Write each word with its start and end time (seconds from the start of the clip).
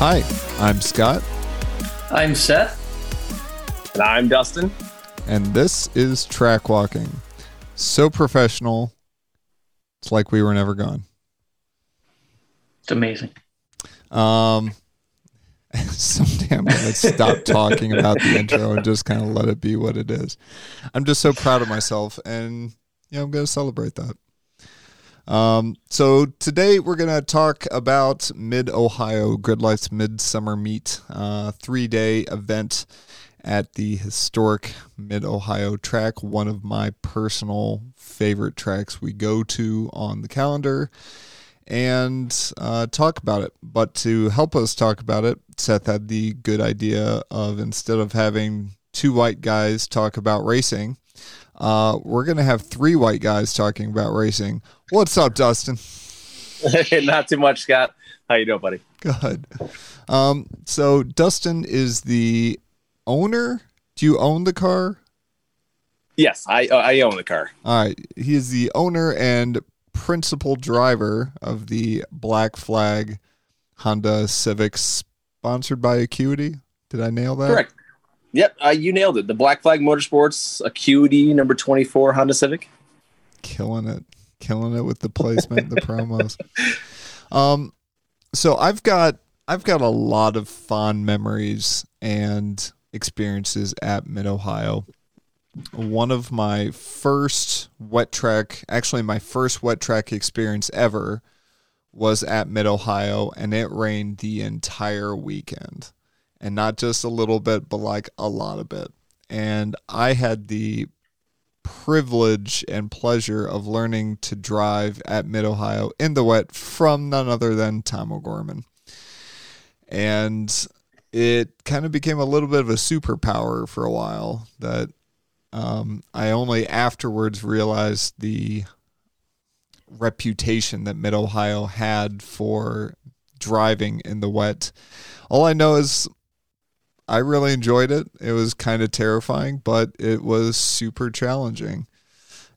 Hi, 0.00 0.22
I'm 0.58 0.82
Scott, 0.82 1.22
I'm 2.10 2.34
Seth. 2.34 2.74
And 3.94 4.02
I'm 4.02 4.28
Dustin. 4.28 4.70
and 5.26 5.46
this 5.46 5.88
is 5.94 6.26
Track 6.26 6.68
Walking. 6.68 7.08
So 7.74 8.10
professional, 8.10 8.92
it's 10.02 10.12
like 10.12 10.30
we 10.30 10.42
were 10.42 10.52
never 10.52 10.74
gone. 10.74 11.04
It's 12.88 12.92
amazing. 12.94 13.32
Um, 14.10 14.72
someday 15.90 16.56
I'm 16.56 16.64
going 16.64 16.86
to 16.86 16.94
stop 16.94 17.44
talking 17.44 17.92
about 17.92 18.18
the 18.18 18.38
intro 18.38 18.72
and 18.72 18.82
just 18.82 19.04
kind 19.04 19.20
of 19.20 19.28
let 19.28 19.46
it 19.46 19.60
be 19.60 19.76
what 19.76 19.98
it 19.98 20.10
is. 20.10 20.38
I'm 20.94 21.04
just 21.04 21.20
so 21.20 21.34
proud 21.34 21.60
of 21.60 21.68
myself, 21.68 22.18
and 22.24 22.72
yeah, 23.10 23.20
I'm 23.20 23.30
going 23.30 23.44
to 23.44 23.52
celebrate 23.52 23.96
that. 23.96 25.30
Um, 25.30 25.76
so 25.90 26.24
today 26.38 26.78
we're 26.78 26.96
going 26.96 27.14
to 27.14 27.20
talk 27.20 27.66
about 27.70 28.30
Mid 28.34 28.70
Ohio 28.70 29.36
Grid 29.36 29.60
Life's 29.60 29.92
Midsummer 29.92 30.56
Meet, 30.56 31.02
uh, 31.10 31.52
three 31.52 31.88
day 31.88 32.20
event 32.20 32.86
at 33.44 33.74
the 33.74 33.96
historic 33.96 34.72
Mid 34.96 35.26
Ohio 35.26 35.76
track, 35.76 36.22
one 36.22 36.48
of 36.48 36.64
my 36.64 36.92
personal 37.02 37.82
favorite 37.96 38.56
tracks 38.56 39.02
we 39.02 39.12
go 39.12 39.44
to 39.44 39.90
on 39.92 40.22
the 40.22 40.28
calendar 40.28 40.90
and 41.68 42.52
uh, 42.56 42.86
talk 42.86 43.18
about 43.18 43.42
it. 43.42 43.52
But 43.62 43.94
to 43.96 44.30
help 44.30 44.56
us 44.56 44.74
talk 44.74 45.00
about 45.00 45.24
it, 45.24 45.38
Seth 45.56 45.86
had 45.86 46.08
the 46.08 46.32
good 46.32 46.60
idea 46.60 47.22
of 47.30 47.60
instead 47.60 47.98
of 47.98 48.12
having 48.12 48.72
two 48.92 49.12
white 49.12 49.40
guys 49.40 49.86
talk 49.86 50.16
about 50.16 50.44
racing, 50.44 50.96
uh, 51.54 51.98
we're 52.02 52.24
going 52.24 52.38
to 52.38 52.42
have 52.42 52.62
three 52.62 52.96
white 52.96 53.20
guys 53.20 53.52
talking 53.52 53.90
about 53.90 54.12
racing. 54.12 54.62
What's 54.90 55.16
up, 55.16 55.34
Dustin? 55.34 55.78
Not 57.04 57.28
too 57.28 57.36
much, 57.36 57.60
Scott. 57.60 57.94
How 58.28 58.36
you 58.36 58.46
doing, 58.46 58.60
buddy? 58.60 58.80
Good. 59.00 59.46
Um, 60.08 60.46
so 60.64 61.02
Dustin 61.02 61.64
is 61.64 62.02
the 62.02 62.58
owner. 63.06 63.62
Do 63.96 64.06
you 64.06 64.18
own 64.18 64.44
the 64.44 64.52
car? 64.52 64.98
Yes, 66.16 66.44
I 66.48 66.66
uh, 66.66 66.78
I 66.78 67.00
own 67.02 67.16
the 67.16 67.22
car. 67.22 67.52
All 67.64 67.84
right. 67.84 67.98
He 68.16 68.34
is 68.34 68.50
the 68.50 68.72
owner 68.74 69.14
and 69.14 69.60
principal 69.98 70.56
driver 70.56 71.32
of 71.42 71.66
the 71.66 72.04
Black 72.12 72.56
Flag 72.56 73.18
Honda 73.78 74.28
Civic 74.28 74.76
sponsored 74.78 75.82
by 75.82 75.96
Acuity. 75.96 76.54
Did 76.88 77.00
I 77.00 77.10
nail 77.10 77.34
that? 77.36 77.48
Correct. 77.48 77.74
Yep, 78.32 78.56
uh, 78.64 78.68
you 78.68 78.92
nailed 78.92 79.18
it. 79.18 79.26
The 79.26 79.34
Black 79.34 79.62
Flag 79.62 79.80
Motorsports 79.80 80.64
Acuity 80.64 81.34
number 81.34 81.54
24 81.54 82.12
Honda 82.12 82.34
Civic. 82.34 82.68
Killing 83.42 83.88
it. 83.88 84.04
Killing 84.40 84.76
it 84.76 84.82
with 84.82 85.00
the 85.00 85.08
placement, 85.08 85.70
the 85.70 85.80
promos. 85.80 86.36
Um 87.30 87.74
so 88.34 88.56
I've 88.56 88.82
got 88.82 89.16
I've 89.46 89.64
got 89.64 89.82
a 89.82 89.88
lot 89.88 90.34
of 90.34 90.48
fond 90.48 91.04
memories 91.04 91.84
and 92.00 92.72
experiences 92.94 93.74
at 93.82 94.06
Mid 94.06 94.26
Ohio. 94.26 94.86
One 95.72 96.10
of 96.10 96.30
my 96.32 96.70
first 96.70 97.68
wet 97.78 98.12
track, 98.12 98.64
actually 98.68 99.02
my 99.02 99.18
first 99.18 99.62
wet 99.62 99.80
track 99.80 100.12
experience 100.12 100.70
ever 100.72 101.22
was 101.92 102.22
at 102.22 102.48
Mid 102.48 102.66
Ohio 102.66 103.30
and 103.36 103.52
it 103.52 103.70
rained 103.70 104.18
the 104.18 104.42
entire 104.42 105.16
weekend. 105.16 105.92
And 106.40 106.54
not 106.54 106.76
just 106.76 107.02
a 107.02 107.08
little 107.08 107.40
bit, 107.40 107.68
but 107.68 107.78
like 107.78 108.08
a 108.16 108.28
lot 108.28 108.60
of 108.60 108.72
it. 108.72 108.92
And 109.28 109.74
I 109.88 110.12
had 110.12 110.48
the 110.48 110.86
privilege 111.64 112.64
and 112.68 112.90
pleasure 112.90 113.44
of 113.44 113.66
learning 113.66 114.18
to 114.18 114.36
drive 114.36 115.02
at 115.04 115.26
Mid 115.26 115.44
Ohio 115.44 115.90
in 115.98 116.14
the 116.14 116.24
wet 116.24 116.52
from 116.52 117.10
none 117.10 117.28
other 117.28 117.54
than 117.54 117.82
Tom 117.82 118.12
O'Gorman. 118.12 118.64
And 119.88 120.66
it 121.12 121.64
kind 121.64 121.84
of 121.84 121.92
became 121.92 122.18
a 122.18 122.24
little 122.24 122.48
bit 122.48 122.60
of 122.60 122.70
a 122.70 122.74
superpower 122.74 123.68
for 123.68 123.84
a 123.84 123.90
while 123.90 124.48
that 124.58 124.90
um, 125.52 126.02
I 126.12 126.30
only 126.30 126.66
afterwards 126.66 127.42
realized 127.42 128.14
the 128.18 128.64
reputation 129.88 130.84
that 130.84 130.96
Mid 130.96 131.14
Ohio 131.14 131.66
had 131.66 132.22
for 132.22 132.94
driving 133.38 134.00
in 134.04 134.20
the 134.20 134.28
wet. 134.28 134.72
All 135.30 135.44
I 135.44 135.52
know 135.52 135.76
is 135.76 136.08
I 137.06 137.18
really 137.18 137.52
enjoyed 137.52 137.90
it. 137.90 138.08
It 138.20 138.32
was 138.32 138.52
kind 138.52 138.82
of 138.82 138.90
terrifying, 138.90 139.62
but 139.64 139.92
it 139.98 140.22
was 140.22 140.56
super 140.56 141.10
challenging. 141.10 141.86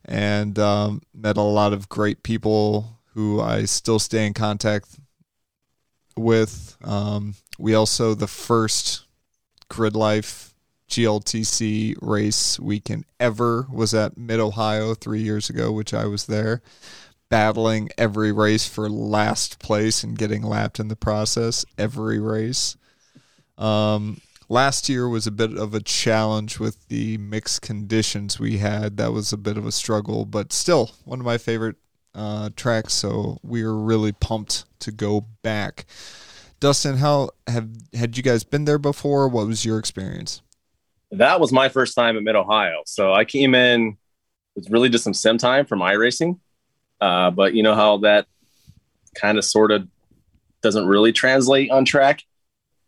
And 0.04 0.58
um, 0.58 1.02
met 1.14 1.36
a 1.36 1.42
lot 1.42 1.72
of 1.72 1.88
great 1.88 2.22
people 2.22 2.98
who 3.14 3.40
I 3.40 3.64
still 3.64 3.98
stay 3.98 4.26
in 4.26 4.34
contact 4.34 4.98
with. 6.16 6.76
Um, 6.82 7.36
we 7.58 7.74
also, 7.74 8.14
the 8.14 8.26
first 8.26 9.06
Grid 9.68 9.94
Life 9.94 10.51
GLTC 10.92 11.96
race 12.02 12.60
weekend 12.60 13.06
ever 13.18 13.66
was 13.72 13.94
at 13.94 14.18
Mid 14.18 14.40
Ohio 14.40 14.94
three 14.94 15.22
years 15.22 15.48
ago, 15.48 15.72
which 15.72 15.94
I 15.94 16.04
was 16.04 16.26
there, 16.26 16.60
battling 17.30 17.88
every 17.96 18.30
race 18.30 18.68
for 18.68 18.90
last 18.90 19.58
place 19.58 20.04
and 20.04 20.18
getting 20.18 20.42
lapped 20.42 20.78
in 20.78 20.88
the 20.88 20.96
process, 20.96 21.64
every 21.78 22.18
race. 22.18 22.76
Um, 23.56 24.20
last 24.50 24.90
year 24.90 25.08
was 25.08 25.26
a 25.26 25.30
bit 25.30 25.56
of 25.56 25.72
a 25.72 25.80
challenge 25.80 26.58
with 26.58 26.86
the 26.88 27.16
mixed 27.16 27.62
conditions 27.62 28.38
we 28.38 28.58
had. 28.58 28.98
That 28.98 29.12
was 29.12 29.32
a 29.32 29.38
bit 29.38 29.56
of 29.56 29.64
a 29.64 29.72
struggle, 29.72 30.26
but 30.26 30.52
still 30.52 30.90
one 31.06 31.20
of 31.20 31.24
my 31.24 31.38
favorite 31.38 31.76
uh, 32.14 32.50
tracks. 32.54 32.92
So 32.92 33.38
we 33.42 33.64
were 33.64 33.78
really 33.78 34.12
pumped 34.12 34.66
to 34.80 34.92
go 34.92 35.22
back. 35.40 35.86
Dustin, 36.60 36.98
how 36.98 37.30
have 37.46 37.70
had 37.94 38.18
you 38.18 38.22
guys 38.22 38.44
been 38.44 38.66
there 38.66 38.78
before? 38.78 39.26
What 39.26 39.46
was 39.46 39.64
your 39.64 39.78
experience? 39.78 40.42
That 41.12 41.40
was 41.40 41.52
my 41.52 41.68
first 41.68 41.94
time 41.94 42.16
at 42.16 42.22
Mid 42.22 42.36
Ohio. 42.36 42.82
So 42.86 43.12
I 43.12 43.24
came 43.24 43.54
in 43.54 43.96
with 44.54 44.70
really 44.70 44.88
just 44.88 45.04
some 45.04 45.14
sim 45.14 45.38
time 45.38 45.66
from 45.66 45.80
iRacing. 45.80 46.38
Uh, 47.00 47.30
but 47.30 47.54
you 47.54 47.62
know 47.62 47.74
how 47.74 47.98
that 47.98 48.26
kind 49.14 49.36
of 49.36 49.44
sort 49.44 49.72
of 49.72 49.86
doesn't 50.62 50.86
really 50.86 51.12
translate 51.12 51.70
on 51.70 51.84
track. 51.84 52.22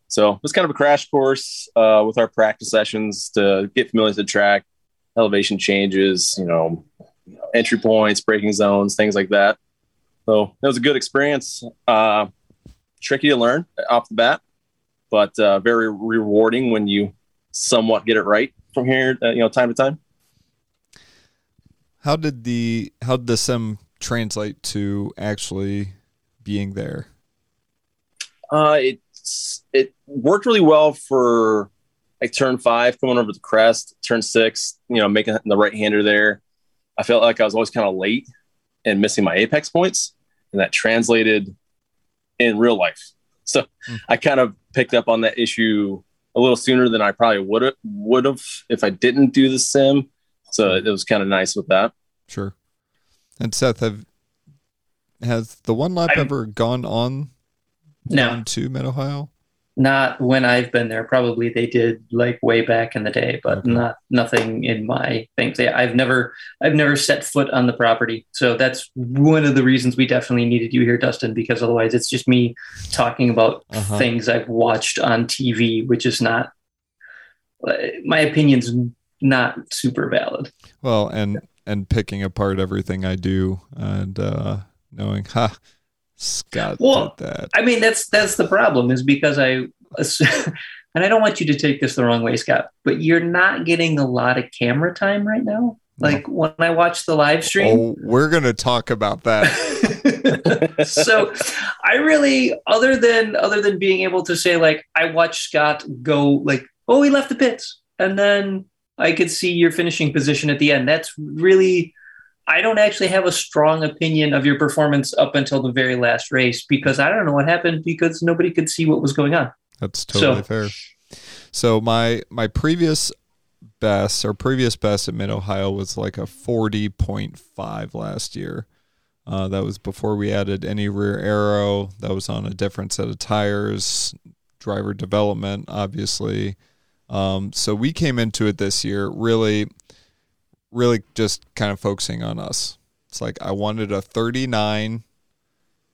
So 0.08 0.32
it 0.32 0.42
was 0.42 0.52
kind 0.52 0.64
of 0.64 0.70
a 0.70 0.74
crash 0.74 1.08
course 1.10 1.68
uh, 1.74 2.04
with 2.06 2.18
our 2.18 2.28
practice 2.28 2.70
sessions 2.70 3.30
to 3.30 3.70
get 3.74 3.90
familiar 3.90 4.10
with 4.10 4.16
the 4.16 4.24
track, 4.24 4.64
elevation 5.18 5.58
changes, 5.58 6.36
you 6.38 6.44
know, 6.44 6.84
entry 7.54 7.78
points, 7.78 8.20
braking 8.20 8.52
zones, 8.52 8.94
things 8.94 9.14
like 9.14 9.30
that. 9.30 9.58
So 10.26 10.56
it 10.62 10.66
was 10.66 10.76
a 10.76 10.80
good 10.80 10.96
experience. 10.96 11.64
Uh, 11.86 12.28
tricky 13.02 13.28
to 13.28 13.36
learn 13.36 13.66
off 13.90 14.08
the 14.08 14.14
bat, 14.14 14.40
but 15.10 15.38
uh, 15.38 15.58
very 15.60 15.90
rewarding 15.92 16.70
when 16.70 16.86
you 16.86 17.12
somewhat 17.54 18.04
get 18.04 18.16
it 18.16 18.22
right 18.24 18.52
from 18.74 18.86
here, 18.86 19.16
uh, 19.22 19.30
you 19.30 19.38
know, 19.38 19.48
time 19.48 19.68
to 19.68 19.74
time. 19.74 20.00
How 21.98 22.16
did 22.16 22.44
the 22.44 22.92
how 23.02 23.16
did 23.16 23.26
the 23.26 23.36
sim 23.36 23.78
translate 23.98 24.62
to 24.64 25.12
actually 25.16 25.94
being 26.42 26.74
there? 26.74 27.08
Uh, 28.50 28.78
it's 28.80 29.64
it 29.72 29.94
worked 30.06 30.46
really 30.46 30.60
well 30.60 30.92
for 30.92 31.70
like 32.20 32.32
turn 32.32 32.58
five 32.58 33.00
coming 33.00 33.18
over 33.18 33.32
the 33.32 33.40
crest, 33.40 33.94
turn 34.02 34.22
six, 34.22 34.78
you 34.88 34.96
know, 34.96 35.08
making 35.08 35.36
the 35.44 35.56
right 35.56 35.74
hander 35.74 36.02
there. 36.02 36.42
I 36.98 37.02
felt 37.02 37.22
like 37.22 37.40
I 37.40 37.44
was 37.44 37.54
always 37.54 37.70
kind 37.70 37.86
of 37.88 37.96
late 37.96 38.28
and 38.84 39.00
missing 39.00 39.24
my 39.24 39.34
apex 39.34 39.68
points, 39.68 40.14
and 40.52 40.60
that 40.60 40.72
translated 40.72 41.54
in 42.38 42.58
real 42.58 42.76
life. 42.76 43.00
So 43.44 43.66
Hmm. 43.86 43.96
I 44.08 44.16
kind 44.16 44.40
of 44.40 44.54
picked 44.74 44.94
up 44.94 45.08
on 45.08 45.22
that 45.22 45.38
issue 45.38 46.02
a 46.36 46.40
little 46.40 46.56
sooner 46.56 46.88
than 46.88 47.00
I 47.00 47.12
probably 47.12 47.40
would 47.40 47.62
have 47.62 47.74
would 47.84 48.24
have 48.24 48.40
if 48.68 48.82
I 48.84 48.90
didn't 48.90 49.32
do 49.32 49.48
the 49.48 49.58
sim. 49.58 50.10
So 50.52 50.74
it 50.74 50.84
was 50.84 51.04
kind 51.04 51.22
of 51.22 51.28
nice 51.28 51.56
with 51.56 51.66
that. 51.68 51.92
Sure. 52.28 52.54
And 53.40 53.54
Seth, 53.54 53.80
have 53.80 54.04
has 55.22 55.56
the 55.62 55.74
one 55.74 55.94
lap 55.94 56.10
I'm- 56.10 56.20
ever 56.20 56.46
gone 56.46 56.84
on 56.84 57.30
No. 58.08 58.30
on 58.30 58.44
to 58.46 58.68
Mid 58.68 58.84
Ohio? 58.84 59.30
Not 59.76 60.20
when 60.20 60.44
I've 60.44 60.70
been 60.70 60.88
there. 60.88 61.02
Probably 61.02 61.48
they 61.48 61.66
did 61.66 62.04
like 62.12 62.38
way 62.42 62.60
back 62.60 62.94
in 62.94 63.02
the 63.02 63.10
day, 63.10 63.40
but 63.42 63.58
Okay. 63.58 63.72
not 63.72 63.96
nothing 64.08 64.62
in 64.62 64.86
my 64.86 65.26
things. 65.36 65.58
Yeah, 65.58 65.76
I've 65.76 65.96
never 65.96 66.32
I've 66.62 66.74
never 66.74 66.94
set 66.94 67.24
foot 67.24 67.50
on 67.50 67.66
the 67.66 67.72
property. 67.72 68.24
So 68.30 68.56
that's 68.56 68.88
one 68.94 69.44
of 69.44 69.56
the 69.56 69.64
reasons 69.64 69.96
we 69.96 70.06
definitely 70.06 70.44
needed 70.46 70.72
you 70.72 70.82
here, 70.82 70.96
Dustin, 70.96 71.34
because 71.34 71.60
otherwise 71.60 71.92
it's 71.92 72.08
just 72.08 72.28
me 72.28 72.54
talking 72.92 73.30
about 73.30 73.64
Uh-huh. 73.70 73.98
things 73.98 74.28
I've 74.28 74.48
watched 74.48 75.00
on 75.00 75.26
TV, 75.26 75.84
which 75.84 76.06
is 76.06 76.20
not 76.22 76.50
my 78.04 78.20
opinion's 78.20 78.70
not 79.20 79.56
super 79.72 80.08
valid. 80.08 80.52
Well, 80.82 81.08
and 81.08 81.40
and 81.66 81.88
picking 81.88 82.22
apart 82.22 82.58
everything 82.60 83.04
I 83.04 83.16
do 83.16 83.60
and 83.74 84.18
uh, 84.20 84.58
knowing, 84.92 85.24
ha, 85.24 85.56
Scott 86.24 86.78
Well, 86.80 87.14
did 87.16 87.26
that. 87.26 87.50
I 87.54 87.62
mean, 87.62 87.80
that's 87.80 88.08
that's 88.08 88.36
the 88.36 88.48
problem 88.48 88.90
is 88.90 89.02
because 89.02 89.38
I, 89.38 89.46
and 90.94 91.04
I 91.04 91.08
don't 91.08 91.20
want 91.20 91.40
you 91.40 91.46
to 91.46 91.58
take 91.58 91.80
this 91.80 91.94
the 91.94 92.04
wrong 92.04 92.22
way, 92.22 92.36
Scott, 92.36 92.68
but 92.84 93.02
you're 93.02 93.20
not 93.20 93.64
getting 93.66 93.98
a 93.98 94.06
lot 94.06 94.38
of 94.38 94.44
camera 94.58 94.94
time 94.94 95.26
right 95.26 95.44
now. 95.44 95.78
Like 95.98 96.26
when 96.26 96.54
I 96.58 96.70
watch 96.70 97.06
the 97.06 97.14
live 97.14 97.44
stream, 97.44 97.78
Oh, 97.78 97.96
we're 98.00 98.28
gonna 98.28 98.52
talk 98.52 98.90
about 98.90 99.22
that. 99.24 99.46
so 100.86 101.32
I 101.84 101.96
really, 101.96 102.52
other 102.66 102.96
than 102.96 103.36
other 103.36 103.60
than 103.62 103.78
being 103.78 104.00
able 104.00 104.22
to 104.24 104.34
say 104.34 104.56
like 104.56 104.84
I 104.96 105.06
watched 105.12 105.42
Scott 105.44 105.84
go 106.02 106.30
like, 106.44 106.64
oh, 106.88 107.02
he 107.02 107.10
left 107.10 107.28
the 107.28 107.36
pits, 107.36 107.80
and 107.98 108.18
then 108.18 108.64
I 108.98 109.12
could 109.12 109.30
see 109.30 109.52
your 109.52 109.70
finishing 109.70 110.12
position 110.12 110.50
at 110.50 110.58
the 110.58 110.72
end. 110.72 110.88
That's 110.88 111.12
really. 111.18 111.94
I 112.46 112.60
don't 112.60 112.78
actually 112.78 113.08
have 113.08 113.24
a 113.24 113.32
strong 113.32 113.82
opinion 113.84 114.34
of 114.34 114.44
your 114.44 114.58
performance 114.58 115.14
up 115.14 115.34
until 115.34 115.62
the 115.62 115.72
very 115.72 115.96
last 115.96 116.30
race 116.30 116.64
because 116.68 116.98
I 116.98 117.08
don't 117.08 117.24
know 117.24 117.32
what 117.32 117.48
happened 117.48 117.84
because 117.84 118.22
nobody 118.22 118.50
could 118.50 118.68
see 118.68 118.84
what 118.86 119.00
was 119.00 119.12
going 119.12 119.34
on. 119.34 119.50
That's 119.80 120.04
totally 120.04 120.36
So- 120.36 120.42
fair. 120.42 120.68
So 121.52 121.80
my 121.80 122.22
my 122.30 122.46
previous 122.48 123.12
best 123.80 124.24
or 124.24 124.34
previous 124.34 124.76
best 124.76 125.08
at 125.08 125.14
Mid 125.14 125.30
Ohio 125.30 125.70
was 125.70 125.96
like 125.96 126.18
a 126.18 126.26
forty 126.26 126.88
point 126.88 127.38
five 127.38 127.94
last 127.94 128.34
year. 128.34 128.66
Uh, 129.26 129.48
that 129.48 129.64
was 129.64 129.78
before 129.78 130.16
we 130.16 130.32
added 130.32 130.64
any 130.64 130.88
rear 130.88 131.18
aero. 131.18 131.90
That 132.00 132.12
was 132.14 132.28
on 132.28 132.44
a 132.44 132.50
different 132.50 132.92
set 132.92 133.08
of 133.08 133.18
tires, 133.18 134.14
driver 134.58 134.92
development, 134.92 135.64
obviously. 135.68 136.56
Um, 137.08 137.52
so 137.52 137.74
we 137.74 137.92
came 137.92 138.18
into 138.18 138.46
it 138.46 138.58
this 138.58 138.84
year 138.84 139.08
really, 139.08 139.68
really 140.74 141.02
just 141.14 141.46
kind 141.54 141.72
of 141.72 141.80
focusing 141.80 142.22
on 142.22 142.38
us. 142.38 142.76
It's 143.08 143.20
like 143.20 143.40
I 143.40 143.52
wanted 143.52 143.92
a 143.92 144.02
39 144.02 145.04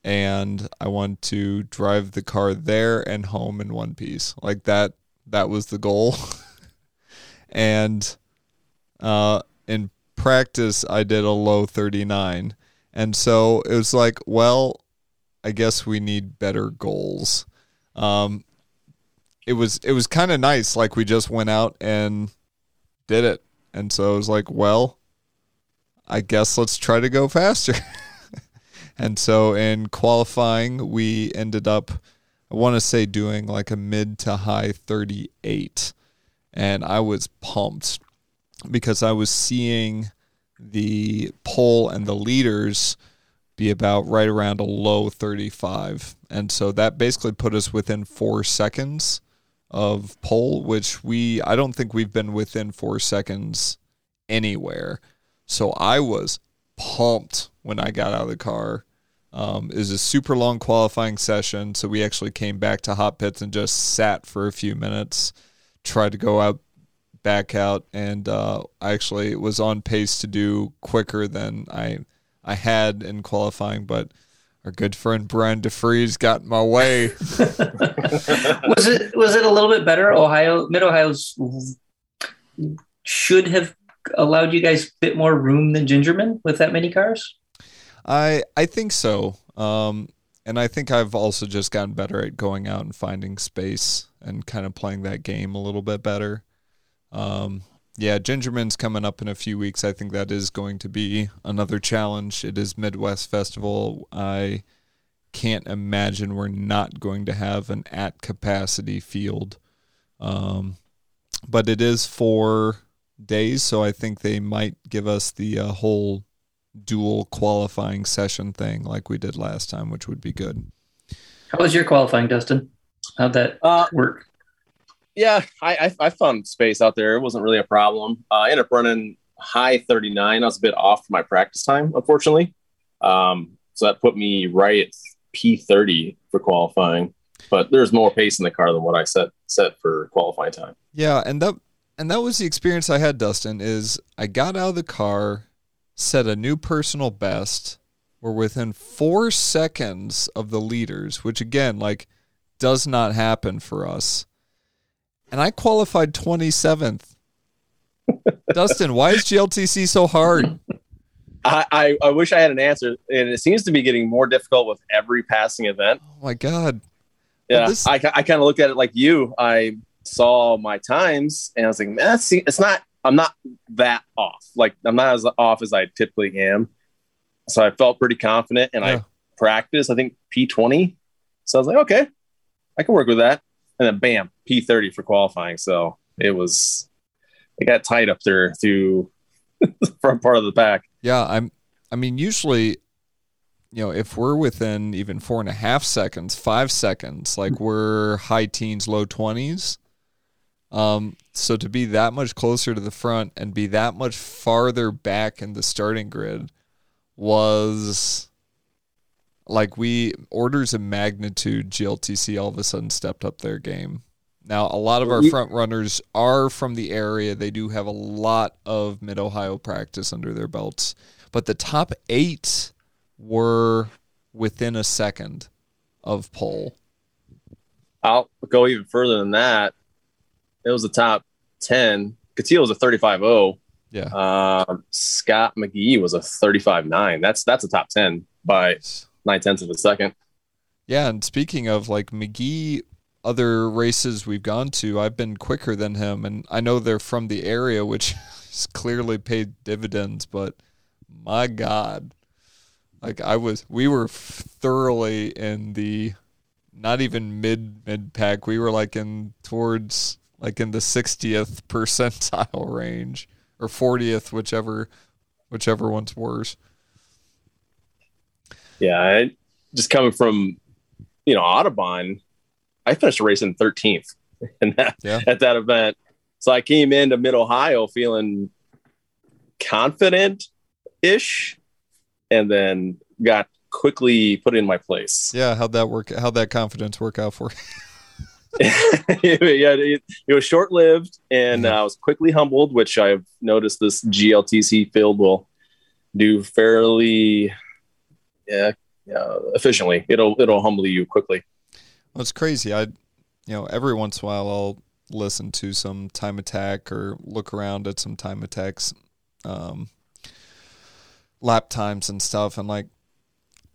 and 0.03 0.69
I 0.81 0.89
want 0.89 1.21
to 1.23 1.65
drive 1.65 2.13
the 2.13 2.23
car 2.23 2.55
there 2.55 3.07
and 3.07 3.27
home 3.27 3.61
in 3.61 3.75
one 3.75 3.95
piece. 3.95 4.35
Like 4.43 4.65
that 4.65 4.95
that 5.27 5.51
was 5.51 5.67
the 5.67 5.79
goal. 5.79 6.17
and 7.51 8.17
uh 9.01 9.43
in 9.69 9.91
practice 10.17 10.85
I 10.89 11.05
did 11.05 11.25
a 11.25 11.31
low 11.31 11.67
39. 11.67 12.57
And 12.93 13.15
so 13.15 13.61
it 13.63 13.75
was 13.75 13.95
like, 13.95 14.19
well, 14.27 14.81
I 15.45 15.53
guess 15.53 15.87
we 15.87 16.01
need 16.01 16.39
better 16.39 16.71
goals. 16.71 17.45
Um 17.95 18.45
it 19.47 19.53
was 19.53 19.79
it 19.85 19.93
was 19.93 20.07
kind 20.07 20.33
of 20.33 20.41
nice 20.41 20.75
like 20.75 20.97
we 20.97 21.05
just 21.05 21.29
went 21.29 21.51
out 21.51 21.77
and 21.83 22.31
did 23.07 23.25
it. 23.25 23.43
And 23.73 23.93
so 23.93 24.15
I 24.15 24.17
was 24.17 24.29
like, 24.29 24.51
well, 24.51 24.99
I 26.07 26.21
guess 26.21 26.59
let's 26.59 26.77
try 26.77 27.01
to 27.01 27.09
go 27.09 27.29
faster. 27.29 27.75
and 28.99 29.19
so 29.19 29.55
in 29.55 29.89
qualifying, 29.89 30.91
we 30.91 31.31
ended 31.35 31.69
up, 31.69 31.91
I 32.51 32.57
want 32.57 32.75
to 32.75 32.81
say, 32.81 33.07
doing 33.07 33.47
like 33.47 33.71
a 33.71 33.77
mid 33.77 34.19
to 34.21 34.39
high 34.39 34.73
38. 34.73 35.93
And 36.53 36.85
I 36.85 37.01
was 37.01 37.29
pumped 37.41 38.01
because 38.69 39.03
I 39.03 39.13
was 39.13 39.31
seeing 39.31 40.11
the 40.59 41.31
pole 41.45 41.89
and 41.89 42.07
the 42.07 42.15
leaders 42.15 42.97
be 43.57 43.71
about 43.71 44.07
right 44.07 44.29
around 44.29 44.59
a 44.59 44.65
low 44.65 45.11
35. 45.11 46.17
And 46.29 46.51
so 46.51 46.73
that 46.73 46.99
basically 46.99 47.33
put 47.33 47.55
us 47.55 47.73
within 47.73 48.05
four 48.05 48.43
seconds 48.43 49.21
of 49.71 50.21
pole, 50.21 50.65
which 50.65 51.05
we, 51.05 51.41
I 51.43 51.57
don't 51.57 51.75
think 51.75 51.95
we've 51.95 52.13
been 52.13 52.33
within 52.33 52.73
four 52.73 52.99
seconds 52.99 53.79
anywhere. 54.29 55.01
So 55.47 55.73
I 55.73 56.01
was 56.01 56.41
pumped 56.77 57.51
when 57.63 57.79
I 57.79 57.91
got 57.91 58.13
out 58.13 58.23
of 58.23 58.29
the 58.29 58.37
car. 58.37 58.85
Um, 59.33 59.71
it 59.71 59.77
was 59.77 59.91
a 59.91 59.99
super 59.99 60.37
long 60.37 60.59
qualifying 60.59 61.17
session, 61.17 61.75
so 61.75 61.87
we 61.87 62.03
actually 62.03 62.33
came 62.33 62.59
back 62.59 62.81
to 62.83 62.97
hot 62.97 63.19
pits 63.19 63.41
and 63.41 63.53
just 63.53 63.77
sat 63.77 64.27
for 64.27 64.47
a 64.47 64.53
few 64.53 64.75
minutes, 64.75 65.33
tried 65.85 66.13
to 66.13 66.19
go 66.19 66.41
out, 66.41 66.61
back 67.23 67.55
out, 67.55 67.87
and 67.93 68.29
uh, 68.29 68.65
I 68.81 68.93
actually 68.93 69.37
was 69.37 69.61
on 69.61 69.83
pace 69.83 70.19
to 70.19 70.27
do 70.27 70.73
quicker 70.81 71.29
than 71.29 71.67
I 71.71 71.99
I 72.43 72.55
had 72.55 73.03
in 73.03 73.23
qualifying, 73.23 73.85
but 73.85 74.13
our 74.65 74.73
good 74.73 74.95
friend 74.95 75.27
Brian 75.27 75.61
DeFries 75.61 76.19
got 76.19 76.43
in 76.43 76.49
my 76.49 76.63
way. 76.63 77.09
was 77.09 78.87
it 78.87 79.17
was 79.17 79.35
it 79.35 79.45
a 79.45 79.51
little 79.51 79.71
bit 79.71 79.85
better? 79.85 80.13
Ohio, 80.13 80.69
Mid 80.69 80.83
Ohio's 80.83 81.39
should 83.05 83.49
have 83.49 83.75
allowed 84.17 84.53
you 84.53 84.61
guys 84.61 84.87
a 84.87 84.91
bit 85.01 85.17
more 85.17 85.35
room 85.39 85.73
than 85.73 85.87
Gingerman 85.87 86.41
with 86.45 86.59
that 86.59 86.73
many 86.73 86.91
cars. 86.91 87.37
I 88.05 88.43
I 88.57 88.67
think 88.67 88.93
so. 88.93 89.37
Um, 89.57 90.09
and 90.47 90.59
I 90.59 90.69
think 90.69 90.91
I've 90.91 91.15
also 91.15 91.47
just 91.47 91.71
gotten 91.71 91.95
better 91.95 92.25
at 92.25 92.37
going 92.37 92.67
out 92.67 92.83
and 92.83 92.95
finding 92.95 93.39
space 93.39 94.07
and 94.21 94.45
kind 94.45 94.67
of 94.67 94.75
playing 94.75 95.03
that 95.03 95.23
game 95.23 95.55
a 95.55 95.63
little 95.63 95.83
bit 95.83 96.03
better. 96.03 96.45
Um, 97.13 97.63
yeah, 97.97 98.19
Gingerman's 98.19 98.77
coming 98.77 99.05
up 99.05 99.21
in 99.21 99.29
a 99.29 99.35
few 99.35 99.59
weeks. 99.59 99.85
I 99.85 99.93
think 99.93 100.13
that 100.13 100.31
is 100.31 100.51
going 100.51 100.79
to 100.81 100.89
be 100.89 101.29
another 101.45 101.79
challenge. 101.79 102.45
It 102.45 102.57
is 102.57 102.79
Midwest 102.79 103.31
Festival. 103.31 104.09
I 104.13 104.63
can't 105.33 105.67
imagine 105.67 106.35
we're 106.35 106.49
not 106.49 106.99
going 106.99 107.25
to 107.27 107.33
have 107.35 107.71
an 107.71 107.85
at 107.93 108.23
capacity 108.23 109.01
field. 109.01 109.59
Um, 110.19 110.77
but 111.47 111.69
it 111.69 111.81
is 111.81 112.07
four 112.07 112.77
days, 113.25 113.63
so 113.63 113.83
I 113.83 113.93
think 113.93 114.21
they 114.21 114.41
might 114.41 114.77
give 114.89 115.07
us 115.07 115.31
the 115.31 115.59
uh, 115.59 115.67
whole 115.69 116.25
dual 116.85 117.27
qualifying 117.27 118.05
session 118.05 118.53
thing 118.53 118.83
like 118.83 119.09
we 119.09 119.19
did 119.19 119.37
last 119.37 119.71
time, 119.71 119.91
which 119.91 120.07
would 120.09 120.21
be 120.21 120.33
good. 120.33 120.71
How 121.49 121.59
was 121.59 121.75
your 121.75 121.85
qualifying, 121.85 122.29
Dustin? 122.29 122.71
How'd 123.19 123.33
that 123.33 123.59
Uh, 123.63 123.87
work? 123.93 124.27
Yeah, 125.15 125.45
I, 125.63 125.77
I 125.77 126.07
I 126.07 126.11
found 126.11 126.47
space 126.47 126.81
out 126.81 126.97
there. 126.97 127.17
It 127.17 127.21
wasn't 127.21 127.45
really 127.45 127.59
a 127.59 127.65
problem. 127.65 128.25
Uh, 128.31 128.35
I 128.35 128.51
ended 128.51 128.67
up 128.67 128.73
running 128.73 129.17
high 129.39 129.79
39. 129.79 130.43
I 130.43 130.47
was 130.47 130.59
a 130.59 130.61
bit 130.61 130.75
off 130.77 131.07
my 131.09 131.23
practice 131.23 131.65
time, 131.65 131.93
unfortunately. 131.95 132.55
Um, 133.01 133.59
so 133.75 133.87
that 133.87 134.01
put 134.01 134.17
me 134.17 134.47
right 134.47 134.87
at 134.87 134.93
P30 135.35 136.17
for 136.31 136.41
qualifying. 136.41 137.15
But 137.51 137.71
there's 137.71 137.93
more 137.93 138.11
pace 138.11 138.39
in 138.39 138.45
the 138.45 138.51
car 138.51 138.73
than 138.73 138.83
what 138.83 138.97
I 138.97 139.05
set 139.05 139.31
set 139.47 139.81
for 139.81 140.09
qualifying 140.13 140.53
time. 140.53 140.77
Yeah, 140.93 141.23
and 141.25 141.41
that 141.43 141.55
and 141.99 142.11
that 142.11 142.23
was 142.23 142.39
the 142.39 142.47
experience 142.47 142.89
I 142.89 142.99
had, 142.99 143.19
Dustin, 143.19 143.61
is 143.61 144.01
I 144.17 144.27
got 144.27 144.57
out 144.57 144.71
of 144.71 144.75
the 144.75 144.83
car, 144.83 145.47
set 145.95 146.27
a 146.27 146.37
new 146.37 146.57
personal 146.57 147.11
best, 147.11 147.79
we're 148.21 148.33
within 148.33 148.73
four 148.73 149.31
seconds 149.31 150.29
of 150.29 150.51
the 150.51 150.61
leaders, 150.61 151.25
which 151.25 151.41
again, 151.41 151.79
like, 151.79 152.07
does 152.59 152.87
not 152.87 153.15
happen 153.15 153.61
for 153.61 153.87
us. 153.87 154.27
And 155.31 155.41
I 155.41 155.51
qualified 155.51 156.13
27th. 156.15 157.15
Dustin, 158.53 158.95
why 158.95 159.11
is 159.11 159.23
GLTC 159.25 159.89
so 159.89 160.07
hard? 160.07 160.59
I, 161.45 161.65
I, 161.73 161.99
I 162.03 162.11
wish 162.11 162.33
I 162.33 162.41
had 162.41 162.51
an 162.51 162.59
answer, 162.59 162.97
and 163.09 163.29
it 163.29 163.41
seems 163.41 163.63
to 163.65 163.73
be 163.73 163.83
getting 163.83 164.09
more 164.09 164.27
difficult 164.27 164.67
with 164.67 164.81
every 164.91 165.23
passing 165.23 165.67
event. 165.67 166.03
Oh 166.05 166.25
my 166.25 166.35
God. 166.35 166.81
Well, 167.49 167.61
Yeah, 167.63 167.69
this- 167.69 167.87
I, 167.87 167.95
I 167.95 167.99
kind 168.23 168.33
of 168.33 168.43
looked 168.43 168.61
at 168.61 168.71
it 168.71 168.77
like 168.77 168.91
you. 168.95 169.35
I 169.39 169.77
saw 170.05 170.57
my 170.59 170.79
times, 170.79 171.53
and 171.57 171.65
I 171.65 171.69
was 171.69 171.79
like, 171.79 171.89
man, 171.89 171.97
that's, 171.97 172.31
it's 172.33 172.61
not. 172.61 172.83
I'm 173.03 173.17
not 173.17 173.33
that 173.71 174.03
off. 174.19 174.47
Like 174.55 174.75
I'm 174.85 174.95
not 174.97 175.15
as 175.15 175.25
off 175.39 175.63
as 175.63 175.73
I 175.73 175.87
typically 175.87 176.39
am. 176.39 176.69
So 177.49 177.65
I 177.65 177.71
felt 177.71 177.99
pretty 177.99 178.17
confident, 178.17 178.73
and 178.75 178.85
Yeah. 178.85 178.97
I 178.97 179.05
practiced. 179.39 179.89
I 179.91 179.95
think 179.95 180.17
P20. 180.37 180.97
So 181.47 181.59
I 181.59 181.61
was 181.61 181.67
like, 181.67 181.79
okay, 181.79 182.07
I 182.79 182.83
can 182.83 182.95
work 182.95 183.09
with 183.09 183.17
that. 183.19 183.41
And 183.81 183.87
then 183.87 183.99
bam, 183.99 184.31
P30 184.49 184.95
for 184.95 185.03
qualifying. 185.03 185.57
So 185.57 185.99
it 186.19 186.31
was. 186.31 186.87
It 187.59 187.67
got 187.67 187.85
tight 187.85 188.09
up 188.09 188.21
there 188.25 188.55
through 188.55 189.11
the 189.61 189.95
front 190.01 190.23
part 190.23 190.37
of 190.37 190.45
the 190.45 190.53
pack. 190.53 190.85
Yeah, 191.03 191.27
I'm. 191.27 191.51
I 191.91 191.97
mean, 191.97 192.19
usually, 192.19 192.77
you 193.73 193.85
know, 193.85 193.91
if 193.91 194.17
we're 194.17 194.37
within 194.37 194.95
even 194.95 195.19
four 195.19 195.41
and 195.41 195.49
a 195.49 195.55
half 195.55 195.83
seconds, 195.83 196.37
five 196.37 196.71
seconds, 196.71 197.37
like 197.37 197.59
we're 197.59 198.19
high 198.19 198.47
teens, 198.47 198.87
low 198.87 199.05
twenties. 199.05 199.79
Um, 200.71 201.17
so 201.33 201.57
to 201.57 201.69
be 201.69 201.85
that 201.87 202.13
much 202.13 202.35
closer 202.35 202.75
to 202.75 202.81
the 202.81 202.93
front 202.93 203.33
and 203.37 203.53
be 203.53 203.67
that 203.69 203.95
much 203.95 204.17
farther 204.17 204.93
back 204.93 205.43
in 205.43 205.55
the 205.55 205.63
starting 205.63 206.09
grid 206.09 206.53
was 207.17 208.30
like 209.51 209.77
we 209.77 210.13
orders 210.31 210.73
of 210.73 210.81
magnitude 210.81 211.71
GLTC 211.71 212.41
all 212.41 212.49
of 212.49 212.59
a 212.59 212.65
sudden 212.65 212.91
stepped 212.91 213.25
up 213.25 213.39
their 213.39 213.59
game. 213.59 214.03
Now, 214.45 214.67
a 214.69 214.77
lot 214.79 215.03
of 215.03 215.11
our 215.11 215.23
Ye- 215.23 215.31
front 215.31 215.51
runners 215.51 216.01
are 216.15 216.49
from 216.49 216.75
the 216.75 216.91
area. 216.91 217.35
They 217.35 217.51
do 217.51 217.69
have 217.69 217.87
a 217.87 217.91
lot 217.91 218.57
of 218.65 219.03
mid 219.03 219.19
Ohio 219.19 219.59
practice 219.59 220.13
under 220.13 220.33
their 220.33 220.49
belts, 220.49 220.95
but 221.33 221.47
the 221.47 221.55
top 221.55 221.93
eight 222.09 222.73
were 223.19 223.89
within 224.33 224.77
a 224.77 224.85
second 224.85 225.49
of 226.03 226.33
pole. 226.33 226.77
I'll 228.03 228.31
go 228.49 228.67
even 228.67 228.85
further 228.85 229.19
than 229.19 229.33
that. 229.33 229.75
It 230.65 230.71
was 230.71 230.83
the 230.83 230.89
top 230.89 231.25
10. 231.61 232.17
Katil 232.35 232.61
was 232.61 232.71
a 232.71 232.75
35 232.75 233.21
Yeah. 233.91 234.65
Um, 234.67 234.85
Scott 234.91 235.55
McGee 235.57 236.01
was 236.01 236.15
a 236.15 236.23
35 236.23 236.87
9. 236.87 237.21
That's 237.21 237.45
that's 237.45 237.65
a 237.65 237.69
top 237.69 237.89
10 237.89 238.25
by 238.45 238.79
nine 239.25 239.41
tenths 239.41 239.63
of 239.63 239.71
a 239.71 239.79
second. 239.79 240.15
Yeah, 240.87 241.09
and 241.09 241.23
speaking 241.23 241.69
of 241.69 241.89
like 241.89 242.11
McGee, 242.11 242.83
other 243.23 243.71
races 243.71 244.27
we've 244.27 244.43
gone 244.43 244.71
to, 244.71 244.99
I've 244.99 245.17
been 245.17 245.37
quicker 245.37 245.77
than 245.77 245.95
him, 245.95 246.25
and 246.25 246.45
I 246.51 246.61
know 246.61 246.79
they're 246.79 246.99
from 246.99 247.29
the 247.29 247.45
area, 247.45 247.85
which 247.85 248.13
has 248.49 248.67
clearly 248.73 249.19
paid 249.19 249.63
dividends. 249.63 250.27
But 250.27 250.55
my 251.09 251.47
God, 251.47 252.15
like 253.03 253.21
I 253.21 253.37
was, 253.37 253.65
we 253.69 253.89
were 253.89 254.09
thoroughly 254.09 255.29
in 255.29 255.75
the 255.75 256.15
not 256.73 257.01
even 257.01 257.41
mid 257.41 257.87
mid 257.87 258.13
pack. 258.13 258.47
We 258.47 258.59
were 258.59 258.71
like 258.71 258.97
in 258.97 259.35
towards 259.43 260.19
like 260.39 260.59
in 260.59 260.71
the 260.71 260.79
60th 260.79 261.63
percentile 261.69 262.73
range 262.73 263.29
or 263.59 263.69
40th, 263.69 264.33
whichever 264.33 264.89
whichever 265.51 265.91
one's 265.91 266.17
worse. 266.17 266.57
Yeah, 268.81 269.01
I, 269.01 269.31
just 269.75 269.91
coming 269.91 270.13
from 270.13 270.57
you 271.27 271.35
know 271.35 271.43
Autobahn, 271.43 272.21
I 272.87 272.95
finished 272.95 273.21
a 273.21 273.25
race 273.25 273.43
in 273.43 273.55
13th 273.55 274.15
in 274.61 274.75
that, 274.77 274.97
yeah. 275.03 275.21
at 275.27 275.41
that 275.41 275.57
event. 275.57 275.97
So 276.39 276.53
I 276.53 276.63
came 276.63 276.93
into 276.93 277.17
Mid 277.17 277.35
Ohio 277.35 277.87
feeling 277.87 278.51
confident 279.63 280.45
ish, 281.03 281.59
and 282.31 282.51
then 282.51 282.99
got 283.23 283.49
quickly 283.71 284.39
put 284.39 284.57
in 284.57 284.67
my 284.67 284.79
place. 284.79 285.33
Yeah, 285.35 285.55
how'd 285.55 285.73
that 285.73 285.89
work? 285.89 286.11
How'd 286.11 286.35
that 286.35 286.51
confidence 286.51 287.01
work 287.01 287.19
out 287.19 287.35
for 287.35 287.51
you? 287.51 287.57
yeah, 288.61 288.69
it, 289.23 290.03
it 290.27 290.35
was 290.35 290.45
short 290.45 290.73
lived, 290.73 291.19
and 291.31 291.65
mm-hmm. 291.65 291.73
I 291.73 291.83
was 291.85 291.95
quickly 291.95 292.33
humbled, 292.33 292.75
which 292.75 292.99
I've 292.99 293.25
noticed 293.41 293.79
this 293.79 294.03
GLTC 294.05 294.93
field 294.93 295.19
will 295.19 295.49
do 296.17 296.43
fairly, 296.43 297.55
yeah, 298.51 298.73
yeah, 299.07 299.37
efficiently. 299.55 300.05
It'll 300.09 300.35
it'll 300.39 300.61
humble 300.61 300.87
you 300.87 301.07
quickly. 301.07 301.43
Well, 302.13 302.23
it's 302.23 302.33
crazy. 302.33 302.75
I, 302.75 302.83
you 302.83 303.55
know, 303.55 303.67
every 303.67 303.95
once 303.95 304.21
in 304.21 304.27
a 304.27 304.27
while 304.27 304.49
I'll 304.49 304.83
listen 305.11 305.53
to 305.53 305.73
some 305.73 306.11
time 306.11 306.39
attack 306.39 306.91
or 306.93 307.17
look 307.21 307.55
around 307.55 307.87
at 307.87 308.01
some 308.01 308.17
time 308.17 308.43
attacks, 308.43 308.93
um, 309.45 309.89
lap 311.41 311.69
times 311.69 312.09
and 312.09 312.21
stuff, 312.21 312.59
and 312.59 312.69
like, 312.69 312.87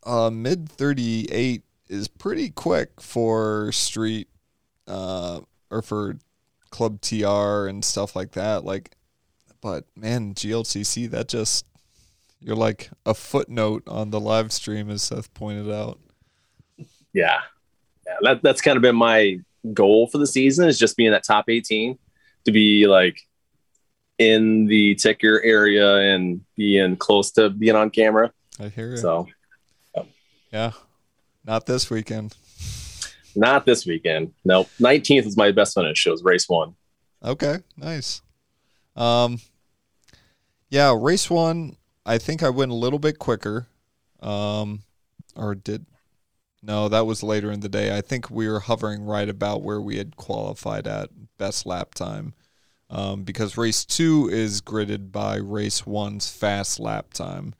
uh, 0.03 0.29
mid 0.29 0.69
thirty 0.69 1.27
eight 1.31 1.63
is 1.87 2.07
pretty 2.07 2.49
quick 2.49 2.99
for 2.99 3.71
street, 3.71 4.27
uh, 4.87 5.39
or 5.71 5.81
for 5.81 6.17
club 6.69 6.99
TR 6.99 7.67
and 7.67 7.85
stuff 7.85 8.15
like 8.15 8.31
that. 8.31 8.65
Like, 8.65 8.97
but 9.61 9.85
man, 9.95 10.33
GLTC 10.33 11.09
that 11.11 11.29
just 11.29 11.65
you're 12.39 12.55
like 12.55 12.89
a 13.05 13.13
footnote 13.13 13.83
on 13.87 14.11
the 14.11 14.19
live 14.19 14.51
stream, 14.51 14.89
as 14.89 15.03
Seth 15.03 15.33
pointed 15.33 15.71
out. 15.71 15.99
Yeah, 17.13 17.39
yeah, 18.05 18.17
that, 18.21 18.43
that's 18.43 18.61
kind 18.61 18.75
of 18.75 18.81
been 18.81 18.95
my 18.95 19.39
goal 19.73 20.07
for 20.07 20.17
the 20.17 20.27
season 20.27 20.67
is 20.67 20.77
just 20.77 20.95
being 20.95 21.11
that 21.11 21.23
top 21.23 21.49
18 21.49 21.97
to 22.45 22.51
be 22.51 22.87
like 22.87 23.19
in 24.17 24.65
the 24.67 24.95
ticker 24.95 25.41
area 25.43 26.13
and 26.13 26.41
being 26.55 26.95
close 26.97 27.31
to 27.31 27.49
being 27.49 27.75
on 27.75 27.89
camera. 27.89 28.31
I 28.59 28.69
hear 28.69 28.91
you. 28.91 28.97
So, 28.97 29.27
yeah. 29.95 30.03
yeah, 30.51 30.71
not 31.43 31.65
this 31.65 31.89
weekend. 31.89 32.35
Not 33.35 33.65
this 33.65 33.85
weekend. 33.85 34.33
No, 34.45 34.63
19th 34.79 35.25
is 35.25 35.35
my 35.35 35.51
best 35.51 35.73
finish. 35.73 36.05
It 36.05 36.11
was 36.11 36.23
race 36.23 36.47
one. 36.47 36.75
Okay, 37.23 37.57
nice. 37.75 38.21
Um, 38.95 39.41
yeah, 40.69 40.95
race 40.97 41.29
one. 41.29 41.75
I 42.05 42.17
think 42.17 42.43
I 42.43 42.49
went 42.49 42.71
a 42.71 42.75
little 42.75 42.99
bit 42.99 43.19
quicker. 43.19 43.67
Um, 44.21 44.83
or 45.35 45.55
did 45.55 45.85
no, 46.61 46.89
that 46.89 47.05
was 47.05 47.21
later 47.21 47.51
in 47.51 47.59
the 47.59 47.69
day. 47.69 47.95
I 47.95 48.01
think 48.01 48.31
we 48.31 48.47
were 48.47 48.61
hovering 48.61 49.03
right 49.03 49.29
about 49.29 49.61
where 49.61 49.79
we 49.79 49.97
had 49.97 50.15
qualified 50.15 50.87
at 50.87 51.09
best 51.37 51.65
lap 51.65 51.93
time. 51.93 52.33
Um, 52.89 53.23
because 53.23 53.57
race 53.57 53.85
two 53.85 54.29
is 54.31 54.61
gridded 54.61 55.11
by 55.11 55.35
race 55.35 55.85
one's 55.85 56.29
fast 56.29 56.79
lap 56.79 57.13
time. 57.13 57.53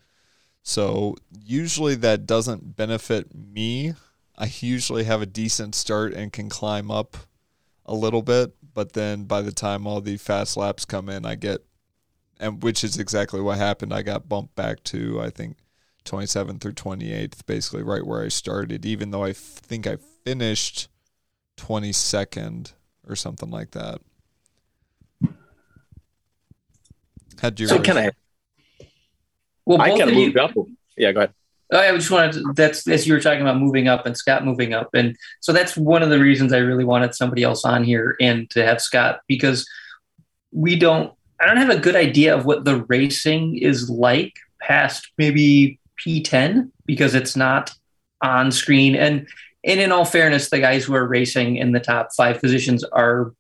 So 0.63 1.15
usually 1.43 1.95
that 1.95 2.25
doesn't 2.25 2.75
benefit 2.75 3.35
me. 3.35 3.93
I 4.37 4.51
usually 4.59 5.03
have 5.03 5.21
a 5.21 5.27
decent 5.27 5.75
start 5.75 6.13
and 6.13 6.33
can 6.33 6.49
climb 6.49 6.89
up 6.89 7.15
a 7.85 7.93
little 7.93 8.23
bit, 8.23 8.55
but 8.73 8.93
then 8.93 9.25
by 9.25 9.41
the 9.43 9.51
time 9.51 9.85
all 9.85 10.01
the 10.01 10.17
fast 10.17 10.57
laps 10.57 10.85
come 10.85 11.09
in, 11.09 11.25
I 11.25 11.35
get 11.35 11.63
and 12.39 12.62
which 12.62 12.84
is 12.84 12.98
exactly 12.98 13.42
what 13.42 13.58
happened. 13.58 13.94
I 13.94 14.01
got 14.01 14.30
bumped 14.30 14.56
back 14.56 14.84
to 14.86 15.22
I 15.22 15.30
think 15.30 15.58
27th 16.06 16.63
or 16.65 16.72
28th, 16.72 17.46
basically 17.46 17.84
right 17.84 18.06
where 18.06 18.24
I 18.24 18.27
started, 18.27 18.86
even 18.86 19.12
though 19.12 19.24
I 19.24 19.32
f- 19.32 19.38
think 19.38 19.88
I 19.88 19.98
finished 20.24 20.88
22nd 21.58 22.74
or 23.08 23.15
something 23.15 23.50
like 23.50 23.72
that. 23.72 24.01
Had 27.42 27.60
you? 27.60 27.68
So 27.68 27.80
can 27.80 27.98
I? 27.98 28.12
Well, 29.65 29.82
I 29.82 29.89
kind 29.89 30.10
of 30.10 30.13
moved 30.13 30.38
up. 30.38 30.51
Yeah, 30.96 31.12
go 31.12 31.22
ahead. 31.22 31.34
Oh, 31.72 31.80
I 31.80 31.92
just 31.96 32.12
wanted 32.12 32.34
to, 32.34 32.54
that's 32.56 32.88
as 32.88 33.08
you 33.08 33.13
were 33.13 33.20
talking 33.20 33.42
about 33.42 33.58
moving 33.58 33.88
up 33.88 34.06
and 34.06 34.15
Scott 34.15 34.46
moving 34.46 34.74
up, 34.74 34.94
and 34.94 35.18
so 35.42 35.51
that's 35.51 35.75
one 35.75 36.04
of 36.04 36.10
the 36.10 36.20
reasons 36.20 36.54
I 36.54 36.60
really 36.60 36.86
wanted 36.86 37.15
somebody 37.15 37.44
else 37.44 37.65
on 37.65 37.84
here 37.84 38.15
and 38.22 38.50
to 38.51 38.63
have 38.63 38.80
Scott 38.80 39.22
because 39.27 39.68
we 40.51 40.75
don't 40.77 41.12
I 41.39 41.46
don't 41.46 41.58
have 41.58 41.70
a 41.70 41.80
good 41.80 41.96
idea 41.96 42.36
of 42.36 42.46
what 42.46 42.65
the 42.65 42.84
racing 42.84 43.58
is 43.58 43.89
like 43.89 44.34
past 44.62 45.12
maybe 45.18 45.80
P10 46.00 46.72
because 46.86 47.15
it's 47.15 47.36
not 47.36 47.74
on 48.22 48.51
screen. 48.51 48.96
And 48.96 49.27
and 49.63 49.80
in 49.80 49.92
all 49.92 50.06
fairness, 50.06 50.50
the 50.50 50.60
guys 50.60 50.86
who 50.86 50.94
are 50.94 51.08
racing 51.08 51.58
in 51.58 51.72
the 51.72 51.80
top 51.80 52.10
five 52.15 52.39
positions 52.39 52.84
are 52.84 53.34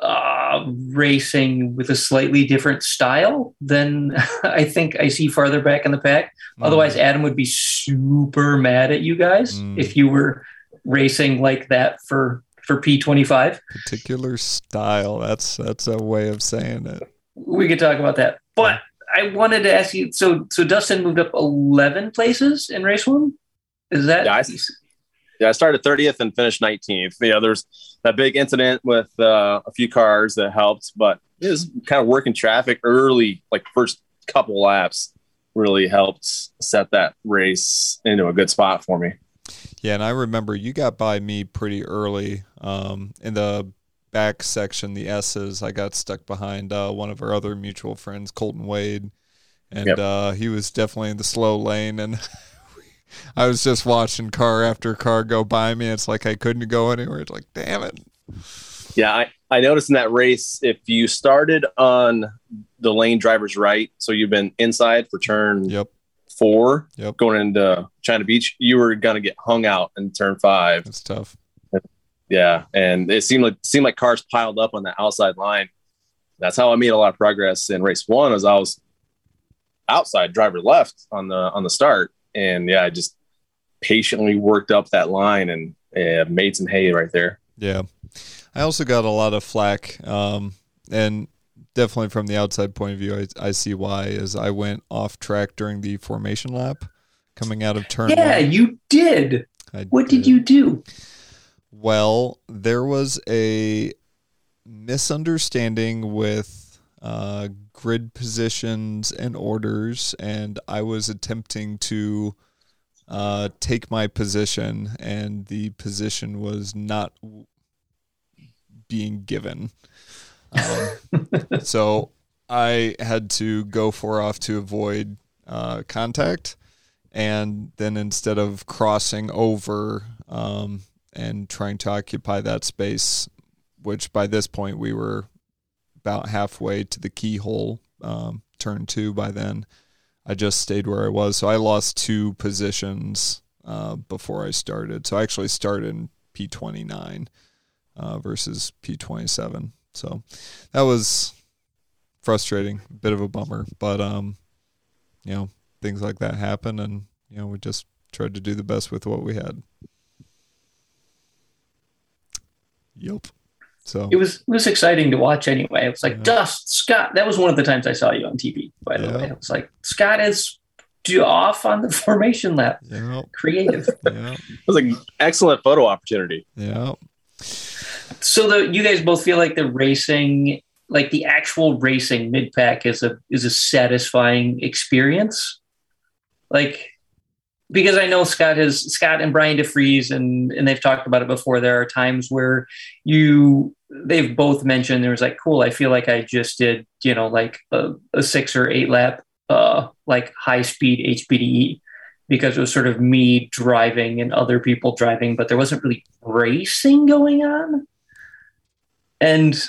uh, 0.00 0.64
racing 0.92 1.76
with 1.76 1.90
a 1.90 1.96
slightly 1.96 2.46
different 2.46 2.82
style 2.82 3.54
than 3.60 4.16
I 4.44 4.64
think 4.64 4.96
I 4.98 5.08
see 5.08 5.28
farther 5.28 5.60
back 5.60 5.84
in 5.84 5.92
the 5.92 5.98
pack. 5.98 6.34
Mm. 6.58 6.66
Otherwise, 6.66 6.96
Adam 6.96 7.22
would 7.22 7.36
be 7.36 7.44
super 7.44 8.56
mad 8.56 8.92
at 8.92 9.00
you 9.00 9.16
guys 9.16 9.60
mm. 9.60 9.78
if 9.78 9.96
you 9.96 10.08
were 10.08 10.44
racing 10.84 11.42
like 11.42 11.68
that 11.68 12.00
for 12.06 12.42
for 12.70 12.80
P25. 12.80 13.58
Particular 13.84 14.36
style. 14.36 15.18
That's 15.18 15.56
that's 15.56 15.88
a 15.88 15.96
way 15.96 16.28
of 16.28 16.40
saying 16.40 16.86
it. 16.86 17.02
We 17.34 17.66
could 17.66 17.80
talk 17.80 17.98
about 17.98 18.14
that. 18.16 18.38
But 18.54 18.80
I 19.12 19.28
wanted 19.28 19.64
to 19.64 19.74
ask 19.74 19.92
you 19.92 20.12
so 20.12 20.46
so 20.52 20.62
Dustin 20.62 21.02
moved 21.02 21.18
up 21.18 21.32
11 21.34 22.12
places 22.12 22.70
in 22.70 22.84
race 22.84 23.08
1? 23.08 23.32
Is 23.90 24.06
that 24.06 24.26
Yeah, 24.26 24.36
I, 24.36 24.44
yeah, 25.40 25.48
I 25.48 25.52
started 25.52 25.82
30th 25.82 26.20
and 26.20 26.32
finished 26.32 26.62
19th. 26.62 27.16
Yeah, 27.20 27.40
there's 27.40 27.66
that 28.04 28.14
big 28.14 28.36
incident 28.36 28.82
with 28.84 29.08
uh, 29.18 29.62
a 29.66 29.72
few 29.72 29.88
cars 29.88 30.36
that 30.36 30.52
helped, 30.52 30.92
but 30.94 31.18
it 31.40 31.48
was 31.48 31.68
kind 31.86 32.00
of 32.00 32.06
working 32.06 32.34
traffic 32.34 32.78
early, 32.84 33.42
like 33.50 33.64
first 33.74 34.00
couple 34.28 34.62
laps 34.62 35.12
really 35.56 35.88
helped 35.88 36.24
set 36.62 36.92
that 36.92 37.16
race 37.24 38.00
into 38.04 38.28
a 38.28 38.32
good 38.32 38.48
spot 38.48 38.84
for 38.84 38.96
me. 38.96 39.14
Yeah, 39.82 39.94
and 39.94 40.02
I 40.02 40.10
remember 40.10 40.54
you 40.54 40.72
got 40.72 40.98
by 40.98 41.20
me 41.20 41.44
pretty 41.44 41.84
early 41.84 42.44
um, 42.60 43.12
in 43.20 43.34
the 43.34 43.72
back 44.10 44.42
section, 44.42 44.94
the 44.94 45.08
S's. 45.08 45.62
I 45.62 45.72
got 45.72 45.94
stuck 45.94 46.26
behind 46.26 46.72
uh, 46.72 46.90
one 46.90 47.10
of 47.10 47.22
our 47.22 47.34
other 47.34 47.54
mutual 47.56 47.94
friends, 47.94 48.30
Colton 48.30 48.66
Wade, 48.66 49.10
and 49.70 49.86
yep. 49.86 49.98
uh, 49.98 50.32
he 50.32 50.48
was 50.48 50.70
definitely 50.70 51.10
in 51.10 51.16
the 51.16 51.24
slow 51.24 51.56
lane. 51.56 51.98
And 51.98 52.18
I 53.36 53.46
was 53.46 53.64
just 53.64 53.86
watching 53.86 54.30
car 54.30 54.62
after 54.64 54.94
car 54.94 55.24
go 55.24 55.44
by 55.44 55.74
me. 55.74 55.88
It's 55.88 56.08
like 56.08 56.26
I 56.26 56.34
couldn't 56.34 56.68
go 56.68 56.90
anywhere. 56.90 57.20
It's 57.20 57.30
like, 57.30 57.46
damn 57.54 57.82
it. 57.82 58.00
Yeah, 58.96 59.14
I, 59.14 59.30
I 59.50 59.60
noticed 59.60 59.88
in 59.88 59.94
that 59.94 60.12
race, 60.12 60.58
if 60.62 60.78
you 60.86 61.06
started 61.06 61.64
on 61.78 62.26
the 62.80 62.92
lane 62.92 63.18
driver's 63.18 63.56
right, 63.56 63.90
so 63.98 64.12
you've 64.12 64.30
been 64.30 64.52
inside 64.58 65.08
for 65.08 65.18
turn 65.18 65.68
yep 65.70 65.88
four 66.40 66.88
yep. 66.96 67.18
going 67.18 67.38
into 67.38 67.86
China 68.00 68.24
Beach, 68.24 68.56
you 68.58 68.78
were 68.78 68.94
going 68.94 69.14
to 69.14 69.20
get 69.20 69.36
hung 69.38 69.66
out 69.66 69.92
in 69.98 70.10
turn 70.10 70.38
five. 70.38 70.86
It's 70.86 71.02
tough. 71.02 71.36
Yeah, 72.30 72.64
and 72.72 73.10
it 73.10 73.24
seemed 73.24 73.44
like 73.44 73.56
seemed 73.62 73.84
like 73.84 73.96
cars 73.96 74.24
piled 74.32 74.58
up 74.58 74.70
on 74.72 74.82
the 74.82 75.00
outside 75.00 75.36
line. 75.36 75.68
That's 76.38 76.56
how 76.56 76.72
I 76.72 76.76
made 76.76 76.88
a 76.88 76.96
lot 76.96 77.10
of 77.10 77.18
progress 77.18 77.68
in 77.70 77.82
race 77.82 78.04
one. 78.06 78.32
As 78.32 78.44
I 78.44 78.54
was 78.54 78.80
outside 79.88 80.32
driver 80.32 80.60
left 80.60 81.06
on 81.12 81.28
the 81.28 81.34
on 81.34 81.64
the 81.64 81.70
start, 81.70 82.12
and 82.34 82.68
yeah, 82.68 82.84
I 82.84 82.90
just 82.90 83.16
patiently 83.80 84.36
worked 84.36 84.70
up 84.70 84.88
that 84.90 85.10
line 85.10 85.50
and 85.50 85.74
yeah, 85.94 86.24
made 86.24 86.56
some 86.56 86.68
hay 86.68 86.92
right 86.92 87.10
there. 87.12 87.40
Yeah, 87.58 87.82
I 88.54 88.62
also 88.62 88.84
got 88.84 89.04
a 89.04 89.10
lot 89.10 89.34
of 89.34 89.42
flack, 89.44 89.98
um, 90.06 90.54
and 90.90 91.26
definitely 91.74 92.10
from 92.10 92.26
the 92.26 92.36
outside 92.36 92.74
point 92.74 92.94
of 92.94 92.98
view, 92.98 93.14
I, 93.14 93.48
I 93.48 93.50
see 93.52 93.74
why. 93.74 94.06
As 94.06 94.36
I 94.36 94.50
went 94.50 94.82
off 94.90 95.18
track 95.18 95.56
during 95.56 95.80
the 95.80 95.96
formation 95.98 96.52
lap, 96.52 96.84
coming 97.36 97.62
out 97.62 97.76
of 97.76 97.88
turn. 97.88 98.10
Yeah, 98.10 98.40
one. 98.40 98.52
you 98.52 98.78
did. 98.88 99.46
I 99.72 99.86
what 99.90 100.08
did. 100.08 100.22
did 100.22 100.26
you 100.26 100.40
do? 100.40 100.84
Well, 101.70 102.38
there 102.48 102.84
was 102.84 103.20
a 103.28 103.92
misunderstanding 104.66 106.12
with 106.12 106.78
uh, 107.00 107.48
grid 107.72 108.12
positions 108.14 109.12
and 109.12 109.36
orders, 109.36 110.14
and 110.18 110.58
I 110.68 110.82
was 110.82 111.08
attempting 111.08 111.78
to 111.78 112.34
uh, 113.08 113.48
take 113.58 113.90
my 113.90 114.06
position, 114.06 114.90
and 114.98 115.46
the 115.46 115.70
position 115.70 116.40
was 116.40 116.74
not 116.74 117.12
being 118.88 119.24
given. 119.24 119.70
Um, 120.52 121.60
so 121.60 122.10
I 122.48 122.94
had 122.98 123.30
to 123.30 123.64
go 123.66 123.90
four 123.90 124.20
off 124.20 124.38
to 124.40 124.58
avoid 124.58 125.16
uh, 125.46 125.82
contact, 125.88 126.56
and 127.12 127.72
then 127.76 127.96
instead 127.96 128.38
of 128.38 128.66
crossing 128.66 129.30
over 129.30 130.04
um, 130.28 130.82
and 131.12 131.48
trying 131.48 131.78
to 131.78 131.90
occupy 131.90 132.40
that 132.40 132.64
space, 132.64 133.28
which 133.82 134.12
by 134.12 134.26
this 134.26 134.46
point 134.46 134.78
we 134.78 134.92
were 134.92 135.28
about 135.96 136.28
halfway 136.28 136.84
to 136.84 137.00
the 137.00 137.10
keyhole, 137.10 137.80
um, 138.02 138.42
turn 138.58 138.86
two 138.86 139.12
by 139.12 139.30
then. 139.30 139.66
I 140.26 140.34
just 140.34 140.60
stayed 140.60 140.86
where 140.86 141.04
I 141.04 141.08
was. 141.08 141.36
So 141.36 141.48
I 141.48 141.56
lost 141.56 141.96
two 141.96 142.34
positions 142.34 143.42
uh, 143.64 143.96
before 143.96 144.46
I 144.46 144.50
started. 144.50 145.06
So 145.06 145.16
I 145.16 145.22
actually 145.22 145.48
started 145.48 145.88
in 145.88 146.08
P29 146.34 147.28
uh, 147.96 148.18
versus 148.18 148.72
P27. 148.82 149.72
So 149.94 150.22
that 150.72 150.82
was 150.82 151.32
frustrating, 152.22 152.80
a 152.90 152.92
bit 152.92 153.12
of 153.12 153.20
a 153.20 153.28
bummer. 153.28 153.66
But, 153.78 154.00
um, 154.00 154.36
you 155.24 155.34
know, 155.34 155.48
things 155.82 156.00
like 156.02 156.18
that 156.20 156.34
happen. 156.34 156.78
And, 156.78 157.04
you 157.28 157.38
know, 157.38 157.46
we 157.46 157.58
just 157.58 157.86
tried 158.12 158.34
to 158.34 158.40
do 158.40 158.54
the 158.54 158.62
best 158.64 158.90
with 158.92 159.06
what 159.06 159.22
we 159.22 159.34
had. 159.34 159.62
Yep. 162.96 163.26
So 163.84 164.08
it 164.12 164.16
was 164.16 164.36
it 164.36 164.44
was 164.48 164.66
exciting 164.66 165.10
to 165.10 165.16
watch 165.16 165.48
anyway. 165.48 165.86
It 165.86 165.90
was 165.90 166.02
like 166.02 166.16
Yeah. 166.18 166.22
Dust 166.22 166.72
Scott. 166.72 167.12
That 167.14 167.26
was 167.26 167.38
one 167.38 167.50
of 167.50 167.56
the 167.56 167.62
times 167.62 167.86
I 167.86 167.92
saw 167.92 168.12
you 168.12 168.26
on 168.26 168.36
TV. 168.36 168.72
By 168.82 168.98
the 168.98 169.06
Yeah. 169.06 169.16
way, 169.16 169.24
it 169.28 169.36
was 169.36 169.50
like 169.50 169.70
Scott 169.82 170.20
is 170.20 170.58
do 171.02 171.24
off 171.24 171.64
on 171.64 171.80
the 171.80 171.90
formation 172.04 172.56
lap. 172.56 172.80
yeah, 172.82 173.22
Creative. 173.32 173.88
yeah, 174.04 174.34
It 174.34 174.66
was 174.66 174.76
an 174.76 174.96
excellent 175.18 175.62
photo 175.62 175.86
opportunity. 175.86 176.46
yeah. 176.56 176.92
So 178.20 178.48
the 178.48 178.72
you 178.72 178.82
guys 178.82 179.02
both 179.02 179.22
feel 179.22 179.36
like 179.36 179.54
the 179.54 179.70
racing, 179.70 180.60
like 180.88 181.10
the 181.10 181.24
actual 181.24 181.78
racing 181.78 182.30
mid 182.30 182.52
pack, 182.52 182.86
is 182.86 183.02
a 183.02 183.18
is 183.30 183.44
a 183.44 183.50
satisfying 183.50 184.60
experience. 184.62 185.60
Like 186.50 186.90
because 187.70 187.96
I 187.96 188.06
know 188.06 188.24
Scott 188.24 188.56
has 188.56 188.92
Scott 188.92 189.20
and 189.20 189.32
Brian 189.32 189.56
DeFries 189.56 190.10
and 190.10 190.52
and 190.52 190.66
they've 190.66 190.80
talked 190.80 191.06
about 191.06 191.22
it 191.22 191.28
before. 191.28 191.60
There 191.60 191.80
are 191.80 191.86
times 191.86 192.28
where 192.30 192.66
you 193.04 193.74
they've 193.90 194.36
both 194.36 194.64
mentioned 194.64 195.02
there 195.02 195.10
was 195.10 195.20
like, 195.20 195.38
cool, 195.42 195.62
I 195.62 195.70
feel 195.70 195.90
like 195.90 196.08
I 196.08 196.22
just 196.22 196.58
did, 196.58 196.86
you 197.02 197.14
know, 197.14 197.28
like 197.28 197.58
a, 197.72 197.92
a 198.12 198.22
six 198.22 198.56
or 198.56 198.68
eight 198.68 198.88
lap 198.90 199.22
uh 199.48 199.88
like 200.06 200.32
high 200.38 200.62
speed 200.62 201.18
HPDE 201.18 201.80
because 202.28 202.56
it 202.56 202.60
was 202.60 202.72
sort 202.72 202.86
of 202.86 203.00
me 203.00 203.48
driving 203.50 204.20
and 204.20 204.32
other 204.32 204.60
people 204.60 204.94
driving, 204.94 205.34
but 205.34 205.48
there 205.48 205.56
wasn't 205.56 205.82
really 205.82 206.04
racing 206.22 207.06
going 207.06 207.42
on. 207.42 207.86
And 209.20 209.62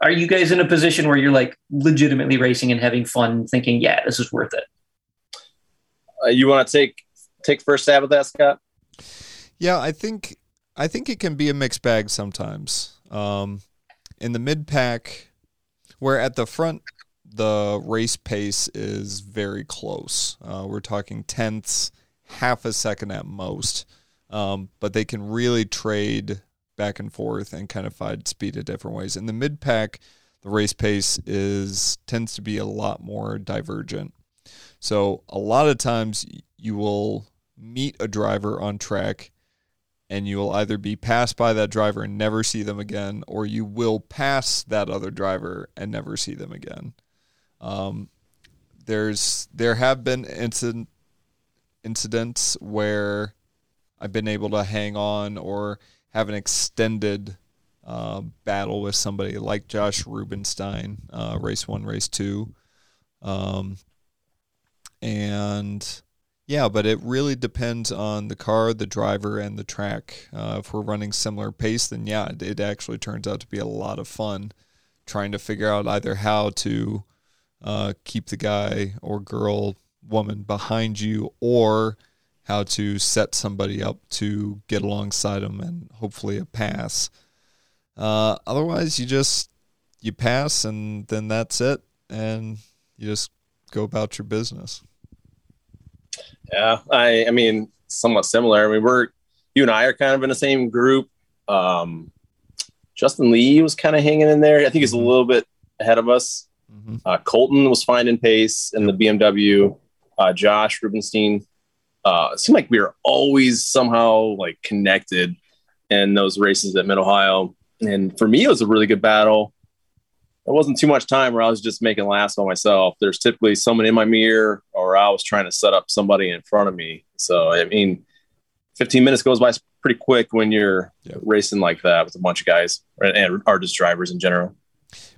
are 0.00 0.10
you 0.10 0.26
guys 0.26 0.52
in 0.52 0.60
a 0.60 0.66
position 0.66 1.08
where 1.08 1.16
you're 1.16 1.32
like 1.32 1.56
legitimately 1.70 2.36
racing 2.36 2.70
and 2.72 2.80
having 2.80 3.04
fun, 3.04 3.46
thinking, 3.46 3.80
yeah, 3.80 4.04
this 4.04 4.20
is 4.20 4.32
worth 4.32 4.52
it? 4.54 4.64
Uh, 6.24 6.28
you 6.28 6.48
want 6.48 6.66
to 6.66 6.72
take 6.72 7.02
take 7.44 7.62
first 7.62 7.84
stab 7.84 8.02
at 8.02 8.10
that, 8.10 8.26
Scott? 8.26 8.60
Yeah, 9.58 9.78
I 9.78 9.92
think 9.92 10.36
I 10.76 10.86
think 10.88 11.08
it 11.08 11.18
can 11.18 11.34
be 11.34 11.48
a 11.48 11.54
mixed 11.54 11.82
bag 11.82 12.10
sometimes. 12.10 12.94
Um, 13.10 13.62
in 14.20 14.32
the 14.32 14.38
mid 14.38 14.66
pack, 14.66 15.28
where 15.98 16.20
at 16.20 16.36
the 16.36 16.46
front 16.46 16.82
the 17.24 17.80
race 17.84 18.16
pace 18.16 18.68
is 18.68 19.20
very 19.20 19.64
close. 19.64 20.36
Uh, 20.40 20.66
we're 20.68 20.80
talking 20.80 21.24
tenths, 21.24 21.90
half 22.24 22.64
a 22.64 22.72
second 22.72 23.10
at 23.10 23.26
most, 23.26 23.86
um, 24.30 24.68
but 24.80 24.92
they 24.92 25.04
can 25.04 25.28
really 25.28 25.64
trade 25.64 26.42
back 26.78 26.98
and 26.98 27.12
forth 27.12 27.52
and 27.52 27.68
kind 27.68 27.86
of 27.86 27.94
find 27.94 28.26
speed 28.26 28.56
in 28.56 28.64
different 28.64 28.96
ways. 28.96 29.16
In 29.16 29.26
the 29.26 29.34
mid 29.34 29.60
pack, 29.60 30.00
the 30.40 30.48
race 30.48 30.72
pace 30.72 31.18
is 31.26 31.98
tends 32.06 32.34
to 32.36 32.42
be 32.42 32.56
a 32.56 32.64
lot 32.64 33.02
more 33.02 33.38
divergent. 33.38 34.14
So 34.80 35.24
a 35.28 35.38
lot 35.38 35.68
of 35.68 35.76
times 35.76 36.24
you 36.56 36.76
will 36.76 37.26
meet 37.58 37.96
a 38.00 38.08
driver 38.08 38.58
on 38.60 38.78
track 38.78 39.32
and 40.08 40.26
you 40.26 40.38
will 40.38 40.52
either 40.52 40.78
be 40.78 40.96
passed 40.96 41.36
by 41.36 41.52
that 41.52 41.70
driver 41.70 42.02
and 42.02 42.16
never 42.16 42.42
see 42.42 42.62
them 42.62 42.78
again, 42.78 43.22
or 43.26 43.44
you 43.44 43.64
will 43.64 44.00
pass 44.00 44.62
that 44.62 44.88
other 44.88 45.10
driver 45.10 45.68
and 45.76 45.90
never 45.90 46.16
see 46.16 46.34
them 46.34 46.52
again. 46.52 46.94
Um, 47.60 48.08
there's 48.86 49.48
there 49.52 49.74
have 49.74 50.02
been 50.02 50.24
incident 50.24 50.88
incidents 51.84 52.56
where 52.60 53.34
I've 54.00 54.12
been 54.12 54.28
able 54.28 54.50
to 54.50 54.64
hang 54.64 54.96
on 54.96 55.36
or 55.36 55.78
have 56.18 56.28
an 56.28 56.34
extended 56.34 57.36
uh, 57.86 58.20
battle 58.44 58.82
with 58.82 58.96
somebody 58.96 59.38
like 59.38 59.68
Josh 59.68 60.04
Rubenstein, 60.04 60.98
uh, 61.12 61.38
race 61.40 61.68
one, 61.68 61.84
race 61.84 62.08
two, 62.08 62.54
um, 63.22 63.76
and 65.00 66.02
yeah, 66.48 66.68
but 66.68 66.86
it 66.86 66.98
really 67.02 67.36
depends 67.36 67.92
on 67.92 68.26
the 68.26 68.34
car, 68.34 68.74
the 68.74 68.86
driver, 68.86 69.38
and 69.38 69.56
the 69.56 69.64
track. 69.64 70.28
Uh, 70.32 70.56
if 70.58 70.72
we're 70.72 70.80
running 70.80 71.12
similar 71.12 71.52
pace, 71.52 71.86
then 71.86 72.04
yeah, 72.04 72.26
it, 72.30 72.42
it 72.42 72.58
actually 72.58 72.98
turns 72.98 73.28
out 73.28 73.38
to 73.40 73.46
be 73.46 73.58
a 73.58 73.64
lot 73.64 74.00
of 74.00 74.08
fun 74.08 74.50
trying 75.06 75.30
to 75.30 75.38
figure 75.38 75.70
out 75.70 75.86
either 75.86 76.16
how 76.16 76.50
to 76.50 77.04
uh, 77.62 77.92
keep 78.04 78.26
the 78.26 78.36
guy 78.36 78.94
or 79.02 79.20
girl, 79.20 79.76
woman 80.06 80.42
behind 80.42 81.00
you, 81.00 81.32
or 81.40 81.96
how 82.48 82.62
to 82.64 82.98
set 82.98 83.34
somebody 83.34 83.82
up 83.82 83.98
to 84.08 84.60
get 84.68 84.80
alongside 84.82 85.40
them 85.40 85.60
and 85.60 85.90
hopefully 85.96 86.38
a 86.38 86.46
pass. 86.46 87.10
Uh, 87.96 88.36
otherwise, 88.46 88.98
you 88.98 89.04
just 89.06 89.50
you 90.00 90.12
pass 90.12 90.64
and 90.64 91.06
then 91.08 91.28
that's 91.28 91.60
it, 91.60 91.80
and 92.08 92.58
you 92.96 93.06
just 93.06 93.30
go 93.70 93.82
about 93.84 94.16
your 94.18 94.24
business. 94.24 94.82
Yeah, 96.52 96.78
I 96.90 97.26
I 97.26 97.30
mean 97.30 97.68
somewhat 97.88 98.24
similar. 98.24 98.66
I 98.68 98.72
mean 98.72 98.82
we're 98.82 99.08
you 99.54 99.62
and 99.62 99.70
I 99.70 99.84
are 99.84 99.92
kind 99.92 100.14
of 100.14 100.22
in 100.22 100.28
the 100.28 100.34
same 100.34 100.70
group. 100.70 101.08
Um, 101.48 102.10
Justin 102.94 103.30
Lee 103.30 103.60
was 103.62 103.74
kind 103.74 103.94
of 103.96 104.02
hanging 104.02 104.28
in 104.28 104.40
there. 104.40 104.60
I 104.60 104.70
think 104.70 104.80
he's 104.82 104.92
a 104.92 104.96
Mhm. 104.96 105.06
little 105.06 105.24
bit 105.24 105.46
ahead 105.80 105.98
of 105.98 106.08
us. 106.08 106.46
hmm 106.70 106.96
Uh, 107.04 107.18
Colton 107.18 107.68
was 107.68 107.84
finding 107.84 108.18
pace 108.18 108.72
in 108.74 108.86
the 108.86 108.92
BMW. 108.92 109.76
Uh, 110.16 110.32
Josh 110.32 110.82
Rubenstein. 110.82 111.46
Uh, 112.08 112.30
it 112.32 112.40
seemed 112.40 112.54
like 112.54 112.70
we 112.70 112.80
were 112.80 112.94
always 113.04 113.66
somehow 113.66 114.34
like 114.38 114.58
connected 114.62 115.36
in 115.90 116.14
those 116.14 116.38
races 116.38 116.74
at 116.74 116.86
Mid 116.86 116.96
Ohio. 116.96 117.54
And 117.82 118.16
for 118.18 118.26
me, 118.26 118.44
it 118.44 118.48
was 118.48 118.62
a 118.62 118.66
really 118.66 118.86
good 118.86 119.02
battle. 119.02 119.52
There 120.46 120.54
wasn't 120.54 120.78
too 120.78 120.86
much 120.86 121.06
time 121.06 121.34
where 121.34 121.42
I 121.42 121.50
was 121.50 121.60
just 121.60 121.82
making 121.82 122.06
laps 122.06 122.36
by 122.36 122.44
myself. 122.44 122.94
There's 122.98 123.18
typically 123.18 123.54
someone 123.54 123.84
in 123.84 123.94
my 123.94 124.06
mirror, 124.06 124.62
or 124.72 124.96
I 124.96 125.10
was 125.10 125.22
trying 125.22 125.44
to 125.44 125.52
set 125.52 125.74
up 125.74 125.90
somebody 125.90 126.30
in 126.30 126.40
front 126.40 126.70
of 126.70 126.74
me. 126.74 127.04
So 127.18 127.52
I 127.52 127.64
mean, 127.64 128.06
15 128.76 129.04
minutes 129.04 129.22
goes 129.22 129.38
by 129.38 129.52
pretty 129.82 129.98
quick 130.00 130.32
when 130.32 130.50
you're 130.50 130.92
Yep. 131.04 131.18
racing 131.22 131.60
like 131.60 131.82
that 131.82 132.06
with 132.06 132.14
a 132.14 132.20
bunch 132.20 132.40
of 132.40 132.46
guys 132.46 132.80
and, 133.00 133.42
are 133.46 133.58
just 133.58 133.76
drivers 133.76 134.10
in 134.10 134.18
general. 134.18 134.56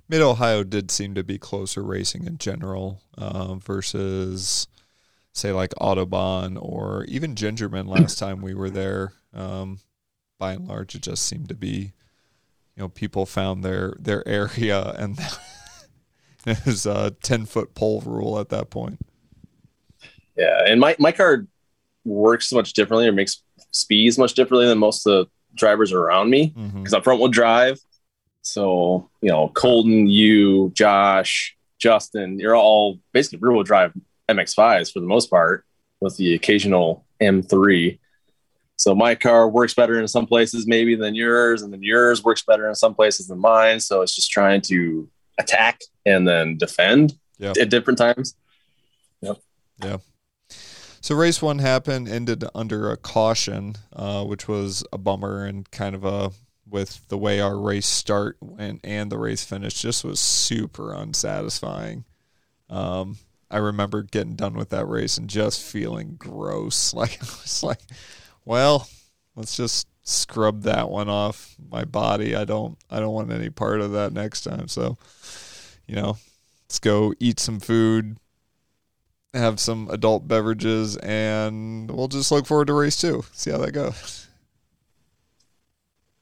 Mid 0.09 0.21
Ohio 0.21 0.63
did 0.65 0.91
seem 0.91 1.15
to 1.15 1.23
be 1.23 1.37
closer 1.37 1.83
racing 1.83 2.25
in 2.27 2.37
general 2.37 3.01
uh, 3.17 3.55
versus, 3.55 4.67
say, 5.33 5.51
like 5.51 5.71
Autobahn 5.81 6.57
or 6.61 7.05
even 7.05 7.35
Gingerman 7.35 7.87
last 7.87 8.17
time 8.19 8.41
we 8.41 8.53
were 8.53 8.69
there. 8.69 9.13
Um, 9.33 9.79
by 10.39 10.53
and 10.53 10.67
large, 10.67 10.95
it 10.95 11.01
just 11.01 11.25
seemed 11.25 11.49
to 11.49 11.55
be, 11.55 11.93
you 12.75 12.83
know, 12.83 12.89
people 12.89 13.25
found 13.25 13.63
their 13.63 13.95
their 13.99 14.27
area 14.27 14.91
and 14.97 15.17
it 16.45 16.65
was 16.65 16.85
a 16.85 17.11
ten 17.21 17.45
foot 17.45 17.75
pole 17.75 18.01
rule 18.01 18.39
at 18.39 18.49
that 18.49 18.69
point. 18.69 18.99
Yeah, 20.35 20.63
and 20.65 20.79
my 20.79 20.95
my 20.99 21.11
car 21.11 21.45
works 22.03 22.51
much 22.51 22.73
differently 22.73 23.07
or 23.07 23.11
makes 23.11 23.43
speeds 23.71 24.17
much 24.17 24.33
differently 24.33 24.67
than 24.67 24.79
most 24.79 25.05
of 25.05 25.11
the 25.11 25.31
drivers 25.55 25.91
around 25.91 26.29
me 26.29 26.47
because 26.47 26.93
I'm 26.93 27.03
front 27.03 27.19
wheel 27.19 27.29
drive. 27.29 27.79
So 28.41 29.09
you 29.21 29.29
know, 29.29 29.49
Colton, 29.49 30.07
you, 30.07 30.71
Josh, 30.73 31.55
Justin, 31.77 32.39
you're 32.39 32.55
all 32.55 32.99
basically 33.13 33.39
rear 33.39 33.51
wheel 33.51 33.63
drive 33.63 33.93
MX5s 34.33 34.91
for 34.91 34.99
the 34.99 35.05
most 35.05 35.29
part, 35.29 35.65
with 35.99 36.17
the 36.17 36.33
occasional 36.33 37.05
M3. 37.21 37.99
So 38.77 38.95
my 38.95 39.13
car 39.13 39.47
works 39.47 39.73
better 39.75 39.99
in 39.99 40.07
some 40.07 40.25
places 40.25 40.65
maybe 40.65 40.95
than 40.95 41.13
yours, 41.13 41.61
and 41.61 41.71
then 41.71 41.83
yours 41.83 42.23
works 42.23 42.41
better 42.41 42.67
in 42.67 42.75
some 42.75 42.95
places 42.95 43.27
than 43.27 43.37
mine. 43.39 43.79
So 43.79 44.01
it's 44.01 44.15
just 44.15 44.31
trying 44.31 44.61
to 44.61 45.07
attack 45.37 45.81
and 46.05 46.27
then 46.27 46.57
defend 46.57 47.13
Yeah. 47.37 47.53
at 47.59 47.69
different 47.69 47.99
times. 47.99 48.35
Yep. 49.21 49.37
Yeah. 49.83 49.97
So 51.01 51.15
race 51.15 51.41
one 51.41 51.59
happened, 51.59 52.07
ended 52.07 52.43
under 52.53 52.91
a 52.91 52.97
caution, 52.97 53.75
uh, 53.93 54.23
which 54.23 54.47
was 54.47 54.83
a 54.93 54.97
bummer 54.97 55.45
and 55.45 55.69
kind 55.71 55.95
of 55.95 56.03
a 56.03 56.31
with 56.67 57.05
the 57.09 57.17
way 57.17 57.41
our 57.41 57.59
race 57.59 57.85
start 57.87 58.37
went 58.39 58.79
and 58.83 59.11
the 59.11 59.17
race 59.17 59.43
finish 59.43 59.73
just 59.81 60.03
was 60.05 60.19
super 60.21 60.93
unsatisfying. 60.93 62.05
Um, 62.69 63.17
I 63.51 63.57
remember 63.57 64.03
getting 64.03 64.35
done 64.35 64.53
with 64.55 64.69
that 64.69 64.85
race 64.87 65.17
and 65.17 65.29
just 65.29 65.61
feeling 65.61 66.15
gross. 66.17 66.93
Like 66.95 67.15
it's 67.21 67.63
like, 67.63 67.79
well, 68.45 68.87
let's 69.35 69.55
just 69.57 69.87
scrub 70.03 70.63
that 70.63 70.89
one 70.89 71.09
off 71.09 71.55
my 71.69 71.85
body. 71.85 72.35
I 72.35 72.45
don't 72.45 72.77
I 72.89 72.99
don't 72.99 73.13
want 73.13 73.31
any 73.31 73.49
part 73.49 73.81
of 73.81 73.91
that 73.93 74.13
next 74.13 74.41
time. 74.41 74.67
So, 74.67 74.97
you 75.87 75.95
know, 75.95 76.17
let's 76.65 76.79
go 76.79 77.13
eat 77.19 77.39
some 77.39 77.59
food, 77.59 78.17
have 79.33 79.59
some 79.59 79.89
adult 79.91 80.27
beverages, 80.27 80.97
and 80.97 81.89
we'll 81.91 82.07
just 82.07 82.31
look 82.31 82.45
forward 82.45 82.67
to 82.67 82.73
race 82.73 82.99
two. 82.99 83.23
See 83.33 83.51
how 83.51 83.57
that 83.59 83.71
goes. 83.71 84.27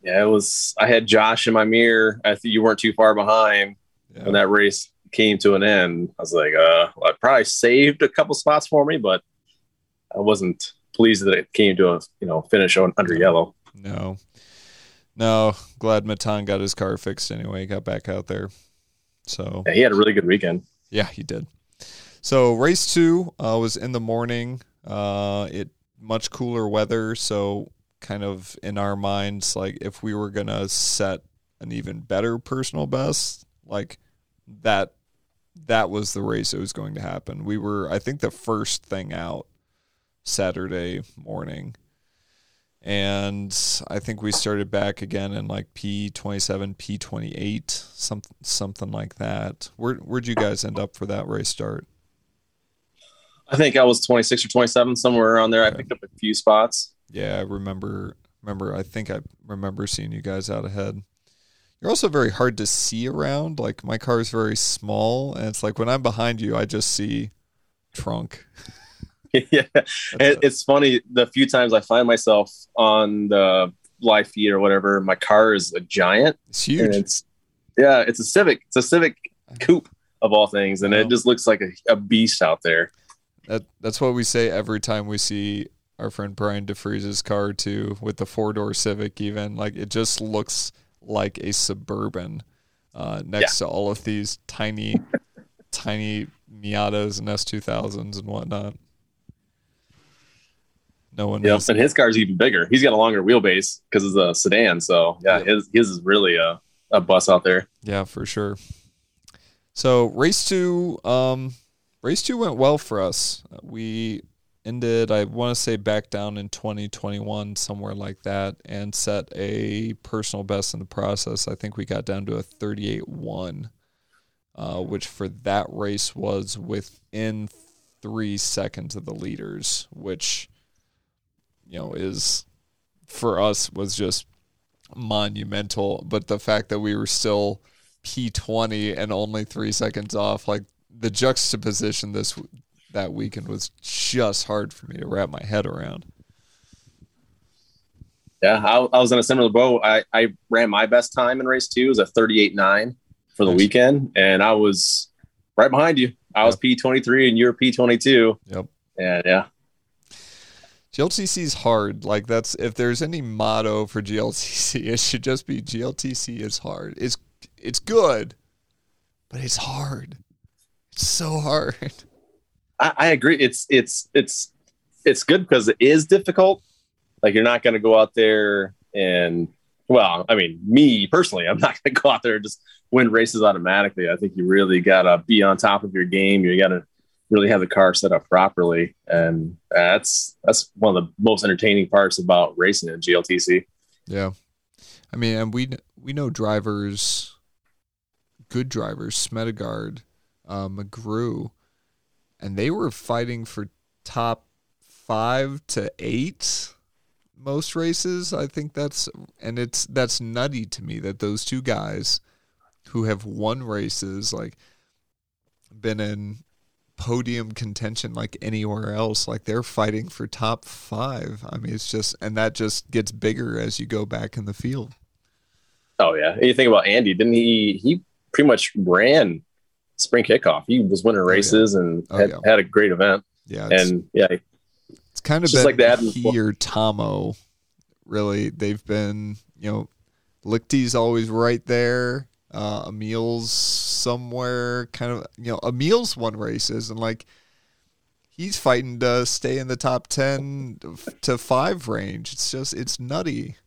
Yeah, 0.02 0.22
it 0.24 0.28
was. 0.28 0.74
I 0.78 0.88
had 0.88 1.08
Josh 1.08 1.48
in 1.48 1.54
my 1.54 1.66
mirror. 1.66 2.22
I 2.24 2.36
think 2.36 2.54
you 2.54 2.64
weren't 2.64 2.80
too 2.80 2.94
far 2.94 3.14
behind 3.14 3.76
Yeah. 4.16 4.24
when 4.24 4.34
that 4.34 4.48
race 4.50 4.90
came 5.12 5.38
to 5.40 5.56
an 5.56 5.64
end. 5.64 6.14
I 6.18 6.22
was 6.22 6.34
like, 6.34 6.54
uh, 6.54 6.90
well, 6.96 7.12
I 7.12 7.14
probably 7.20 7.46
saved 7.46 8.02
a 8.02 8.10
couple 8.10 8.36
spots 8.36 8.68
for 8.68 8.86
me, 8.86 8.98
but 8.98 9.22
I 10.16 10.20
wasn't 10.20 10.74
pleased 10.94 11.26
that 11.26 11.38
it 11.38 11.54
came 11.54 11.76
to 11.78 11.90
a 11.94 12.00
you 12.20 12.28
know 12.28 12.42
finish 12.42 12.78
on 12.78 12.94
under 12.98 13.14
yellow. 13.14 13.56
No. 13.74 14.18
No. 15.16 15.54
Glad 15.78 16.06
Matan 16.06 16.46
got 16.46 16.62
his 16.62 16.76
car 16.76 16.98
fixed 16.98 17.32
anyway. 17.32 17.66
Got 17.66 17.84
back 17.84 18.10
out 18.10 18.28
there. 18.28 18.50
So 19.26 19.64
Yeah, 19.68 19.74
he 19.74 19.82
had 19.82 19.92
a 19.92 19.96
really 19.96 20.14
good 20.14 20.26
weekend. 20.26 20.64
Yeah, 20.90 21.06
he 21.06 21.24
did. 21.24 21.46
So 22.22 22.54
race 22.56 22.94
two 22.94 23.34
uh, 23.40 23.58
was 23.60 23.78
in 23.78 23.92
the 23.92 24.00
morning. 24.00 24.62
Uh, 24.86 25.48
it 25.52 25.70
much 26.02 26.32
cooler 26.32 26.68
weather, 26.68 27.16
so 27.16 27.72
kind 28.00 28.24
of 28.24 28.56
in 28.64 28.78
our 28.78 28.96
minds, 28.96 29.56
like 29.56 29.78
if 29.82 30.02
we 30.02 30.14
were 30.14 30.30
gonna 30.30 30.68
set 30.70 31.22
an 31.62 31.72
even 31.72 32.00
better 32.00 32.38
personal 32.38 32.88
best, 32.88 33.46
like 33.66 33.98
that, 34.62 34.94
that 35.66 35.90
was 35.90 36.14
the 36.14 36.22
race 36.22 36.52
that 36.52 36.60
was 36.60 36.74
going 36.74 36.96
to 36.96 37.02
happen. 37.02 37.46
We 37.46 37.58
were, 37.58 37.90
I 37.92 38.00
think, 38.00 38.20
the 38.20 38.32
first 38.32 38.84
thing 38.84 39.14
out 39.14 39.48
Saturday 40.24 41.02
morning. 41.16 41.76
And 42.82 43.56
I 43.90 44.00
think 44.00 44.22
we 44.22 44.32
started 44.32 44.72
back 44.72 45.02
again 45.02 45.34
in 45.34 45.48
like 45.48 45.74
P 45.74 46.10
twenty 46.10 46.40
seven, 46.40 46.76
P 46.76 46.98
twenty 46.98 47.34
eight, 47.36 47.70
something 47.72 48.36
something 48.42 48.90
like 48.90 49.16
that. 49.16 49.70
Where 49.76 49.96
where'd 49.96 50.28
you 50.28 50.36
guys 50.36 50.64
end 50.64 50.80
up 50.80 50.96
for 50.96 51.06
that 51.08 51.28
race 51.28 51.50
start? 51.50 51.88
I 53.52 53.58
think 53.58 53.76
I 53.76 53.84
was 53.84 54.06
26 54.06 54.46
or 54.46 54.48
27, 54.50 54.96
somewhere 54.96 55.34
around 55.34 55.50
there. 55.50 55.64
I 55.64 55.72
picked 55.72 55.92
up 55.92 56.04
a 56.04 56.20
few 56.20 56.36
spots. 56.36 56.94
Yeah, 57.10 57.38
I 57.38 57.42
remember 57.42 58.16
remember 58.42 58.76
I 58.76 58.84
think 58.84 59.10
I 59.10 59.20
remember 59.46 59.88
seeing 59.88 60.12
you 60.12 60.22
guys 60.22 60.50
out 60.50 60.66
ahead. 60.66 61.02
You're 61.82 61.90
also 61.90 62.10
very 62.10 62.32
hard 62.32 62.58
to 62.58 62.66
see 62.66 63.08
around. 63.08 63.60
Like 63.60 63.84
my 63.84 63.98
car 63.98 64.20
is 64.20 64.30
very 64.30 64.56
small 64.56 65.34
and 65.36 65.48
it's 65.48 65.64
like 65.64 65.80
when 65.80 65.88
I'm 65.90 66.02
behind 66.02 66.42
you 66.42 66.56
I 66.56 66.66
just 66.66 66.92
see 66.92 67.32
trunk. 67.94 68.46
yeah, 69.34 69.44
it, 69.76 69.86
it. 70.20 70.40
it's 70.42 70.64
funny. 70.64 71.02
The 71.12 71.28
few 71.28 71.46
times 71.48 71.74
I 71.74 71.82
find 71.82 72.08
myself 72.08 72.52
on 72.76 73.30
the 73.30 73.72
live 74.02 74.28
feed 74.28 74.50
or 74.52 74.60
whatever, 74.60 75.00
my 75.02 75.16
car 75.16 75.54
is 75.54 75.74
a 75.74 75.80
giant, 75.80 76.38
It's 76.50 76.64
huge. 76.64 76.96
it's 76.96 77.24
yeah, 77.78 78.02
it's 78.02 78.20
a 78.20 78.26
Civic. 78.26 78.62
It's 78.68 78.76
a 78.76 78.82
Civic 78.82 79.16
coupe 79.62 79.88
of 80.22 80.34
all 80.34 80.48
things, 80.48 80.82
and 80.82 80.94
Wow. 80.94 81.00
it 81.00 81.10
just 81.10 81.26
looks 81.26 81.48
like 81.48 81.62
a, 81.62 81.70
a 81.94 81.96
beast 81.96 82.42
out 82.42 82.62
there. 82.62 82.92
That 83.48 83.64
that's 83.80 84.02
what 84.02 84.14
we 84.14 84.24
say 84.26 84.50
every 84.50 84.80
time 84.82 85.08
we 85.08 85.18
see 85.18 85.68
our 85.98 86.12
friend 86.12 86.36
Brian 86.36 86.66
DeFries's 86.66 87.22
car 87.22 87.54
too, 87.54 87.98
with 88.02 88.18
the 88.18 88.26
four 88.26 88.52
door 88.52 88.74
Civic. 88.74 89.22
Even 89.22 89.56
like 89.56 89.76
it 89.78 89.90
just 89.90 90.20
looks 90.20 90.72
like 91.02 91.38
a 91.40 91.54
suburban 91.54 92.44
uh, 92.94 93.22
next 93.26 93.58
to 93.60 93.68
all 93.68 93.92
of 93.92 94.04
these 94.04 94.38
tiny, 94.48 94.98
tiny 95.72 96.28
Miatas 96.52 97.20
and 97.20 97.30
S 97.30 97.46
two 97.46 97.60
thousands 97.60 98.18
and 98.18 98.28
whatnot. 98.28 98.74
No 101.16 101.28
one 101.28 101.44
Yeah, 101.44 101.60
and 101.68 101.78
his 101.78 101.94
car's 101.94 102.18
even 102.18 102.38
bigger. 102.38 102.68
He's 102.70 102.84
got 102.84 102.94
a 102.94 102.98
longer 102.98 103.24
wheelbase 103.24 103.82
because 103.90 104.06
it's 104.06 104.16
a 104.16 104.34
sedan. 104.36 104.80
So 104.80 105.18
yeah, 105.24 105.40
Yeah. 105.40 105.46
his 105.56 105.70
his 105.74 105.90
is 105.90 106.02
really 106.04 106.36
a, 106.38 106.62
a 106.92 107.02
bus 107.02 107.28
out 107.30 107.44
there. 107.44 107.68
Yeah, 107.82 108.04
for 108.04 108.26
sure. 108.26 108.58
So 109.74 110.06
race 110.08 110.48
two, 110.48 111.00
um, 111.04 111.54
race 112.02 112.22
two 112.22 112.38
went 112.38 112.56
well 112.58 112.78
for 112.78 113.02
us. 113.02 113.44
We 113.64 114.22
ended, 114.70 115.12
I 115.12 115.26
want 115.26 115.56
to 115.56 115.62
say, 115.62 115.76
back 115.76 116.10
down 116.10 116.38
in 116.38 116.48
2021, 116.48 117.56
somewhere 117.56 117.96
like 117.96 118.22
that, 118.24 118.56
and 118.64 118.94
set 118.94 119.28
a 119.36 119.94
personal 120.04 120.44
best 120.44 120.74
in 120.74 120.80
the 120.80 120.86
process. 120.86 121.48
I 121.48 121.56
think 121.56 121.76
we 121.76 121.86
got 121.86 122.06
down 122.06 122.26
to 122.28 122.38
a 122.38 122.44
38-1, 122.44 123.70
uh, 124.56 124.82
which 124.82 125.08
for 125.08 125.28
that 125.28 125.66
race 125.70 126.16
was 126.16 126.58
within 126.58 127.50
three 128.02 128.38
seconds 128.38 128.96
of 128.96 129.06
the 129.06 129.14
leaders, 129.14 129.88
which 129.92 130.50
you 131.68 131.80
know 131.80 131.94
is 131.94 132.46
for 133.06 133.40
us 133.40 133.72
was 133.74 133.96
just 133.96 134.28
monumental. 134.96 136.06
But 136.08 136.28
the 136.28 136.40
fact 136.40 136.70
that 136.70 136.80
we 136.80 136.96
were 136.96 137.08
still 137.08 137.62
P20 138.04 138.98
and 138.98 139.12
only 139.12 139.44
three 139.44 139.72
seconds 139.72 140.16
off, 140.16 140.48
like 140.48 140.64
the 140.90 141.10
juxtaposition 141.10 142.12
this 142.12 142.38
that 142.94 143.14
weekend 143.14 143.48
was 143.48 143.70
just 143.82 144.48
hard 144.48 144.74
for 144.74 144.88
me 144.88 144.98
to 144.98 145.08
wrap 145.08 145.30
my 145.30 145.44
head 145.44 145.66
around. 145.66 146.06
Yeah, 148.42 148.64
I, 148.64 148.78
I 148.78 149.00
was 149.00 149.12
in 149.12 149.20
a 149.20 149.24
similar 149.24 149.50
boat. 149.50 149.82
I, 149.84 150.04
I 150.14 150.28
ran 150.50 150.70
my 150.70 150.86
best 150.86 151.14
time 151.14 151.42
in 151.42 151.46
race 151.48 151.68
two. 151.68 151.86
It 151.86 151.90
was 151.90 152.00
a 152.00 152.06
38.9 152.06 152.96
for 153.36 153.46
the 153.46 153.52
Nice. 153.52 153.58
weekend. 153.58 154.12
And 154.16 154.42
I 154.42 154.54
was 154.54 155.10
right 155.58 155.70
behind 155.70 156.00
you. 156.00 156.14
I 156.34 156.46
was 156.46 156.56
P23 156.56 157.28
and 157.28 157.38
you 157.38 157.46
were 157.48 157.54
P22. 157.54 158.38
Yep. 158.46 158.66
And 158.98 159.24
yeah, 159.26 159.46
GLTC 160.94 161.38
is 161.40 161.54
hard. 161.56 162.06
Like 162.06 162.28
that's 162.28 162.56
if 162.56 162.74
there's 162.76 163.02
any 163.02 163.22
motto 163.22 163.86
for 163.88 164.02
GLTC, 164.02 164.86
it 164.88 165.00
should 165.00 165.24
just 165.24 165.46
be 165.48 165.62
GLTC 165.62 166.40
is 166.40 166.60
hard. 166.60 166.94
It's 166.98 167.18
it's 167.58 167.80
good, 167.80 168.36
but 169.30 169.42
it's 169.42 169.58
hard. 169.58 170.18
It's 170.94 171.08
so 171.08 171.40
hard. 171.40 171.76
I, 172.80 172.94
I 172.98 173.08
agree. 173.08 173.38
It's, 173.38 173.66
it's, 173.70 174.10
it's, 174.14 174.52
it's 175.06 175.24
good 175.24 175.42
because 175.42 175.68
it 175.68 175.78
is 175.80 176.06
difficult. 176.06 176.62
Like 177.22 177.34
you're 177.34 177.44
not 177.44 177.64
going 177.64 177.74
to 177.74 177.80
go 177.80 178.00
out 178.00 178.14
there 178.14 178.74
and, 178.94 179.50
well, 179.88 180.26
I 180.30 180.36
mean, 180.36 180.60
me 180.66 181.08
personally, 181.08 181.48
I'm 181.48 181.58
not 181.58 181.80
going 181.84 181.96
to 181.96 182.02
go 182.02 182.10
out 182.10 182.24
there 182.24 182.36
and 182.36 182.44
just 182.44 182.62
win 182.92 183.12
races 183.12 183.44
automatically. 183.44 184.10
I 184.10 184.16
think 184.16 184.34
you 184.36 184.46
really 184.46 184.80
got 184.80 185.04
to 185.04 185.24
be 185.26 185.42
on 185.42 185.58
top 185.58 185.84
of 185.84 185.94
your 185.94 186.06
game. 186.06 186.44
You 186.46 186.58
got 186.60 186.70
to 186.70 186.84
really 187.30 187.50
have 187.50 187.60
the 187.60 187.68
car 187.68 187.94
set 187.94 188.12
up 188.12 188.28
properly, 188.30 188.96
and 189.08 189.58
that's 189.70 190.38
that's 190.44 190.72
one 190.76 190.96
of 190.96 191.06
the 191.06 191.14
most 191.20 191.44
entertaining 191.44 191.90
parts 191.90 192.20
about 192.20 192.54
racing 192.58 192.90
in 192.90 193.00
GLTC. 193.00 193.66
Yeah, 194.08 194.32
I 195.14 195.18
mean, 195.18 195.38
and 195.38 195.54
we 195.54 195.70
we 196.00 196.14
know 196.14 196.30
drivers, 196.30 197.36
good 198.50 198.70
drivers, 198.70 199.16
Smedegard, 199.16 200.00
uh, 200.48 200.70
McGrew, 200.70 201.52
and 202.40 202.58
they 202.58 202.70
were 202.70 202.92
fighting 202.92 203.46
for 203.46 203.70
top 204.04 204.46
five 204.82 205.62
to 205.68 205.92
eight 206.00 206.74
most 207.38 207.76
races. 207.76 208.34
I 208.34 208.48
think 208.48 208.74
that's 208.74 209.10
and 209.42 209.58
it's 209.58 209.86
that's 209.86 210.22
nutty 210.22 210.66
to 210.66 210.84
me 210.84 211.00
that 211.00 211.20
those 211.20 211.46
two 211.46 211.62
guys 211.62 212.22
who 212.90 213.04
have 213.04 213.26
won 213.26 213.64
races 213.64 214.34
like 214.34 214.58
been 215.72 216.00
in 216.00 216.38
podium 216.98 217.54
contention 217.54 218.14
like 218.14 218.36
anywhere 218.42 218.94
else 218.94 219.26
like 219.26 219.46
they're 219.46 219.64
fighting 219.64 220.10
for 220.10 220.28
top 220.28 220.66
5 220.66 221.46
i 221.50 221.58
mean 221.58 221.74
it's 221.74 221.90
just 221.90 222.14
and 222.20 222.36
that 222.36 222.54
just 222.54 222.92
gets 222.92 223.10
bigger 223.14 223.58
as 223.58 223.80
you 223.80 223.86
go 223.86 224.06
back 224.06 224.36
in 224.36 224.44
the 224.44 224.54
field 224.54 224.96
Oh 226.00 226.14
yeah, 226.14 226.38
you 226.42 226.54
think 226.54 226.70
about 226.70 226.88
Andy? 226.88 227.14
Didn't 227.14 227.34
he? 227.34 227.80
He 227.84 228.02
pretty 228.32 228.48
much 228.48 228.72
ran 228.76 229.42
spring 230.00 230.24
kickoff. 230.24 230.64
He 230.68 230.80
was 230.80 231.04
winning 231.04 231.22
yeah. 231.22 231.32
races 231.32 231.76
and 231.76 232.06
Oh, 232.10 232.18
had, 232.18 232.30
yeah. 232.30 232.38
had 232.46 232.60
a 232.60 232.64
great 232.64 232.92
event. 232.92 233.24
yeah 233.48 233.68
And 233.72 234.08
yeah, 234.14 234.28
it's 235.12 235.22
kind 235.22 235.44
of 235.44 235.50
just 235.50 235.64
been 235.64 235.66
like 235.66 235.78
that 235.78 236.00
in- 236.02 236.08
he 236.12 236.40
or 236.40 236.54
tomo 236.54 237.36
really 238.06 238.50
they've 238.50 238.84
been 238.86 239.36
you 239.60 239.72
know 239.72 239.88
lichty's 240.44 240.96
always 240.96 241.30
right 241.30 241.64
there 241.68 242.28
uh 242.52 242.86
emil's 242.88 243.52
somewhere 243.52 244.88
kind 244.88 245.12
of 245.12 245.28
you 245.38 245.52
know 245.52 245.60
emil's 245.62 246.18
won 246.18 246.36
races 246.36 246.90
and 246.90 247.00
like 247.00 247.28
he's 248.30 248.58
fighting 248.58 248.98
to 249.00 249.26
stay 249.28 249.60
in 249.60 249.68
the 249.68 249.76
top 249.76 250.08
10 250.08 250.80
to 251.22 251.38
5 251.38 251.88
range 251.88 252.34
it's 252.34 252.50
just 252.50 252.74
it's 252.74 253.00
nutty 253.00 253.58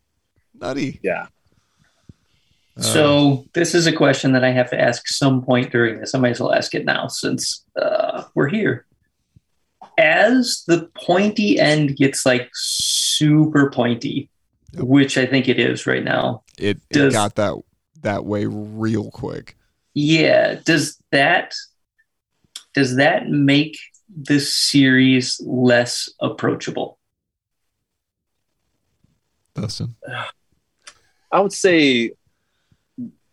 nutty 0.58 0.98
yeah. 1.04 1.26
Uh, 2.76 2.82
So 2.82 3.44
this 3.52 3.74
is 3.74 3.86
a 3.86 3.92
question 3.92 4.32
that 4.32 4.44
I 4.44 4.50
have 4.50 4.70
to 4.70 4.80
ask 4.80 5.06
some 5.08 5.42
point 5.42 5.70
during 5.72 6.00
this. 6.00 6.14
I 6.14 6.18
might 6.18 6.30
as 6.30 6.40
well 6.40 6.52
ask 6.54 6.74
it 6.74 6.84
now 6.84 7.06
since 7.08 7.64
uh, 7.80 8.24
we're 8.34 8.48
here. 8.48 8.86
As 9.98 10.64
the 10.66 10.88
pointy 10.94 11.58
end 11.58 11.96
gets 11.96 12.24
like 12.24 12.48
super 12.54 13.70
pointy, 13.70 14.28
Yep. 14.74 14.84
which 14.84 15.18
I 15.18 15.26
think 15.26 15.48
it 15.50 15.60
is 15.60 15.86
right 15.86 16.02
now. 16.02 16.44
it, 16.58 16.78
it 16.88 16.94
does- 16.94 17.12
got 17.12 17.34
that 17.34 17.54
that 18.00 18.24
way 18.24 18.46
real 18.46 19.10
quick 19.12 19.54
Yeah, 19.94 20.54
does 20.64 20.98
that 21.12 21.54
does 22.74 22.96
that 22.96 23.28
make 23.28 23.76
this 24.08 24.52
series 24.52 25.40
less 25.44 26.08
approachable? 26.20 26.98
Dustin. 29.54 29.94
I 31.30 31.40
would 31.40 31.52
say 31.52 32.12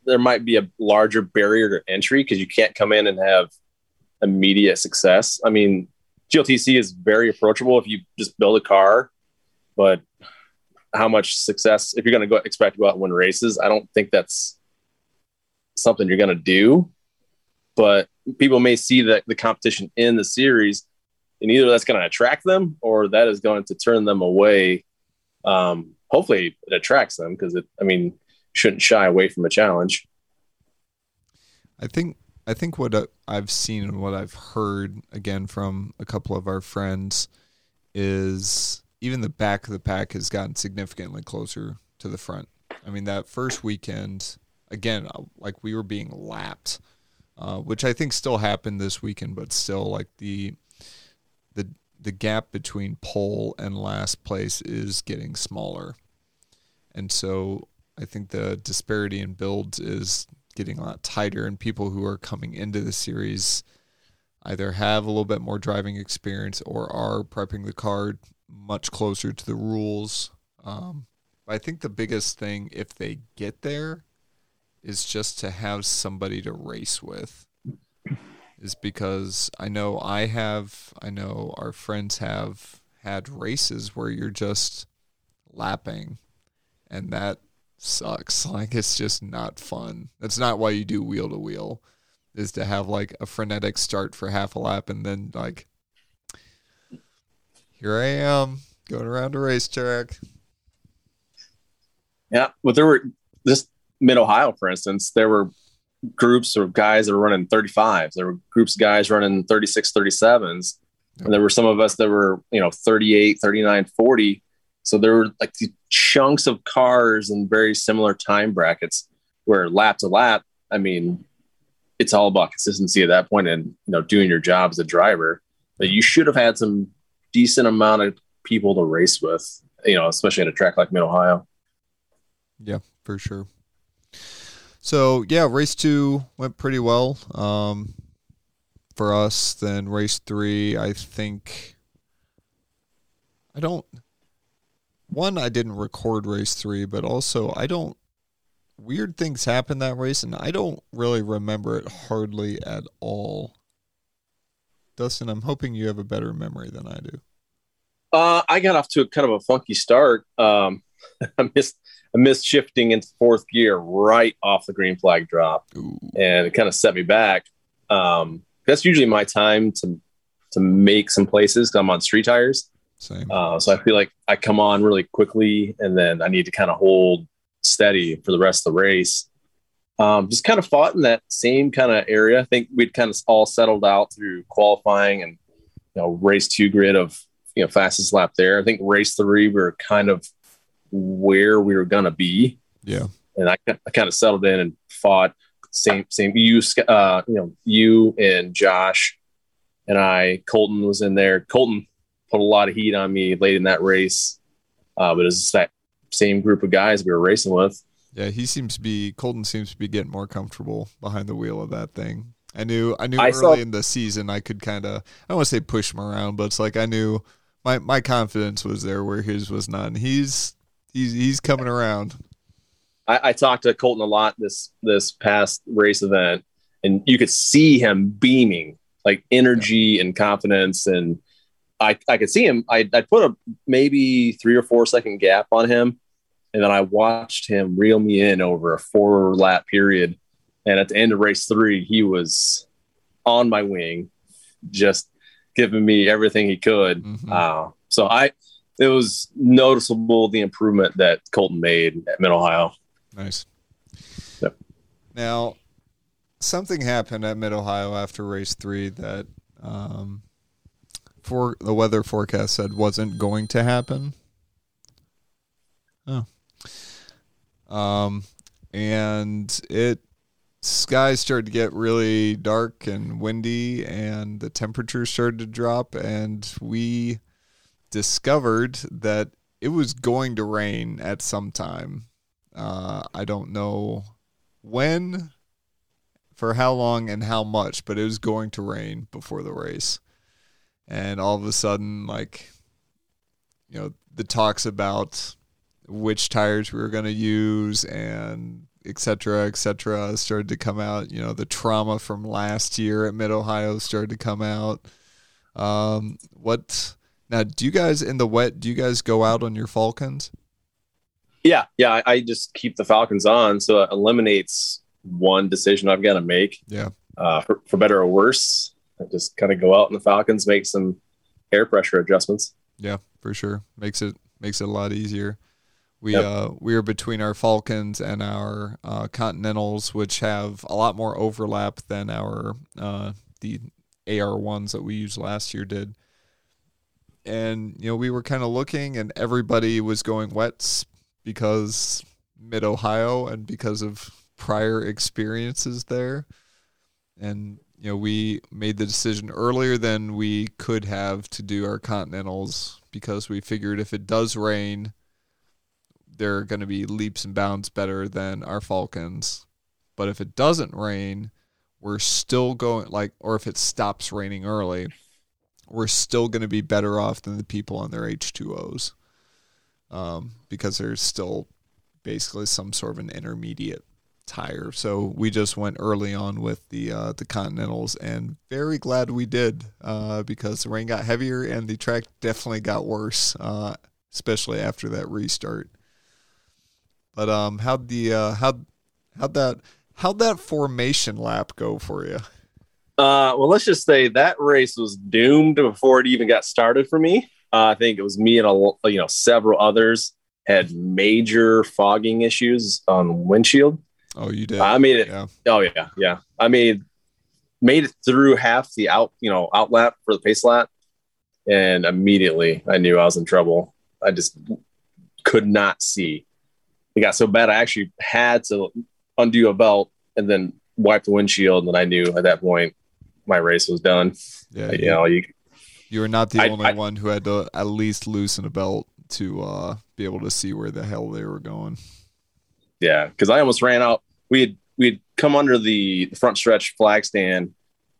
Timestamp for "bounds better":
357.33-358.07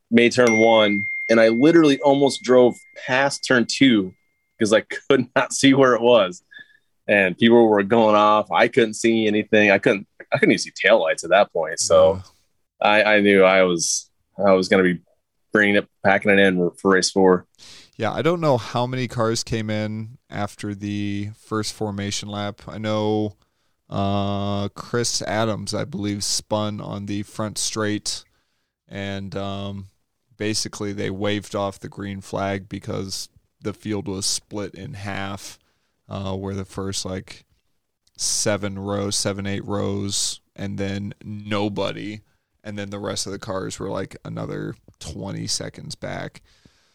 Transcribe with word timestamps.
made 0.09 0.31
turn 0.31 0.57
one, 0.57 1.05
and 1.29 1.39
I 1.39 1.49
literally 1.49 1.99
almost 1.99 2.41
drove 2.43 2.77
past 3.05 3.45
turn 3.45 3.65
two 3.65 4.13
because 4.57 4.73
I 4.73 4.81
could 5.09 5.27
not 5.35 5.53
see 5.53 5.73
where 5.73 5.93
it 5.93 6.01
was 6.01 6.43
and 7.09 7.35
people 7.35 7.67
were 7.67 7.81
going 7.81 8.15
off. 8.15 8.51
I 8.51 8.67
couldn't 8.67 8.93
see 8.93 9.25
anything. 9.25 9.71
I 9.71 9.79
couldn't. 9.79 10.07
I 10.31 10.37
couldn't 10.37 10.51
even 10.51 10.59
see 10.59 10.71
taillights 10.71 11.23
at 11.23 11.31
that 11.31 11.51
point. 11.51 11.79
So 11.79 12.21
I, 12.79 13.03
I 13.03 13.19
knew 13.19 13.43
I 13.43 13.63
was 13.63 14.11
I 14.37 14.51
was 14.51 14.69
going 14.69 14.83
to 14.83 14.93
be 14.93 15.01
bringing 15.51 15.75
it, 15.75 15.89
packing 16.05 16.31
it 16.31 16.37
in 16.37 16.69
for 16.77 16.91
race 16.91 17.09
four. 17.09 17.47
Yeah, 17.97 18.13
I 18.13 18.21
don't 18.21 18.39
know 18.39 18.57
how 18.57 18.85
many 18.85 19.07
cars 19.07 19.43
came 19.43 19.71
in 19.71 20.19
after 20.29 20.75
the 20.75 21.31
first 21.35 21.73
formation 21.73 22.29
lap. 22.29 22.61
I 22.67 22.77
know 22.77 23.33
uh, 23.89 24.69
Chris 24.69 25.21
Adams, 25.23 25.73
I 25.73 25.83
believe, 25.83 26.23
spun 26.23 26.79
on 26.79 27.07
the 27.07 27.23
front 27.23 27.57
straight, 27.57 28.23
and 28.87 29.35
um, 29.35 29.87
basically 30.37 30.93
they 30.93 31.09
waved 31.09 31.55
off 31.55 31.79
the 31.79 31.89
green 31.89 32.21
flag 32.21 32.69
because 32.69 33.29
the 33.61 33.73
field 33.73 34.07
was 34.07 34.25
split 34.25 34.73
in 34.75 34.93
half 34.93 35.59
uh, 36.07 36.35
where 36.35 36.55
the 36.55 36.65
first 36.65 37.05
like 37.05 37.45
seven 38.17 38.77
rows, 38.77 39.15
seven, 39.15 39.45
eight 39.45 39.65
rows, 39.65 40.41
and 40.55 40.77
then 40.77 41.13
nobody. 41.23 42.21
And 42.63 42.77
then 42.77 42.89
the 42.89 42.99
rest 42.99 43.25
of 43.25 43.31
the 43.31 43.39
cars 43.39 43.79
were 43.79 43.89
like 43.89 44.17
another 44.25 44.75
20 44.99 45.47
seconds 45.47 45.95
back. 45.95 46.41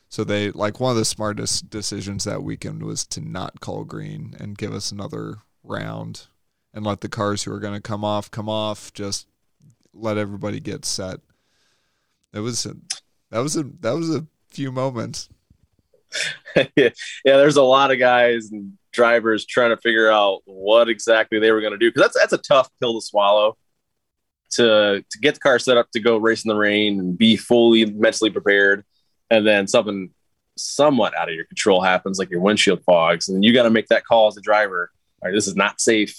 So 0.08 0.22
they 0.22 0.50
like 0.50 0.78
one 0.78 0.92
of 0.92 0.96
the 0.96 1.04
smartest 1.04 1.70
decisions 1.70 2.24
that 2.24 2.42
weekend 2.42 2.82
was 2.82 3.06
to 3.08 3.20
not 3.20 3.60
call 3.60 3.84
green 3.84 4.36
and 4.38 4.58
give 4.58 4.72
us 4.72 4.92
another 4.92 5.38
round 5.64 6.28
and 6.74 6.84
let 6.84 7.00
the 7.00 7.08
cars 7.08 7.44
who 7.44 7.52
are 7.52 7.60
going 7.60 7.74
to 7.74 7.80
come 7.80 8.04
off 8.04 8.30
come 8.30 8.48
off. 8.48 8.92
Just 8.92 9.28
let 9.94 10.18
everybody 10.18 10.60
get 10.60 10.84
set. 10.84 11.20
It 12.34 12.40
was 12.40 12.66
a, 12.66 12.74
that 13.30 13.38
was 13.38 13.56
a 13.56 13.62
that 13.80 13.92
was 13.92 14.14
a 14.14 14.26
few 14.50 14.72
moments. 14.72 15.28
yeah, 16.76 16.90
there's 17.24 17.56
a 17.56 17.62
lot 17.62 17.92
of 17.92 17.98
guys 17.98 18.50
and 18.50 18.76
drivers 18.92 19.44
trying 19.44 19.70
to 19.70 19.76
figure 19.76 20.10
out 20.10 20.42
what 20.44 20.88
exactly 20.88 21.38
they 21.38 21.50
were 21.52 21.60
going 21.60 21.72
to 21.72 21.78
do 21.78 21.88
because 21.90 22.02
that's 22.02 22.18
that's 22.18 22.32
a 22.32 22.38
tough 22.38 22.68
pill 22.80 23.00
to 23.00 23.04
swallow. 23.04 23.56
To 24.52 25.04
to 25.08 25.18
get 25.18 25.34
the 25.34 25.40
car 25.40 25.58
set 25.58 25.76
up 25.76 25.90
to 25.92 26.00
go 26.00 26.16
race 26.16 26.44
in 26.44 26.48
the 26.48 26.56
rain 26.56 27.00
and 27.00 27.16
be 27.16 27.36
fully 27.36 27.86
mentally 27.86 28.30
prepared, 28.30 28.84
and 29.30 29.46
then 29.46 29.66
something 29.66 30.10
somewhat 30.56 31.16
out 31.16 31.28
of 31.28 31.34
your 31.34 31.44
control 31.46 31.80
happens, 31.80 32.18
like 32.18 32.30
your 32.30 32.40
windshield 32.40 32.82
fogs, 32.84 33.28
and 33.28 33.44
you 33.44 33.52
got 33.52 33.64
to 33.64 33.70
make 33.70 33.88
that 33.88 34.04
call 34.04 34.28
as 34.28 34.36
a 34.36 34.40
driver. 34.40 34.90
All 35.20 35.28
right, 35.28 35.34
this 35.34 35.48
is 35.48 35.56
not 35.56 35.80
safe. 35.80 36.16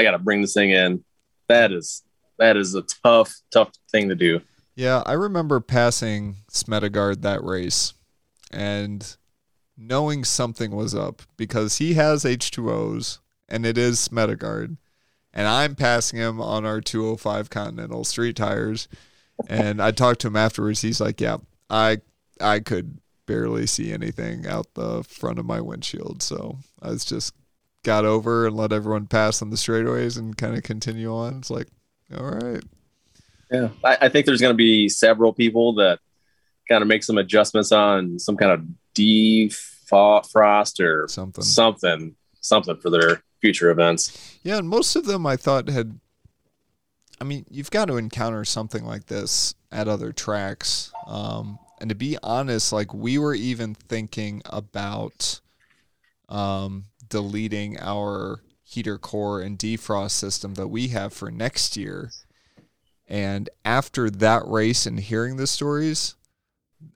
I 0.00 0.02
got 0.02 0.12
to 0.12 0.18
bring 0.18 0.40
this 0.40 0.54
thing 0.54 0.70
in. 0.70 1.04
That 1.48 1.72
is 1.72 2.02
that 2.38 2.56
is 2.56 2.74
a 2.74 2.82
tough, 3.04 3.34
tough 3.52 3.70
thing 3.92 4.08
to 4.08 4.14
do. 4.14 4.40
Yeah, 4.74 5.02
I 5.04 5.12
remember 5.12 5.60
passing 5.60 6.36
Smedegaard 6.48 7.20
that 7.20 7.44
race, 7.44 7.92
and 8.50 9.16
knowing 9.76 10.24
something 10.24 10.70
was 10.70 10.94
up 10.94 11.20
because 11.36 11.78
he 11.78 11.94
has 11.94 12.24
H2Os 12.24 13.18
and 13.48 13.66
it 13.66 13.76
is 13.76 13.98
Smedegaard. 13.98 14.78
And 15.34 15.46
I'm 15.46 15.74
passing 15.74 16.18
him 16.18 16.40
on 16.40 16.64
our 16.64 16.80
205 16.80 17.50
Continental 17.50 18.04
street 18.04 18.36
tires. 18.36 18.88
And 19.48 19.80
I 19.82 19.90
talked 19.90 20.20
to 20.22 20.28
him 20.28 20.36
afterwards. 20.36 20.80
He's 20.80 21.00
like, 21.00 21.20
Yeah, 21.20 21.38
I 21.68 21.98
I 22.40 22.60
could 22.60 22.98
barely 23.26 23.66
see 23.66 23.92
anything 23.92 24.46
out 24.46 24.74
the 24.74 25.02
front 25.04 25.38
of 25.38 25.44
my 25.44 25.60
windshield. 25.60 26.22
So 26.22 26.58
I 26.80 26.90
was 26.90 27.04
just 27.04 27.34
got 27.82 28.04
over 28.04 28.46
and 28.46 28.56
let 28.56 28.72
everyone 28.72 29.06
pass 29.06 29.42
on 29.42 29.50
the 29.50 29.56
straightaways 29.56 30.18
and 30.18 30.36
kind 30.36 30.56
of 30.56 30.62
continue 30.62 31.12
on. 31.12 31.38
It's 31.38 31.50
like, 31.50 31.68
all 32.16 32.30
right. 32.30 32.62
Yeah. 33.50 33.68
I, 33.84 33.98
I 34.02 34.08
think 34.08 34.26
there's 34.26 34.40
going 34.40 34.52
to 34.52 34.58
be 34.58 34.88
several 34.88 35.32
people 35.32 35.74
that 35.74 35.98
kind 36.68 36.82
of 36.82 36.88
make 36.88 37.02
some 37.02 37.18
adjustments 37.18 37.72
on 37.72 38.18
some 38.18 38.36
kind 38.36 38.52
of 38.52 38.64
defrost 38.94 40.80
or 40.80 41.08
something, 41.08 41.42
something, 41.42 42.14
something 42.40 42.76
for 42.76 42.90
their 42.90 43.22
future 43.40 43.70
events. 43.70 44.38
Yeah, 44.42 44.58
and 44.58 44.68
most 44.68 44.96
of 44.96 45.06
them 45.06 45.26
I 45.26 45.36
thought 45.36 45.68
had. 45.68 45.98
I 47.20 47.24
mean, 47.24 47.44
you've 47.50 47.70
got 47.70 47.86
to 47.86 47.98
encounter 47.98 48.46
something 48.46 48.84
like 48.84 49.06
this 49.06 49.54
at 49.70 49.88
other 49.88 50.10
tracks. 50.10 50.90
Um, 51.06 51.58
and 51.80 51.90
to 51.90 51.94
be 51.94 52.16
honest, 52.22 52.72
like 52.72 52.94
we 52.94 53.18
were 53.18 53.34
even 53.34 53.74
thinking 53.74 54.40
about 54.46 55.40
um, 56.30 56.84
deleting 57.10 57.78
our 57.78 58.40
heater 58.62 58.96
core 58.98 59.42
and 59.42 59.58
defrost 59.58 60.12
system 60.12 60.54
that 60.54 60.68
we 60.68 60.88
have 60.88 61.12
for 61.12 61.30
next 61.30 61.76
year 61.76 62.10
And 63.10 63.50
after 63.64 64.08
that 64.08 64.46
race 64.46 64.86
and 64.86 65.00
hearing 65.00 65.36
the 65.36 65.48
stories, 65.48 66.14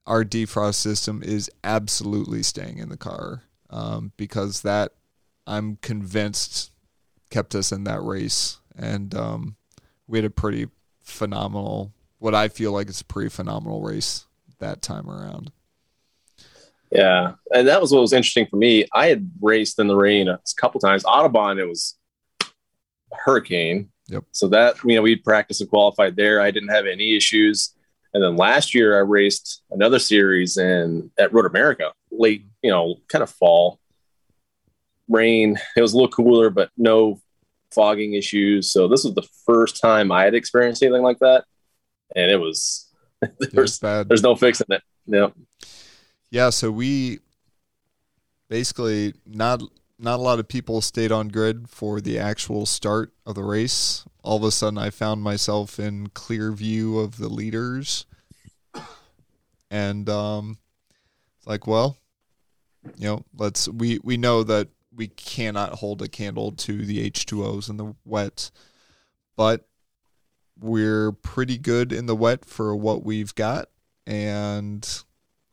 our 0.07 0.25
defrost 0.25 0.77
system 0.77 1.23
is 1.25 1.51
absolutely 1.65 2.45
staying 2.45 2.79
in 2.79 2.89
the 2.89 2.97
car 2.97 3.43
um, 3.69 4.13
because 4.17 4.63
that 4.63 4.93
I'm 5.45 5.77
convinced 5.83 6.71
kept 7.31 7.57
us 7.57 7.73
in 7.73 7.83
that 7.85 8.01
race, 8.01 8.59
and 8.77 9.13
um, 9.17 9.57
we 10.07 10.19
had 10.19 10.25
a 10.25 10.31
pretty 10.31 10.69
phenomenal, 11.03 11.93
what 12.21 12.35
I 12.35 12.47
feel 12.47 12.71
like 12.71 12.89
is 12.89 13.01
a 13.01 13.05
pretty 13.05 13.29
phenomenal 13.29 13.83
race 13.83 14.27
that 14.61 14.83
time 14.83 15.11
around. 15.11 15.51
Yeah, 16.95 17.33
and 17.53 17.67
that 17.67 17.81
was 17.81 17.93
what 17.93 18.01
was 18.01 18.13
interesting 18.13 18.47
for 18.47 18.57
me. 18.57 18.87
I 18.93 19.07
had 19.07 19.29
raced 19.41 19.79
in 19.81 19.89
the 19.89 19.97
rain 19.97 20.29
a 20.29 20.39
couple 20.57 20.81
times. 20.81 21.03
Autobahn, 21.03 21.59
it 21.59 21.67
was 21.67 21.97
hurricane. 23.13 23.91
Yep. 24.09 24.25
So 24.33 24.49
that 24.49 24.77
you 24.85 24.97
know 24.97 25.03
we'd 25.03 25.25
practiced 25.25 25.61
and 25.61 25.69
qualified 25.71 26.17
there. 26.17 26.41
I 26.41 26.51
didn't 26.51 26.69
have 26.69 26.87
any 26.87 27.17
issues. 27.17 27.75
And 28.13 28.23
then 28.23 28.37
last 28.37 28.75
year 28.75 28.97
I 28.97 29.01
raced 29.01 29.63
another 29.73 29.99
series 29.99 30.57
in 30.57 31.11
at 31.19 31.33
Road 31.33 31.47
America, 31.47 31.93
late, 32.13 32.47
you 32.63 32.71
know, 32.71 32.97
kind 33.09 33.23
of 33.23 33.31
fall. 33.31 33.81
Rain. 35.09 35.59
It 35.77 35.83
was 35.83 35.93
a 35.93 35.97
little 35.97 36.11
cooler, 36.11 36.49
but 36.49 36.71
no 36.77 37.21
fogging 37.73 38.15
issues. 38.15 38.71
So 38.71 38.87
this 38.87 39.05
was 39.05 39.15
the 39.15 39.29
first 39.45 39.81
time 39.81 40.13
I 40.13 40.25
had 40.25 40.35
experienced 40.35 40.83
anything 40.83 41.03
like 41.03 41.19
that. 41.19 41.45
And 42.15 42.31
it 42.31 42.37
was 42.37 42.89
there's, 43.53 43.81
bad. 43.81 44.09
there's 44.09 44.23
no 44.23 44.37
fixing 44.37 44.69
it. 44.71 44.83
Yeah. 45.07 45.31
Yeah, 46.35 46.51
so 46.51 46.73
we 46.73 47.21
basically 48.49 49.15
not 49.25 49.63
not 50.01 50.19
a 50.19 50.23
lot 50.23 50.41
of 50.41 50.49
people 50.49 50.81
stayed 50.81 51.13
on 51.13 51.29
grid 51.29 51.71
for 51.71 52.01
the 52.01 52.19
actual 52.19 52.67
start 52.67 53.13
of 53.25 53.37
the 53.37 53.45
race. 53.45 54.05
All 54.25 54.39
of 54.39 54.43
a 54.43 54.51
sudden, 54.51 54.77
I 54.77 54.91
found 54.91 55.23
myself 55.23 55.79
in 55.79 56.09
clear 56.09 56.51
view 56.51 56.99
of 56.99 57.19
the 57.19 57.29
leaders, 57.29 58.07
and 59.71 60.09
um, 60.09 60.59
it's 61.39 61.47
like, 61.47 61.69
well, 61.69 61.99
you 62.97 63.07
know, 63.07 63.25
let's 63.37 63.69
we 63.69 64.01
we 64.03 64.17
know 64.17 64.43
that 64.43 64.67
we 64.93 65.07
cannot 65.07 65.75
hold 65.75 66.03
a 66.03 66.09
candle 66.09 66.51
to 66.51 66.85
the 66.85 67.09
H2Os 67.09 67.71
in 67.71 67.77
the 67.77 67.95
wet, 68.05 68.51
but 69.37 69.69
we're 70.59 71.13
pretty 71.13 71.59
good 71.59 71.93
in 71.93 72.07
the 72.07 72.17
wet 72.17 72.45
for 72.45 72.75
what 72.75 73.05
we've 73.05 73.37
got, 73.37 73.69
and 74.05 75.05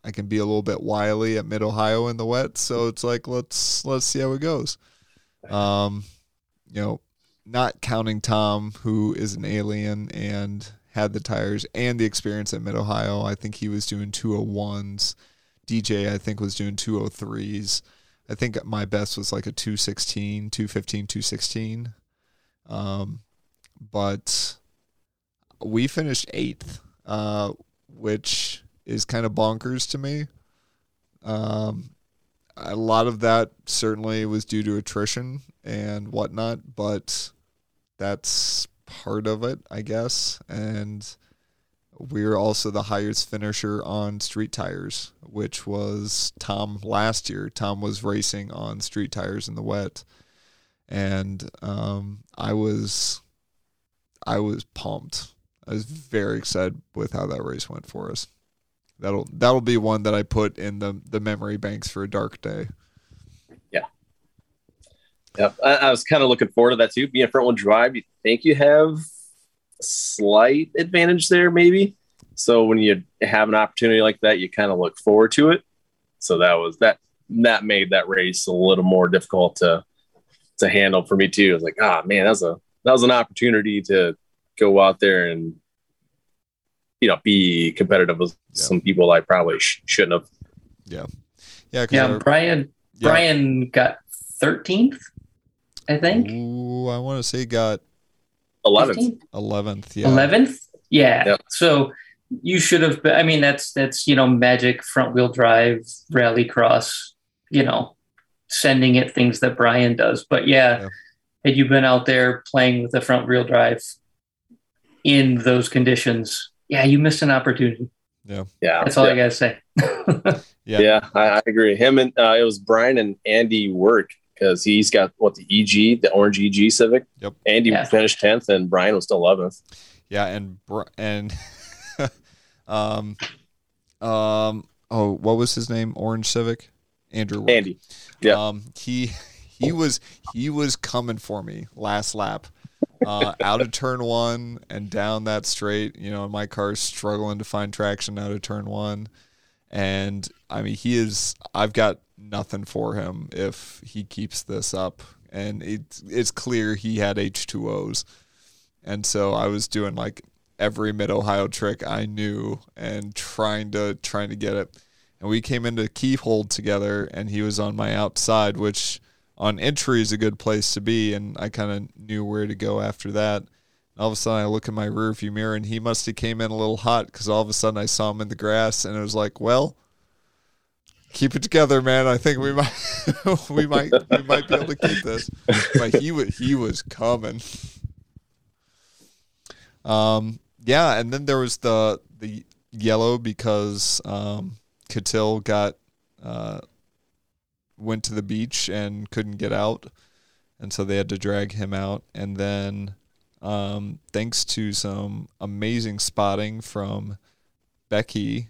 I 0.04 0.12
can 0.12 0.26
be 0.26 0.38
a 0.38 0.46
little 0.46 0.64
bit 0.64 0.82
wily 0.82 1.38
at 1.38 1.46
Mid 1.46 1.62
Ohio 1.62 2.08
in 2.08 2.18
the 2.18 2.26
wet, 2.26 2.58
so 2.58 2.88
it's 2.88 3.04
like 3.04 3.28
let's 3.28 3.86
let's 3.86 4.06
see 4.06 4.20
how 4.20 4.32
it 4.34 4.42
goes. 4.42 4.78
Um, 5.50 6.04
you 6.68 6.82
know, 6.82 7.02
not 7.46 7.82
counting 7.82 8.22
Tom, 8.22 8.74
who 8.82 9.14
is 9.14 9.36
an 9.36 9.46
alien 9.46 10.10
and 10.12 10.72
had 10.92 11.14
the 11.14 11.20
tires 11.20 11.66
and 11.74 12.00
the 12.00 12.06
experience 12.06 12.54
at 12.54 12.62
Mid 12.62 12.76
Ohio. 12.76 13.22
I 13.22 13.36
think 13.36 13.56
he 13.56 13.70
was 13.70 13.86
doing 13.86 14.12
201s. 14.12 15.16
DJ, 15.68 16.12
I 16.12 16.18
think, 16.18 16.40
was 16.40 16.56
doing 16.56 16.76
203s. 16.76 17.82
I 18.30 18.36
think 18.36 18.64
my 18.66 18.86
best 18.86 19.18
was 19.18 19.32
like 19.32 19.46
a 19.46 19.52
216, 19.52 20.50
215, 20.50 21.08
216. 21.08 21.94
Um, 22.68 23.20
but 23.92 24.58
we 25.64 25.88
finished 25.88 26.30
eighth, 26.34 26.80
uh, 27.06 27.54
which 27.88 28.64
is 28.92 29.06
kind 29.06 29.26
of 29.26 29.32
bonkers 29.32 29.90
to 29.92 29.98
me. 29.98 30.28
Um, 31.24 31.92
a 32.58 32.76
lot 32.76 33.08
of 33.08 33.22
that 33.22 33.52
certainly 33.66 34.26
was 34.26 34.46
due 34.46 34.64
to 34.64 34.78
attrition 34.78 35.42
and 35.64 36.10
whatnot, 36.10 36.76
but 36.76 37.32
that's 37.98 38.68
part 38.86 39.28
of 39.28 39.44
it, 39.44 39.60
I 39.72 39.82
guess. 39.82 40.40
And 40.50 41.08
we're 41.98 42.36
also 42.36 42.72
the 42.72 42.84
highest 42.84 43.30
finisher 43.30 43.84
on 43.84 44.20
street 44.20 44.52
tires, 44.52 45.14
which 45.22 45.66
was 45.66 46.34
Tom 46.40 46.80
last 46.84 47.30
year. 47.30 47.50
Tom 47.50 47.80
was 47.82 48.04
racing 48.04 48.52
on 48.52 48.82
street 48.82 49.12
tires 49.12 49.48
in 49.48 49.56
the 49.56 49.62
wet, 49.62 50.04
and 50.90 51.50
um, 51.62 52.24
I 52.38 52.54
was, 52.54 53.22
I 54.26 54.40
was 54.40 54.64
pumped. 54.64 55.28
I 55.68 55.74
was 55.74 55.86
very 55.86 56.38
excited 56.38 56.82
with 56.96 57.14
how 57.14 57.28
that 57.28 57.44
race 57.44 57.70
went 57.70 57.86
for 57.86 58.12
us. 58.12 58.28
That'll 59.02 59.28
that'll 59.34 59.62
be 59.62 59.78
one 59.78 60.04
that 60.04 60.14
I 60.14 60.24
put 60.24 60.58
in 60.58 60.80
the 60.80 61.02
the 61.10 61.20
memory 61.20 61.58
banks 61.58 61.90
for 61.90 62.04
a 62.04 62.10
dark 62.10 62.40
day. 62.40 62.68
Yeah. 63.72 63.86
Yep. 65.38 65.56
I, 65.64 65.76
I 65.76 65.92
was 65.92 66.04
kind 66.04 66.22
of 66.22 66.30
looking 66.30 66.50
forward 66.50 66.72
to 66.72 66.76
that 66.78 66.94
too. 66.94 67.08
Being 67.08 67.28
front 67.28 67.48
wheel 67.48 67.56
drive, 67.56 67.96
you 67.96 68.04
think 68.22 68.46
you 68.46 68.54
have 68.56 69.00
a 69.80 69.84
slight 69.84 70.72
advantage 70.78 71.30
there, 71.30 71.50
maybe. 71.50 71.96
So 72.36 72.64
when 72.64 72.78
you 72.78 73.04
have 73.22 73.50
an 73.50 73.56
opportunity 73.56 74.02
like 74.02 74.20
that, 74.22 74.40
you 74.40 74.50
kind 74.50 74.72
of 74.72 74.78
look 74.78 74.98
forward 75.00 75.32
to 75.34 75.50
it. 75.50 75.64
So 76.20 76.38
that 76.38 76.54
was 76.54 76.78
that 76.78 77.00
that 77.30 77.66
made 77.66 77.90
that 77.90 78.08
race 78.08 78.46
a 78.48 78.54
little 78.54 78.84
more 78.84 79.08
difficult 79.08 79.56
to 79.58 79.84
to 80.60 80.70
handle 80.70 81.04
for 81.04 81.16
me 81.16 81.28
too. 81.28 81.52
I 81.52 81.54
was 81.56 81.64
like, 81.64 81.78
ah, 81.82 82.02
oh, 82.04 82.08
man, 82.08 82.26
that 82.26 82.30
was 82.30 82.44
a 82.44 82.58
that 82.84 82.92
was 82.92 83.04
an 83.04 83.12
opportunity 83.12 83.82
to 83.84 84.16
go 84.60 84.80
out 84.80 85.00
there 85.00 85.30
and 85.30 85.56
you 87.02 87.08
know 87.08 87.18
be 87.24 87.74
competitive 87.74 88.20
with 88.20 88.36
yeah. 88.54 88.62
some 88.62 88.80
people 88.80 89.12
I 89.12 89.20
probably 89.20 89.60
sh- 89.60 89.82
shouldn't 89.86 90.14
have. 90.14 90.30
Yeah, 90.86 91.06
yeah, 91.72 91.86
yeah. 91.90 92.18
Brian 92.20 92.72
yeah. 92.94 93.10
Brian 93.10 93.70
got 93.70 93.98
thirteenth, 94.40 95.02
I 95.90 95.98
think. 95.98 96.30
Ooh, 96.30 96.88
I 96.88 97.00
want 97.00 97.18
to 97.18 97.24
say 97.24 97.46
got 97.46 97.82
eleventh. 98.64 99.22
Eleventh, 99.34 99.98
yeah. 99.98 100.08
Eleventh, 100.08 100.60
yeah. 100.90 101.26
Yep. 101.26 101.42
So 101.50 101.92
you 102.42 102.60
should 102.60 102.82
have. 102.82 103.04
Been, 103.04 103.16
I 103.16 103.24
mean, 103.24 103.42
that's 103.42 103.74
that's 103.74 104.08
you 104.08 104.16
know 104.16 104.28
magic 104.28 104.84
front 104.84 105.14
wheel 105.14 105.30
drive 105.30 105.82
rally 106.12 106.46
cross. 106.46 107.16
You 107.50 107.64
know, 107.64 107.98
sending 108.48 108.96
it 108.96 109.14
things 109.14 109.40
that 109.40 109.58
Brian 109.58 109.96
does. 109.96 110.26
But 110.30 110.48
yeah, 110.48 110.82
yeah. 110.82 110.90
had 111.44 111.58
you 111.58 111.68
been 111.68 111.84
out 111.86 112.06
there 112.06 112.44
playing 112.50 112.84
with 112.84 112.92
the 112.92 113.02
front 113.02 113.28
wheel 113.28 113.44
drive 113.44 113.82
in 115.04 115.36
those 115.36 115.68
conditions, 115.68 116.51
yeah, 116.72 116.86
you 116.86 116.98
missed 116.98 117.22
an 117.22 117.30
opportunity. 117.30 117.90
Yeah, 118.26 118.46
yeah, 118.62 118.84
that's 118.84 118.98
all 118.98 119.06
yeah. 119.06 119.12
I 119.12 119.16
gotta 119.16 119.32
say. 119.32 119.58
yeah, 120.66 120.80
yeah, 120.80 121.10
I, 121.14 121.22
I, 121.22 121.42
agree. 121.46 121.76
Him 121.76 122.00
and 122.00 122.18
uh, 122.18 122.36
it 122.40 122.44
was 122.44 122.60
Brian 122.60 122.98
and 122.98 123.18
Andy 123.26 123.72
work 123.72 124.12
because 124.34 124.64
he's 124.64 124.90
got 124.90 125.12
what 125.18 125.36
the 125.36 125.44
EG, 125.52 126.02
the 126.02 126.10
orange 126.12 126.40
EG 126.40 126.72
Civic. 126.72 127.06
Yep. 127.20 127.34
Andy 127.46 127.72
yeah. 127.72 127.84
finished 127.84 128.20
tenth, 128.20 128.48
and 128.48 128.70
Brian 128.70 128.96
was 128.96 129.04
still 129.04 129.18
eleventh. 129.18 129.62
Yeah, 130.08 130.28
and 130.28 130.60
and 130.98 131.34
um 132.68 133.18
um 134.00 134.66
oh, 134.90 135.18
what 135.18 135.36
was 135.36 135.54
his 135.54 135.70
name? 135.70 135.92
Orange 135.98 136.28
Civic, 136.28 136.70
Andrew. 137.12 137.42
Work. 137.42 137.50
Andy. 137.50 137.80
Yeah. 138.22 138.48
Um, 138.48 138.64
he 138.78 139.12
he 139.62 139.74
was 139.74 140.00
he 140.34 140.50
was 140.50 140.78
coming 140.78 141.18
for 141.18 141.44
me 141.44 141.68
last 141.76 142.16
lap 142.16 142.48
uh, 143.06 143.34
out 143.42 143.62
of 143.62 143.72
turn 143.72 144.04
one 144.04 144.60
and 144.70 144.90
down 144.90 145.24
that 145.26 145.46
straight. 145.46 145.98
You 145.98 146.12
know, 146.12 146.28
my 146.28 146.48
car's 146.48 146.80
struggling 146.80 147.38
to 147.40 147.44
find 147.44 147.74
traction 147.74 148.18
out 148.20 148.32
of 148.32 148.42
turn 148.42 148.66
one. 148.66 149.08
And 149.70 150.28
I 150.50 150.62
mean, 150.62 150.76
he 150.76 150.98
is, 150.98 151.36
I've 151.54 151.74
got 151.74 152.00
nothing 152.18 152.66
for 152.66 152.96
him 152.96 153.30
if 153.32 153.82
he 153.86 154.04
keeps 154.04 154.44
this 154.44 154.74
up. 154.74 155.02
And 155.32 155.64
it's, 155.64 156.04
it's 156.08 156.32
clear 156.32 156.76
he 156.76 156.98
had 156.98 157.18
H2Os. 157.18 158.04
And 158.84 159.06
so 159.06 159.34
I 159.34 159.48
was 159.48 159.68
doing 159.68 159.96
like 159.96 160.22
every 160.60 160.92
mid 160.92 161.10
Ohio 161.10 161.48
trick 161.48 161.88
I 161.88 162.06
knew 162.06 162.60
and 162.76 163.16
trying 163.16 163.72
to, 163.72 163.96
trying 163.96 164.30
to 164.30 164.36
get 164.36 164.56
it. 164.56 164.78
And 165.20 165.30
we 165.30 165.40
came 165.40 165.66
into 165.66 165.88
Keyhole 165.88 166.46
together 166.46 167.06
and 167.14 167.30
he 167.30 167.42
was 167.42 167.60
on 167.60 167.76
my 167.76 167.94
outside, 167.94 168.58
which 168.58 169.00
on 169.42 169.60
entry 169.60 170.04
is 170.04 170.12
a 170.12 170.18
good 170.18 170.38
place 170.38 170.76
to 170.76 170.82
be, 170.82 171.16
and 171.16 171.36
I 171.40 171.50
kind 171.50 171.72
of 171.72 172.00
knew 172.00 172.24
where 172.24 172.46
to 172.46 172.54
go 172.54 172.80
after 172.80 173.12
that. 173.14 173.44
All 173.98 174.08
of 174.08 174.14
a 174.14 174.16
sudden, 174.16 174.40
I 174.40 174.46
look 174.46 174.68
in 174.68 174.76
my 174.76 174.88
rearview 174.88 175.34
mirror, 175.34 175.56
and 175.56 175.66
he 175.66 175.80
must 175.80 176.06
have 176.06 176.16
came 176.16 176.40
in 176.42 176.52
a 176.52 176.56
little 176.56 176.78
hot 176.78 177.08
because 177.08 177.28
all 177.28 177.42
of 177.42 177.50
a 177.50 177.54
sudden 177.54 177.80
I 177.80 177.88
saw 177.88 178.12
him 178.12 178.22
in 178.22 178.28
the 178.28 178.36
grass, 178.36 178.86
and 178.86 178.96
it 178.96 179.02
was 179.02 179.16
like, 179.16 179.42
well, 179.42 179.76
keep 181.12 181.36
it 181.36 181.42
together, 181.42 181.82
man. 181.82 182.06
I 182.06 182.18
think 182.18 182.38
we 182.38 182.54
might, 182.54 183.50
we 183.50 183.66
might, 183.66 183.92
we 184.12 184.22
might 184.24 184.48
be 184.48 184.54
able 184.54 184.68
to 184.68 184.76
keep 184.76 185.04
this. 185.04 185.28
But 185.74 185.96
he 185.96 186.12
was, 186.12 186.38
he 186.38 186.54
was 186.54 186.84
coming. 186.84 187.42
Um, 189.84 190.40
yeah, 190.64 191.00
and 191.00 191.12
then 191.12 191.26
there 191.26 191.40
was 191.40 191.58
the 191.58 192.00
the 192.20 192.46
yellow 192.72 193.18
because 193.18 194.02
um, 194.06 194.58
got 195.44 195.78
uh, 196.22 196.60
went 197.82 198.04
to 198.06 198.14
the 198.14 198.24
beach 198.24 198.70
and 198.70 199.10
couldn't 199.10 199.38
get 199.38 199.52
out, 199.52 199.88
and 200.60 200.72
so 200.72 200.84
they 200.84 200.98
had 200.98 201.10
to 201.10 201.18
drag 201.18 201.54
him 201.54 201.74
out. 201.74 202.04
And 202.14 202.38
then, 202.38 202.96
um, 203.42 204.00
thanks 204.12 204.46
to 204.46 204.74
some 204.74 205.28
amazing 205.40 206.00
spotting 206.00 206.62
from 206.62 207.18
Becky, 207.90 208.50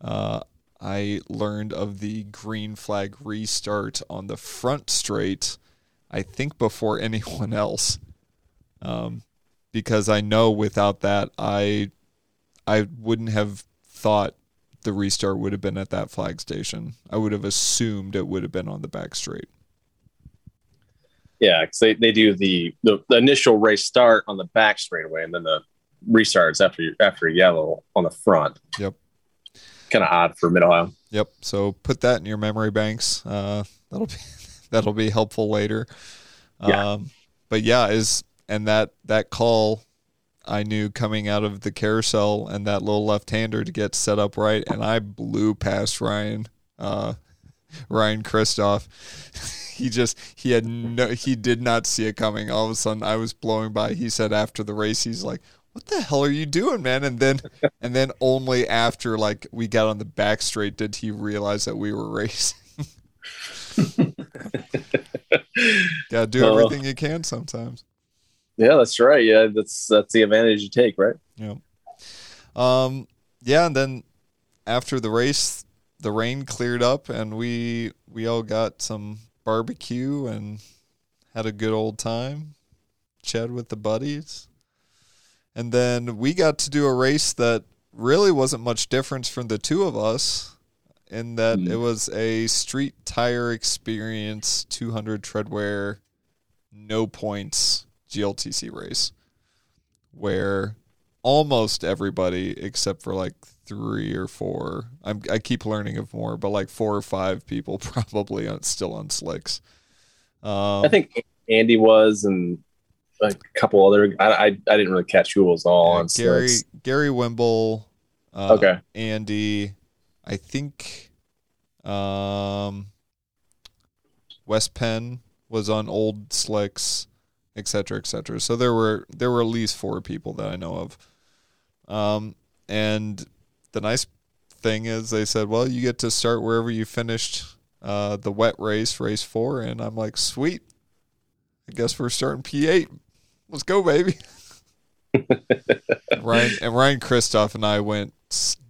uh, 0.00 0.40
I 0.80 1.20
learned 1.28 1.72
of 1.72 2.00
the 2.00 2.24
green 2.24 2.76
flag 2.76 3.16
restart 3.22 4.00
on 4.08 4.28
the 4.28 4.36
front 4.36 4.90
straight. 4.90 5.58
I 6.10 6.22
think 6.22 6.56
before 6.58 7.00
anyone 7.00 7.52
else. 7.52 7.98
Um, 8.80 9.22
because 9.72 10.08
I 10.08 10.20
know 10.20 10.50
without 10.50 11.00
that 11.00 11.30
I 11.38 11.90
I 12.66 12.86
wouldn't 12.98 13.30
have 13.30 13.64
thought 13.86 14.34
the 14.82 14.92
restart 14.92 15.38
would 15.38 15.52
have 15.52 15.60
been 15.60 15.78
at 15.78 15.90
that 15.90 16.10
flag 16.10 16.40
station. 16.40 16.94
I 17.10 17.16
would 17.16 17.32
have 17.32 17.44
assumed 17.44 18.16
it 18.16 18.26
would 18.26 18.42
have 18.42 18.52
been 18.52 18.68
on 18.68 18.82
the 18.82 18.88
back 18.88 19.14
straight. 19.14 19.48
Yeah, 21.40 21.64
because 21.64 21.78
they, 21.78 21.94
they 21.94 22.12
do 22.12 22.34
the, 22.34 22.74
the 22.82 23.02
the 23.08 23.16
initial 23.16 23.58
race 23.58 23.84
start 23.84 24.24
on 24.26 24.36
the 24.36 24.46
back 24.46 24.78
straightaway, 24.78 25.22
and 25.22 25.32
then 25.32 25.44
the 25.44 25.60
restarts 26.10 26.64
after 26.64 26.94
after 27.00 27.28
yellow 27.28 27.84
on 27.94 28.04
the 28.04 28.10
front. 28.10 28.58
Yep. 28.78 28.94
Kind 29.90 30.04
of 30.04 30.10
odd 30.10 30.36
for 30.36 30.50
Mid 30.50 30.62
Ohio. 30.62 30.92
Yep. 31.10 31.28
So 31.40 31.72
put 31.72 32.00
that 32.02 32.20
in 32.20 32.26
your 32.26 32.36
memory 32.36 32.70
banks. 32.70 33.24
Uh, 33.24 33.64
that'll 33.90 34.06
be 34.06 34.14
that'll 34.70 34.92
be 34.92 35.10
helpful 35.10 35.48
later. 35.48 35.86
Yeah. 36.60 36.92
Um, 36.92 37.10
but 37.48 37.62
yeah, 37.62 37.88
is 37.88 38.24
and 38.48 38.66
that 38.66 38.90
that 39.04 39.30
call 39.30 39.82
I 40.48 40.62
knew 40.62 40.90
coming 40.90 41.28
out 41.28 41.44
of 41.44 41.60
the 41.60 41.70
carousel 41.70 42.48
and 42.48 42.66
that 42.66 42.82
little 42.82 43.04
left 43.04 43.30
hander 43.30 43.62
to 43.64 43.72
get 43.72 43.94
set 43.94 44.18
up 44.18 44.36
right, 44.36 44.64
and 44.68 44.82
I 44.82 44.98
blew 44.98 45.54
past 45.54 46.00
Ryan, 46.00 46.46
uh, 46.78 47.14
Ryan 47.88 48.22
Christoph. 48.22 48.88
he 49.74 49.88
just 49.88 50.18
he 50.34 50.52
had 50.52 50.66
no 50.66 51.08
he 51.08 51.36
did 51.36 51.62
not 51.62 51.86
see 51.86 52.06
it 52.06 52.16
coming. 52.16 52.50
All 52.50 52.64
of 52.64 52.70
a 52.70 52.74
sudden, 52.74 53.02
I 53.02 53.16
was 53.16 53.32
blowing 53.32 53.72
by. 53.72 53.94
He 53.94 54.08
said 54.10 54.32
after 54.32 54.64
the 54.64 54.74
race, 54.74 55.04
he's 55.04 55.22
like, 55.22 55.40
"What 55.72 55.86
the 55.86 56.00
hell 56.00 56.24
are 56.24 56.30
you 56.30 56.46
doing, 56.46 56.82
man?" 56.82 57.04
And 57.04 57.20
then 57.20 57.40
and 57.80 57.94
then 57.94 58.10
only 58.20 58.66
after 58.68 59.16
like 59.16 59.46
we 59.52 59.68
got 59.68 59.86
on 59.86 59.98
the 59.98 60.04
back 60.04 60.42
straight 60.42 60.76
did 60.76 60.96
he 60.96 61.10
realize 61.10 61.64
that 61.66 61.76
we 61.76 61.92
were 61.92 62.10
racing. 62.10 62.58
Got 66.10 66.20
to 66.20 66.26
do 66.26 66.44
everything 66.44 66.84
you 66.84 66.94
can 66.94 67.22
sometimes. 67.24 67.84
Yeah, 68.58 68.74
that's 68.76 68.98
right. 69.00 69.24
Yeah, 69.24 69.46
that's 69.54 69.86
that's 69.86 70.12
the 70.12 70.22
advantage 70.22 70.62
you 70.62 70.68
take, 70.68 70.96
right? 70.98 71.14
Yeah. 71.36 71.54
Um. 72.56 73.06
Yeah, 73.40 73.66
and 73.66 73.76
then 73.76 74.02
after 74.66 74.98
the 74.98 75.10
race, 75.10 75.64
the 76.00 76.10
rain 76.10 76.44
cleared 76.44 76.82
up, 76.82 77.08
and 77.08 77.36
we 77.38 77.92
we 78.08 78.26
all 78.26 78.42
got 78.42 78.82
some 78.82 79.20
barbecue 79.44 80.26
and 80.26 80.60
had 81.34 81.46
a 81.46 81.52
good 81.52 81.72
old 81.72 81.98
time, 81.98 82.54
chat 83.22 83.50
with 83.50 83.68
the 83.68 83.76
buddies, 83.76 84.48
and 85.54 85.70
then 85.72 86.18
we 86.18 86.34
got 86.34 86.58
to 86.58 86.70
do 86.70 86.84
a 86.84 86.94
race 86.94 87.32
that 87.34 87.62
really 87.92 88.32
wasn't 88.32 88.62
much 88.62 88.88
difference 88.88 89.28
from 89.28 89.46
the 89.48 89.58
two 89.58 89.84
of 89.84 89.96
us. 89.96 90.56
In 91.10 91.36
that 91.36 91.58
Hmm. 91.60 91.70
it 91.70 91.76
was 91.76 92.08
a 92.10 92.48
street 92.48 92.94
tire 93.06 93.50
experience, 93.52 94.64
200 94.64 95.22
treadwear, 95.22 96.00
no 96.70 97.06
points 97.06 97.86
GLTC 98.10 98.72
race, 98.72 99.12
where 100.12 100.76
almost 101.22 101.84
everybody 101.84 102.58
except 102.58 103.02
for 103.02 103.14
like 103.14 103.34
three 103.66 104.14
or 104.14 104.26
four. 104.26 104.86
I'm, 105.04 105.22
I 105.30 105.38
keep 105.38 105.66
learning 105.66 105.98
of 105.98 106.14
more, 106.14 106.36
but 106.36 106.48
like 106.48 106.68
four 106.68 106.96
or 106.96 107.02
five 107.02 107.46
people 107.46 107.78
probably 107.78 108.48
on, 108.48 108.62
still 108.62 108.94
on 108.94 109.10
slicks. 109.10 109.60
Um, 110.42 110.84
I 110.84 110.88
think 110.88 111.24
Andy 111.48 111.76
was, 111.76 112.24
and 112.24 112.58
a 113.22 113.34
couple 113.54 113.86
other. 113.86 114.14
I 114.18 114.32
I, 114.32 114.44
I 114.46 114.50
didn't 114.50 114.90
really 114.90 115.04
catch 115.04 115.34
who 115.34 115.44
was 115.44 115.66
all 115.66 115.94
yeah, 115.94 115.98
on. 115.98 116.06
Gary 116.16 116.48
slicks. 116.48 116.64
Gary 116.82 117.10
Wimble, 117.10 117.84
uh, 118.32 118.54
Okay. 118.54 118.78
Andy, 118.94 119.72
I 120.24 120.36
think, 120.36 121.10
um, 121.84 122.86
West 124.46 124.74
Penn 124.74 125.20
was 125.48 125.68
on 125.68 125.88
old 125.88 126.32
slicks, 126.32 127.07
et 127.58 127.68
cetera, 127.68 127.98
et 127.98 128.06
cetera. 128.06 128.40
So 128.40 128.56
there 128.56 128.72
were 128.72 129.06
there 129.14 129.30
were 129.30 129.40
at 129.40 129.46
least 129.46 129.76
four 129.76 130.00
people 130.00 130.32
that 130.34 130.48
I 130.48 130.56
know 130.56 130.76
of. 130.76 130.98
Um, 131.88 132.34
and 132.68 133.24
the 133.72 133.80
nice 133.80 134.06
thing 134.60 134.86
is 134.86 135.10
they 135.10 135.24
said, 135.24 135.48
well, 135.48 135.68
you 135.68 135.80
get 135.80 135.98
to 135.98 136.10
start 136.10 136.42
wherever 136.42 136.70
you 136.70 136.84
finished 136.84 137.44
uh, 137.82 138.16
the 138.16 138.32
wet 138.32 138.54
race, 138.58 138.98
race 139.00 139.22
four, 139.22 139.62
and 139.62 139.80
I'm 139.80 139.96
like, 139.96 140.16
sweet. 140.16 140.62
I 141.68 141.72
guess 141.74 141.98
we're 141.98 142.08
starting 142.08 142.42
P8. 142.42 142.88
Let's 143.50 143.62
go, 143.62 143.82
baby. 143.82 144.16
Ryan 146.22 146.52
and 146.62 146.74
Ryan 146.74 147.00
Christoph 147.00 147.54
and 147.54 147.64
I 147.64 147.80
went 147.80 148.14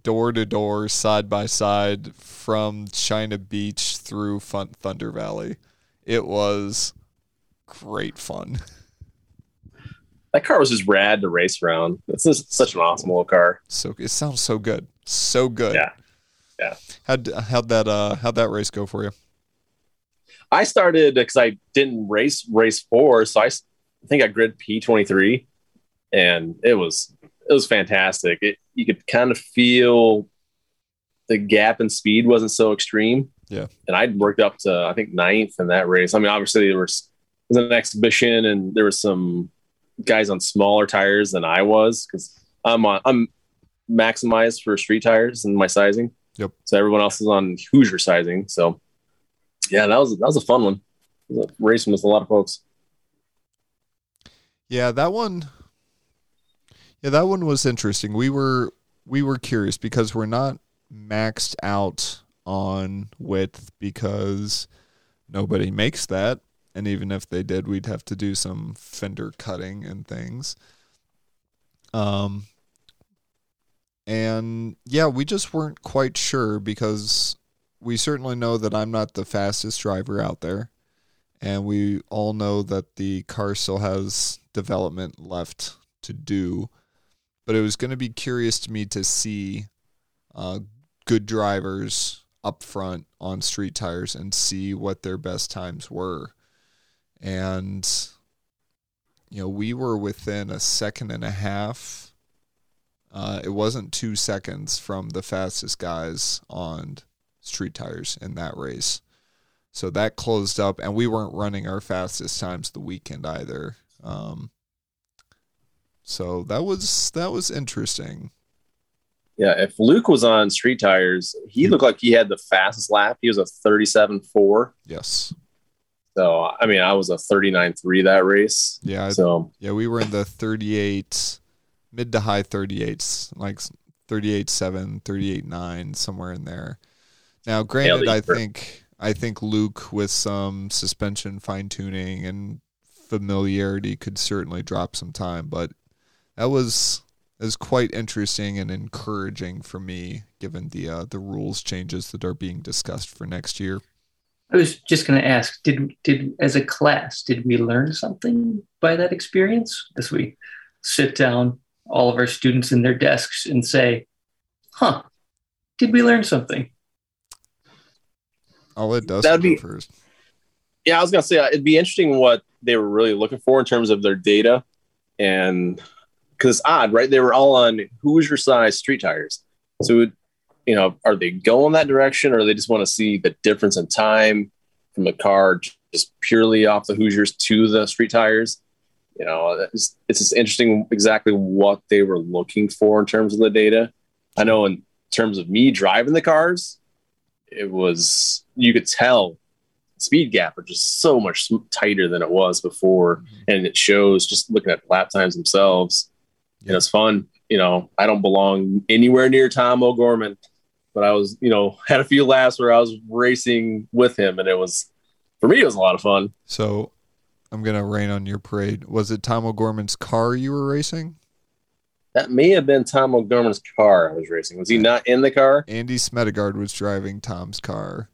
door 0.03 0.31
to 0.31 0.45
door, 0.45 0.87
side 0.87 1.29
by 1.29 1.45
side, 1.45 2.15
from 2.15 2.87
China 2.91 3.37
Beach 3.37 3.97
through 3.97 4.39
Fun- 4.39 4.69
Thunder 4.69 5.11
Valley. 5.11 5.57
It 6.03 6.25
was 6.25 6.93
great 7.65 8.17
fun. 8.17 8.59
That 10.33 10.43
car 10.45 10.59
was 10.59 10.69
just 10.69 10.87
rad 10.87 11.21
to 11.21 11.29
race 11.29 11.61
around. 11.63 11.99
It's 12.07 12.23
just 12.23 12.53
such 12.53 12.75
an 12.75 12.81
awesome 12.81 13.09
little 13.09 13.25
car. 13.25 13.61
So 13.67 13.95
it 13.97 14.09
sounds 14.09 14.41
so 14.41 14.59
good, 14.59 14.87
so 15.05 15.49
good. 15.49 15.75
Yeah. 15.75 15.91
Yeah. 16.59 16.75
How'd 17.03 17.27
how'd 17.27 17.69
that 17.69 17.87
uh 17.87 18.15
how'd 18.15 18.35
that 18.35 18.49
race 18.49 18.69
go 18.69 18.85
for 18.85 19.03
you? 19.03 19.11
I 20.51 20.63
started 20.65 21.15
because 21.15 21.37
I 21.37 21.57
didn't 21.73 22.09
race 22.09 22.47
race 22.51 22.81
four, 22.81 23.25
so 23.25 23.41
I, 23.41 23.45
I 23.45 24.07
think 24.07 24.23
I 24.23 24.27
grid 24.27 24.57
P 24.57 24.79
twenty 24.79 25.05
three, 25.05 25.47
and 26.11 26.55
it 26.63 26.73
was 26.73 27.15
it 27.49 27.53
was 27.53 27.65
fantastic. 27.65 28.39
It 28.41 28.57
you 28.73 28.85
could 28.85 29.07
kind 29.07 29.31
of 29.31 29.37
feel 29.37 30.27
the 31.27 31.37
gap 31.37 31.79
in 31.79 31.89
speed 31.89 32.27
wasn't 32.27 32.51
so 32.51 32.73
extreme. 32.73 33.29
Yeah. 33.47 33.65
and 33.87 33.97
I'd 33.97 34.19
worked 34.19 34.39
up 34.39 34.57
to 34.59 34.85
I 34.85 34.93
think 34.93 35.11
ninth 35.11 35.55
in 35.59 35.67
that 35.67 35.87
race. 35.87 36.13
I 36.13 36.19
mean, 36.19 36.27
obviously 36.27 36.67
there 36.67 36.77
was 36.77 37.09
was 37.47 37.57
an 37.57 37.71
exhibition, 37.71 38.45
and 38.45 38.75
there 38.75 38.85
was 38.85 38.99
some 39.01 39.49
guys 40.05 40.29
on 40.29 40.39
smaller 40.39 40.87
tires 40.87 41.31
than 41.31 41.43
I 41.43 41.61
was 41.61 42.05
because 42.05 42.39
I'm 42.65 42.85
on 42.85 43.01
I'm 43.05 43.27
maximized 43.89 44.63
for 44.63 44.77
street 44.77 45.03
tires 45.03 45.45
and 45.45 45.55
my 45.55 45.67
sizing. 45.67 46.11
Yep. 46.37 46.51
So 46.65 46.77
everyone 46.77 47.01
else 47.01 47.19
is 47.21 47.27
on 47.27 47.57
Hoosier 47.71 47.97
sizing. 47.99 48.47
So 48.47 48.79
yeah, 49.69 49.87
that 49.87 49.97
was 49.97 50.17
that 50.17 50.25
was 50.25 50.37
a 50.37 50.41
fun 50.41 50.63
one. 50.63 50.81
Was 51.27 51.47
a- 51.47 51.53
Racing 51.59 51.91
with 51.93 52.03
a 52.03 52.07
lot 52.07 52.21
of 52.21 52.27
folks. 52.27 52.61
Yeah, 54.67 54.91
that 54.91 55.11
one. 55.11 55.47
Yeah, 57.01 57.09
that 57.11 57.27
one 57.27 57.45
was 57.45 57.65
interesting. 57.65 58.13
We 58.13 58.29
were 58.29 58.73
we 59.05 59.21
were 59.21 59.37
curious 59.37 59.77
because 59.77 60.13
we're 60.13 60.25
not 60.25 60.59
maxed 60.93 61.55
out 61.63 62.21
on 62.45 63.09
width 63.17 63.71
because 63.79 64.67
nobody 65.27 65.71
makes 65.71 66.05
that, 66.07 66.39
and 66.75 66.87
even 66.87 67.11
if 67.11 67.27
they 67.27 67.43
did, 67.43 67.67
we'd 67.67 67.85
have 67.85 68.05
to 68.05 68.15
do 68.15 68.35
some 68.35 68.75
fender 68.77 69.31
cutting 69.37 69.85
and 69.85 70.07
things. 70.07 70.55
Um, 71.93 72.45
and 74.05 74.75
yeah, 74.85 75.07
we 75.07 75.25
just 75.25 75.53
weren't 75.53 75.81
quite 75.81 76.17
sure 76.17 76.59
because 76.59 77.35
we 77.79 77.97
certainly 77.97 78.35
know 78.35 78.57
that 78.57 78.73
I'm 78.73 78.91
not 78.91 79.13
the 79.13 79.25
fastest 79.25 79.81
driver 79.81 80.21
out 80.21 80.41
there 80.41 80.69
and 81.41 81.65
we 81.65 82.01
all 82.09 82.33
know 82.33 82.61
that 82.63 82.95
the 82.97 83.23
car 83.23 83.55
still 83.55 83.77
has 83.79 84.39
development 84.53 85.19
left 85.19 85.75
to 86.01 86.13
do. 86.13 86.69
But 87.45 87.55
it 87.55 87.61
was 87.61 87.75
going 87.75 87.91
to 87.91 87.97
be 87.97 88.09
curious 88.09 88.59
to 88.59 88.71
me 88.71 88.85
to 88.87 89.03
see 89.03 89.65
uh, 90.35 90.59
good 91.05 91.25
drivers 91.25 92.23
up 92.43 92.63
front 92.63 93.07
on 93.19 93.41
street 93.41 93.75
tires 93.75 94.15
and 94.15 94.33
see 94.33 94.73
what 94.73 95.01
their 95.01 95.17
best 95.17 95.49
times 95.49 95.89
were. 95.89 96.33
And, 97.21 97.87
you 99.29 99.41
know, 99.41 99.49
we 99.49 99.73
were 99.73 99.97
within 99.97 100.49
a 100.49 100.59
second 100.59 101.11
and 101.11 101.23
a 101.23 101.31
half. 101.31 102.13
Uh, 103.11 103.41
it 103.43 103.49
wasn't 103.49 103.91
two 103.91 104.15
seconds 104.15 104.79
from 104.79 105.09
the 105.09 105.23
fastest 105.23 105.79
guys 105.79 106.41
on 106.49 106.97
street 107.41 107.73
tires 107.73 108.17
in 108.21 108.35
that 108.35 108.55
race. 108.55 109.01
So 109.71 109.89
that 109.91 110.15
closed 110.15 110.59
up, 110.59 110.79
and 110.79 110.95
we 110.95 111.07
weren't 111.07 111.33
running 111.33 111.67
our 111.67 111.81
fastest 111.81 112.39
times 112.39 112.71
the 112.71 112.79
weekend 112.79 113.25
either. 113.25 113.75
Um, 114.03 114.51
so 116.03 116.43
that 116.43 116.63
was 116.63 117.11
that 117.11 117.31
was 117.31 117.51
interesting. 117.51 118.31
Yeah, 119.37 119.53
if 119.57 119.79
Luke 119.79 120.07
was 120.07 120.23
on 120.23 120.49
street 120.49 120.79
tires, 120.79 121.35
he 121.47 121.67
looked 121.67 121.83
like 121.83 121.99
he 121.99 122.11
had 122.11 122.29
the 122.29 122.37
fastest 122.37 122.91
lap. 122.91 123.17
He 123.21 123.27
was 123.27 123.37
a 123.37 123.45
thirty-seven 123.45 124.21
four. 124.21 124.73
Yes, 124.85 125.33
So 126.19 126.51
I 126.59 126.65
mean, 126.65 126.81
I 126.81 126.91
was 126.91 127.09
a 127.09 127.15
39.3 127.15 128.03
that 128.03 128.25
race. 128.25 128.77
yeah, 128.83 129.07
So 129.09 129.51
yeah. 129.59 129.71
We 129.71 129.87
were 129.87 130.01
in 130.01 130.11
the 130.11 130.25
thirty-eight, 130.25 131.39
mid 131.93 132.11
to 132.11 132.19
high 132.19 132.43
thirty-eights, 132.43 133.31
like 133.37 133.59
38.7, 134.09 135.01
38.9, 135.03 135.95
somewhere 135.95 136.33
in 136.33 136.43
there. 136.43 136.77
Now, 137.47 137.63
granted, 137.63 138.09
I 138.09 138.19
think 138.19 138.83
I 138.99 139.13
think 139.13 139.41
Luke 139.41 139.93
with 139.93 140.11
some 140.11 140.69
suspension 140.69 141.39
fine 141.39 141.69
tuning 141.69 142.25
and 142.25 142.59
familiarity 142.83 143.95
could 143.95 144.17
certainly 144.17 144.61
drop 144.61 144.97
some 144.97 145.13
time, 145.13 145.47
but 145.47 145.71
that 146.35 146.49
was 146.49 147.01
is 147.39 147.55
quite 147.55 147.93
interesting 147.93 148.59
and 148.59 148.69
encouraging 148.69 149.61
for 149.61 149.79
me, 149.79 150.23
given 150.41 150.67
the 150.67 150.89
uh, 150.89 151.05
the 151.09 151.19
rules 151.19 151.63
changes 151.63 152.11
that 152.11 152.25
are 152.25 152.33
being 152.33 152.59
discussed 152.59 153.07
for 153.09 153.25
next 153.25 153.61
year. 153.61 153.79
I 154.51 154.57
was 154.57 154.79
just 154.81 155.05
going 155.05 155.21
to 155.21 155.27
ask: 155.27 155.61
Did 155.63 155.93
did 156.03 156.33
as 156.39 156.55
a 156.55 156.63
class 156.65 157.21
did 157.23 157.45
we 157.45 157.57
learn 157.57 157.93
something 157.93 158.63
by 158.81 158.95
that 158.95 159.11
experience 159.13 159.89
as 159.97 160.11
we 160.11 160.37
sit 160.83 161.15
down 161.15 161.59
all 161.85 162.09
of 162.09 162.15
our 162.15 162.27
students 162.27 162.71
in 162.71 162.81
their 162.81 162.95
desks 162.95 163.45
and 163.45 163.65
say, 163.65 164.07
"Huh, 164.73 165.03
did 165.77 165.91
we 165.93 166.01
learn 166.03 166.23
something?" 166.23 166.69
I'll 168.75 168.87
let 168.89 169.05
Dustin 169.07 169.29
That'd 169.29 169.43
be- 169.43 169.55
go 169.55 169.61
first. 169.61 169.91
Yeah, 170.85 170.99
I 170.99 171.01
was 171.01 171.11
gonna 171.11 171.21
say 171.21 171.37
uh, 171.37 171.47
it'd 171.47 171.63
be 171.63 171.77
interesting 171.77 172.17
what 172.17 172.41
they 172.63 172.75
were 172.77 172.89
really 172.89 173.13
looking 173.13 173.39
for 173.39 173.59
in 173.59 173.65
terms 173.65 173.89
of 173.89 174.01
their 174.01 174.15
data, 174.15 174.63
and 175.19 175.79
because 176.31 176.57
it's 176.57 176.61
odd, 176.65 176.93
right? 176.93 177.09
They 177.09 177.19
were 177.19 177.33
all 177.33 177.55
on 177.55 177.81
Hoosier 178.01 178.37
size 178.37 178.77
street 178.79 179.01
tires, 179.01 179.43
so 179.83 179.99
it- 180.01 180.13
you 180.69 180.75
know, 180.75 180.95
are 181.03 181.15
they 181.15 181.31
going 181.31 181.73
that 181.73 181.87
direction, 181.87 182.31
or 182.31 182.45
they 182.45 182.53
just 182.53 182.69
want 182.69 182.85
to 182.85 182.91
see 182.91 183.17
the 183.17 183.35
difference 183.41 183.75
in 183.75 183.87
time 183.87 184.51
from 184.93 185.03
the 185.03 185.13
car 185.13 185.59
just 185.91 186.13
purely 186.21 186.67
off 186.67 186.85
the 186.85 186.93
Hoosiers 186.93 187.35
to 187.37 187.67
the 187.67 187.87
street 187.87 188.11
tires? 188.11 188.61
You 189.17 189.25
know, 189.25 189.67
it's, 189.73 189.95
it's 190.07 190.19
just 190.19 190.33
interesting 190.33 190.85
exactly 190.91 191.33
what 191.33 191.81
they 191.89 192.03
were 192.03 192.19
looking 192.19 192.69
for 192.69 192.99
in 192.99 193.07
terms 193.07 193.33
of 193.33 193.39
the 193.39 193.49
data. 193.49 193.91
I 194.37 194.43
know 194.43 194.67
in 194.67 194.83
terms 195.09 195.39
of 195.39 195.49
me 195.49 195.71
driving 195.71 196.13
the 196.13 196.21
cars, 196.21 196.77
it 197.47 197.71
was 197.71 198.45
you 198.55 198.71
could 198.71 198.85
tell 198.85 199.39
speed 199.97 200.31
gap 200.31 200.55
are 200.55 200.61
just 200.61 201.01
so 201.01 201.19
much 201.19 201.51
tighter 201.71 202.07
than 202.07 202.21
it 202.21 202.29
was 202.29 202.61
before 202.61 203.17
mm-hmm. 203.17 203.43
and 203.47 203.65
it 203.65 203.75
shows 203.75 204.27
just 204.27 204.51
looking 204.51 204.71
at 204.71 204.87
lap 204.87 205.09
times 205.09 205.35
themselves 205.35 206.11
and 206.67 206.75
it's 206.75 206.87
fun 206.87 207.27
you 207.49 207.57
know 207.57 207.89
i 207.97 208.05
don't 208.05 208.21
belong 208.21 208.83
anywhere 208.87 209.29
near 209.29 209.49
tom 209.49 209.83
o'gorman 209.83 210.37
but 210.93 211.03
i 211.03 211.11
was 211.11 211.37
you 211.41 211.49
know 211.49 211.77
had 211.87 211.99
a 211.99 212.05
few 212.05 212.25
laps 212.25 212.59
where 212.59 212.71
i 212.71 212.79
was 212.79 212.95
racing 213.09 213.87
with 213.91 214.17
him 214.17 214.39
and 214.39 214.47
it 214.47 214.57
was 214.57 214.91
for 215.39 215.47
me 215.47 215.59
it 215.61 215.65
was 215.65 215.75
a 215.75 215.79
lot 215.79 215.95
of 215.95 216.01
fun 216.01 216.33
So 216.45 216.91
I'm 217.51 217.63
gonna 217.63 217.83
rain 217.83 218.11
on 218.11 218.27
your 218.27 218.37
parade. 218.37 218.85
Was 218.85 219.09
it 219.09 219.23
Tom 219.23 219.43
O'Gorman's 219.43 219.95
car 219.95 220.35
you 220.35 220.51
were 220.51 220.67
racing? 220.67 221.15
that 222.13 222.31
may 222.31 222.49
have 222.49 222.65
been 222.65 222.83
tom 222.83 223.13
o'gorman's 223.13 223.61
car 223.75 224.09
i 224.11 224.13
was 224.13 224.29
racing 224.29 224.57
was 224.57 224.67
he 224.67 224.77
not 224.79 225.05
in 225.07 225.21
the 225.21 225.29
car 225.31 225.63
Andy 225.67 225.95
Smedegard 225.97 226.55
was 226.55 226.73
driving 226.73 227.21
Tom's 227.21 227.59
car. 227.59 228.09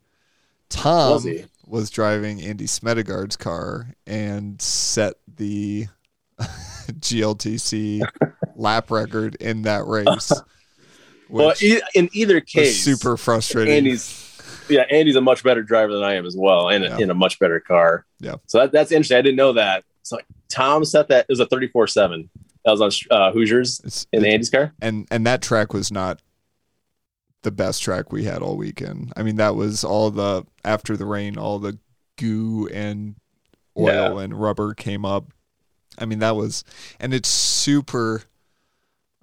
Tom 0.69 1.13
Was 1.13 1.27
was 1.65 1.89
driving 1.89 2.41
Andy 2.41 2.65
Smedegard's 2.67 3.37
car 3.37 3.95
and 4.05 4.61
set 4.61 5.15
the 5.27 5.87
GLTC 6.39 8.01
lap 8.55 8.91
record 8.91 9.35
in 9.35 9.63
that 9.63 9.85
race. 9.85 10.31
Well 11.29 11.53
e- 11.61 11.81
in 11.93 12.09
either 12.13 12.39
case 12.41 12.83
super 12.83 13.17
frustrating. 13.17 13.73
Andy's 13.73 14.21
yeah, 14.69 14.81
Andy's 14.89 15.15
a 15.15 15.21
much 15.21 15.43
better 15.43 15.61
driver 15.63 15.93
than 15.93 16.03
I 16.03 16.15
am 16.15 16.25
as 16.25 16.35
well, 16.37 16.69
and 16.69 16.83
Yeah. 16.83 16.97
in 16.97 17.09
a 17.11 17.13
much 17.13 17.37
better 17.39 17.59
car. 17.59 18.05
Yeah. 18.19 18.35
So 18.47 18.59
that, 18.59 18.71
that's 18.71 18.91
interesting. 18.91 19.17
I 19.17 19.21
didn't 19.21 19.37
know 19.37 19.53
that. 19.53 19.83
So 20.03 20.19
Tom 20.49 20.83
set 20.85 21.07
that 21.09 21.21
it 21.27 21.31
was 21.31 21.39
a 21.39 21.45
thirty 21.45 21.67
four 21.67 21.87
seven. 21.87 22.29
That 22.63 22.71
was 22.71 22.81
on 22.81 22.91
uh, 23.15 23.31
Hoosiers 23.31 23.79
It's- 23.79 24.07
in 24.11 24.25
Andy's 24.25 24.49
car. 24.49 24.73
and 24.81 25.07
and 25.11 25.25
that 25.27 25.41
track 25.41 25.73
was 25.73 25.91
not 25.91 26.21
the 27.43 27.51
best 27.51 27.83
track 27.83 28.11
we 28.11 28.23
had 28.23 28.41
all 28.41 28.57
weekend. 28.57 29.13
I 29.15 29.21
mean, 29.21 29.35
that 29.35 29.55
was 29.55 29.83
all 29.83 30.09
the 30.09 30.45
after 30.63 30.97
the 30.97 31.05
rain, 31.05 31.37
all 31.37 31.59
the 31.59 31.77
goo 32.17 32.67
and 32.73 33.15
oil 33.77 34.17
and 34.17 34.33
rubber 34.39 34.73
came 34.73 35.05
up. 35.05 35.25
I 35.99 36.05
mean, 36.05 36.19
that 36.19 36.35
was, 36.35 36.63
and 36.99 37.13
it's 37.13 37.29
super, 37.29 38.23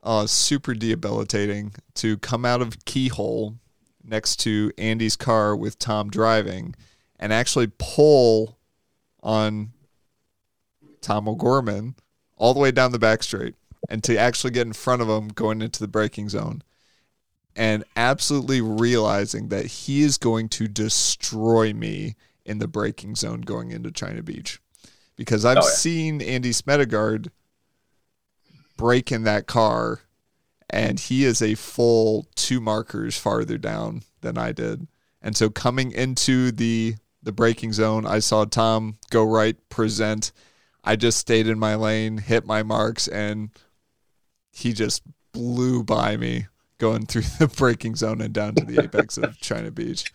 uh, 0.03 0.27
super 0.27 0.75
debilitating 0.75 1.73
to 1.95 2.17
come 2.19 2.45
out 2.45 2.61
of 2.63 2.85
keyhole 2.85 3.57
next 4.05 4.37
to 4.41 4.73
Andy's 4.77 5.17
car 5.17 5.55
with 5.57 5.79
Tom 5.79 6.11
driving 6.11 6.75
and 7.19 7.33
actually 7.33 7.71
pull 7.79 8.59
on 9.23 9.71
Tom 11.01 11.29
O'Gorman 11.29 11.95
all 12.37 12.53
the 12.55 12.61
way 12.61 12.73
down 12.73 12.93
the 12.93 12.99
back 12.99 13.23
straight 13.23 13.55
and 13.89 14.03
to 14.05 14.17
actually 14.17 14.51
get 14.53 14.67
in 14.67 14.73
front 14.73 15.03
of 15.03 15.09
him 15.09 15.29
going 15.29 15.63
into 15.63 15.81
the 15.81 15.89
braking 15.89 16.29
zone 16.29 16.63
and 17.55 17.85
absolutely 17.97 18.61
realizing 18.61 19.49
that 19.49 19.67
he 19.67 20.03
is 20.03 20.19
going 20.19 20.49
to 20.49 20.67
destroy 20.67 21.73
me 21.73 22.17
in 22.45 22.59
the 22.59 22.67
braking 22.69 23.15
zone 23.15 23.41
going 23.43 23.71
into 23.71 23.91
China 23.93 24.23
Beach. 24.23 24.61
Because 25.17 25.45
I've 25.45 25.59
Oh, 25.59 25.61
yeah. 25.61 25.75
seen 25.75 26.23
Andy 26.23 26.51
Smedegard 26.51 27.29
break 28.83 29.13
in 29.13 29.23
that 29.23 29.47
car 29.47 30.01
and 30.69 30.99
he 30.99 31.25
is 31.25 31.41
a 31.41 31.55
full 31.55 32.27
two 32.35 32.61
markers 32.61 33.17
farther 33.17 33.59
down 33.59 34.03
than 34.23 34.37
I 34.37 34.51
did. 34.51 34.89
And 35.21 35.37
so 35.37 35.51
coming 35.51 35.93
into 35.93 36.51
the 36.51 36.97
the 37.23 37.31
braking 37.31 37.73
zone, 37.73 38.05
I 38.05 38.19
saw 38.19 38.45
Tom 38.45 38.97
go 39.11 39.23
right, 39.23 39.57
present. 39.69 40.33
I 40.83 40.97
just 40.97 41.19
stayed 41.19 41.47
in 41.47 41.57
my 41.57 41.77
lane, 41.77 42.19
hit 42.19 42.45
my 42.45 42.65
marks, 42.65 43.07
and 43.07 43.51
he 44.51 44.73
just 44.73 45.03
blew 45.31 45.85
by 45.85 46.17
me 46.17 46.47
going 46.79 47.07
through 47.07 47.23
the 47.39 47.47
braking 47.47 47.95
zone 47.95 48.21
and 48.21 48.35
down 48.35 48.57
to 48.57 48.65
the 48.65 48.83
apex 48.83 49.19
of 49.19 49.39
China 49.41 49.71
Beach. 49.71 50.13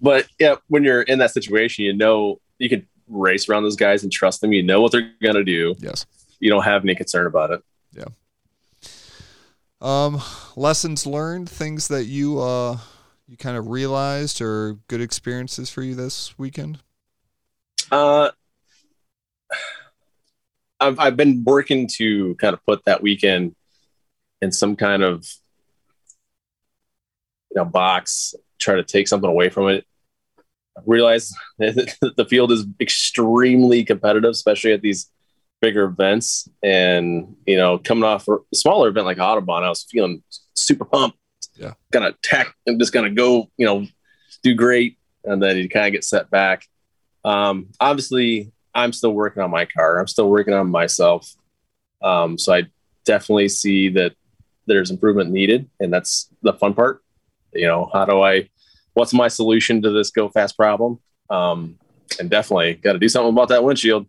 But 0.00 0.28
yeah, 0.38 0.54
when 0.68 0.84
you're 0.84 1.02
in 1.02 1.18
that 1.18 1.32
situation, 1.32 1.84
you 1.84 1.92
know 1.92 2.40
you 2.58 2.70
can 2.70 2.86
race 3.08 3.46
around 3.50 3.64
those 3.64 3.76
guys 3.76 4.02
and 4.02 4.10
trust 4.10 4.40
them. 4.40 4.54
You 4.54 4.62
know 4.62 4.80
what 4.80 4.92
they're 4.92 5.12
gonna 5.22 5.44
do. 5.44 5.74
Yes. 5.78 6.06
You 6.42 6.50
don't 6.50 6.64
have 6.64 6.82
any 6.82 6.96
concern 6.96 7.26
about 7.26 7.52
it. 7.52 7.62
Yeah. 7.92 8.08
Um, 9.80 10.20
lessons 10.56 11.06
learned, 11.06 11.48
things 11.48 11.86
that 11.86 12.06
you 12.06 12.40
uh 12.40 12.78
you 13.28 13.36
kind 13.36 13.56
of 13.56 13.68
realized 13.68 14.40
or 14.42 14.80
good 14.88 15.00
experiences 15.00 15.70
for 15.70 15.82
you 15.82 15.94
this 15.94 16.36
weekend. 16.36 16.80
Uh, 17.92 18.32
I've 20.80 20.98
I've 20.98 21.16
been 21.16 21.44
working 21.44 21.88
to 21.98 22.34
kind 22.34 22.54
of 22.54 22.64
put 22.66 22.84
that 22.86 23.02
weekend 23.02 23.54
in 24.40 24.50
some 24.50 24.74
kind 24.74 25.04
of 25.04 25.24
you 27.50 27.54
know 27.54 27.64
box, 27.64 28.34
try 28.58 28.74
to 28.74 28.82
take 28.82 29.06
something 29.06 29.30
away 29.30 29.48
from 29.48 29.68
it. 29.68 29.86
I 30.76 30.80
realize 30.86 31.32
that 31.58 32.14
the 32.16 32.24
field 32.24 32.50
is 32.50 32.66
extremely 32.80 33.84
competitive, 33.84 34.30
especially 34.30 34.72
at 34.72 34.82
these 34.82 35.08
bigger 35.62 35.84
events. 35.84 36.46
And 36.62 37.36
you 37.46 37.56
know, 37.56 37.78
coming 37.78 38.04
off 38.04 38.28
a 38.28 38.36
smaller 38.54 38.88
event 38.88 39.06
like 39.06 39.16
Autobahn, 39.16 39.62
I 39.62 39.70
was 39.70 39.86
feeling 39.90 40.22
super 40.54 40.84
pumped. 40.84 41.16
Yeah. 41.56 41.74
gonna 41.90 42.08
attack. 42.08 42.54
I'm 42.68 42.78
just 42.78 42.92
gonna 42.92 43.10
go. 43.10 43.48
You 43.56 43.66
know, 43.66 43.86
do 44.42 44.54
great, 44.54 44.98
and 45.24 45.42
then 45.42 45.56
you 45.56 45.70
kind 45.70 45.86
of 45.86 45.92
get 45.92 46.04
set 46.04 46.30
back. 46.30 46.66
Um, 47.24 47.68
obviously, 47.80 48.52
I'm 48.74 48.92
still 48.92 49.12
working 49.12 49.42
on 49.42 49.50
my 49.50 49.64
car. 49.64 49.98
I'm 49.98 50.08
still 50.08 50.28
working 50.28 50.52
on 50.52 50.68
myself. 50.68 51.32
Um, 52.02 52.36
so 52.36 52.52
I 52.52 52.64
definitely 53.04 53.48
see 53.48 53.88
that 53.90 54.12
there's 54.66 54.90
improvement 54.90 55.30
needed, 55.30 55.70
and 55.80 55.92
that's 55.92 56.28
the 56.42 56.52
fun 56.54 56.74
part. 56.74 57.02
You 57.52 57.66
know, 57.66 57.90
how 57.92 58.04
do 58.04 58.20
I? 58.20 58.48
What's 58.94 59.14
my 59.14 59.28
solution 59.28 59.80
to 59.82 59.90
this 59.90 60.10
go 60.10 60.28
fast 60.28 60.56
problem? 60.56 60.98
Um, 61.30 61.78
and 62.18 62.28
definitely 62.28 62.74
got 62.74 62.92
to 62.92 62.98
do 62.98 63.08
something 63.08 63.32
about 63.32 63.48
that 63.48 63.64
windshield. 63.64 64.06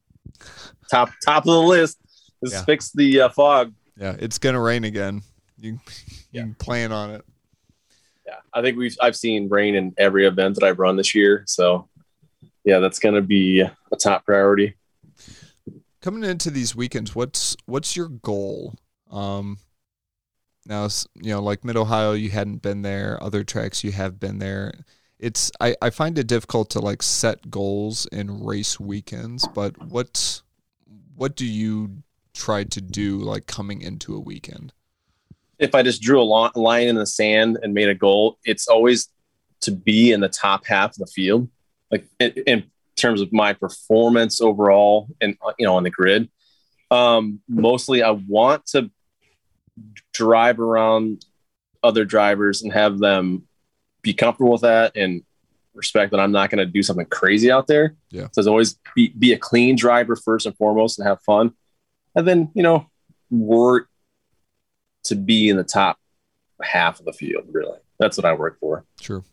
Top 0.93 1.09
top 1.25 1.43
of 1.47 1.53
the 1.53 1.59
list 1.61 1.97
is 2.43 2.53
Yeah. 2.53 2.63
fix 2.65 2.91
the 2.91 3.21
uh, 3.21 3.29
fog. 3.29 3.73
Yeah, 3.97 4.15
it's 4.19 4.37
gonna 4.37 4.61
rain 4.61 4.83
again. 4.83 5.21
You 5.57 5.73
you 5.73 5.79
Yeah. 6.31 6.41
can 6.43 6.55
plan 6.55 6.91
on 6.91 7.11
it. 7.11 7.25
Yeah, 8.27 8.37
I 8.53 8.61
think 8.61 8.77
we've 8.77 8.95
I've 9.01 9.15
seen 9.15 9.49
rain 9.49 9.75
in 9.75 9.93
every 9.97 10.25
event 10.27 10.55
that 10.55 10.63
I've 10.63 10.79
run 10.79 10.95
this 10.97 11.13
year. 11.15 11.43
So 11.47 11.87
yeah, 12.63 12.79
that's 12.79 12.99
going 12.99 13.15
to 13.15 13.21
be 13.21 13.59
a 13.61 13.95
top 13.99 14.23
priority. 14.25 14.75
coming 16.01 16.23
into 16.29 16.49
these 16.49 16.75
weekends, 16.75 17.13
what's 17.15 17.55
what's 17.65 17.95
your 17.95 18.07
goal? 18.09 18.75
Um, 19.11 19.57
now, 20.65 20.87
you 21.15 21.31
know, 21.33 21.41
like 21.41 21.65
Mid 21.65 21.75
Ohio, 21.75 22.13
you 22.13 22.29
hadn't 22.29 22.61
been 22.61 22.81
there. 22.83 23.21
Other 23.21 23.43
tracks, 23.43 23.83
you 23.83 23.91
have 23.91 24.19
been 24.19 24.39
there. 24.39 24.71
It's 25.19 25.51
I, 25.59 25.75
I 25.81 25.89
find 25.89 26.17
it 26.17 26.27
difficult 26.27 26.69
to 26.71 26.79
like 26.79 27.01
set 27.03 27.49
goals 27.49 28.05
in 28.11 28.43
race 28.43 28.79
weekends. 28.79 29.47
But 29.53 29.77
what's 29.89 30.43
what 31.15 31.35
do 31.35 31.45
you 31.45 32.03
try 32.33 32.63
to 32.63 32.81
do 32.81 33.19
like 33.19 33.45
coming 33.47 33.81
into 33.81 34.15
a 34.15 34.19
weekend? 34.19 34.73
if 35.63 35.73
I 35.73 35.81
just 35.81 36.01
drew 36.01 36.21
a 36.21 36.23
line 36.23 36.87
in 36.87 36.95
the 36.95 37.05
sand 37.05 37.57
and 37.61 37.73
made 37.73 37.89
a 37.89 37.95
goal, 37.95 38.37
it's 38.43 38.67
always 38.67 39.09
to 39.61 39.71
be 39.71 40.11
in 40.11 40.19
the 40.19 40.29
top 40.29 40.65
half 40.65 40.91
of 40.91 40.97
the 40.97 41.07
field, 41.07 41.49
like 41.89 42.05
in, 42.19 42.31
in 42.45 42.63
terms 42.95 43.21
of 43.21 43.31
my 43.31 43.53
performance 43.53 44.41
overall, 44.41 45.07
and 45.21 45.37
you 45.57 45.65
know 45.65 45.75
on 45.75 45.83
the 45.83 45.89
grid. 45.89 46.29
Um, 46.91 47.39
mostly, 47.47 48.03
I 48.03 48.11
want 48.11 48.65
to 48.67 48.91
drive 50.13 50.59
around 50.59 51.25
other 51.81 52.05
drivers 52.05 52.61
and 52.61 52.73
have 52.73 52.99
them 52.99 53.47
be 54.01 54.13
comfortable 54.13 54.51
with 54.51 54.61
that 54.61 54.95
and 54.95 55.23
respect 55.73 56.11
that 56.11 56.19
I'm 56.19 56.31
not 56.31 56.49
going 56.49 56.59
to 56.59 56.65
do 56.65 56.83
something 56.83 57.05
crazy 57.07 57.51
out 57.51 57.67
there. 57.67 57.95
Yeah. 58.11 58.27
So 58.31 58.39
it's 58.39 58.47
always 58.47 58.77
be, 58.95 59.09
be 59.17 59.33
a 59.33 59.37
clean 59.37 59.75
driver 59.75 60.15
first 60.15 60.45
and 60.45 60.55
foremost 60.55 60.99
and 60.99 61.07
have 61.07 61.21
fun. 61.21 61.53
And 62.15 62.27
then, 62.27 62.51
you 62.53 62.63
know, 62.63 62.87
work 63.31 63.87
to 65.05 65.15
be 65.15 65.49
in 65.49 65.57
the 65.57 65.63
top 65.63 65.97
half 66.61 66.99
of 66.99 67.05
the 67.05 67.13
field, 67.13 67.45
really. 67.51 67.77
That's 67.99 68.17
what 68.17 68.25
I 68.25 68.33
work 68.33 68.59
for. 68.59 68.85
Sure. 69.01 69.23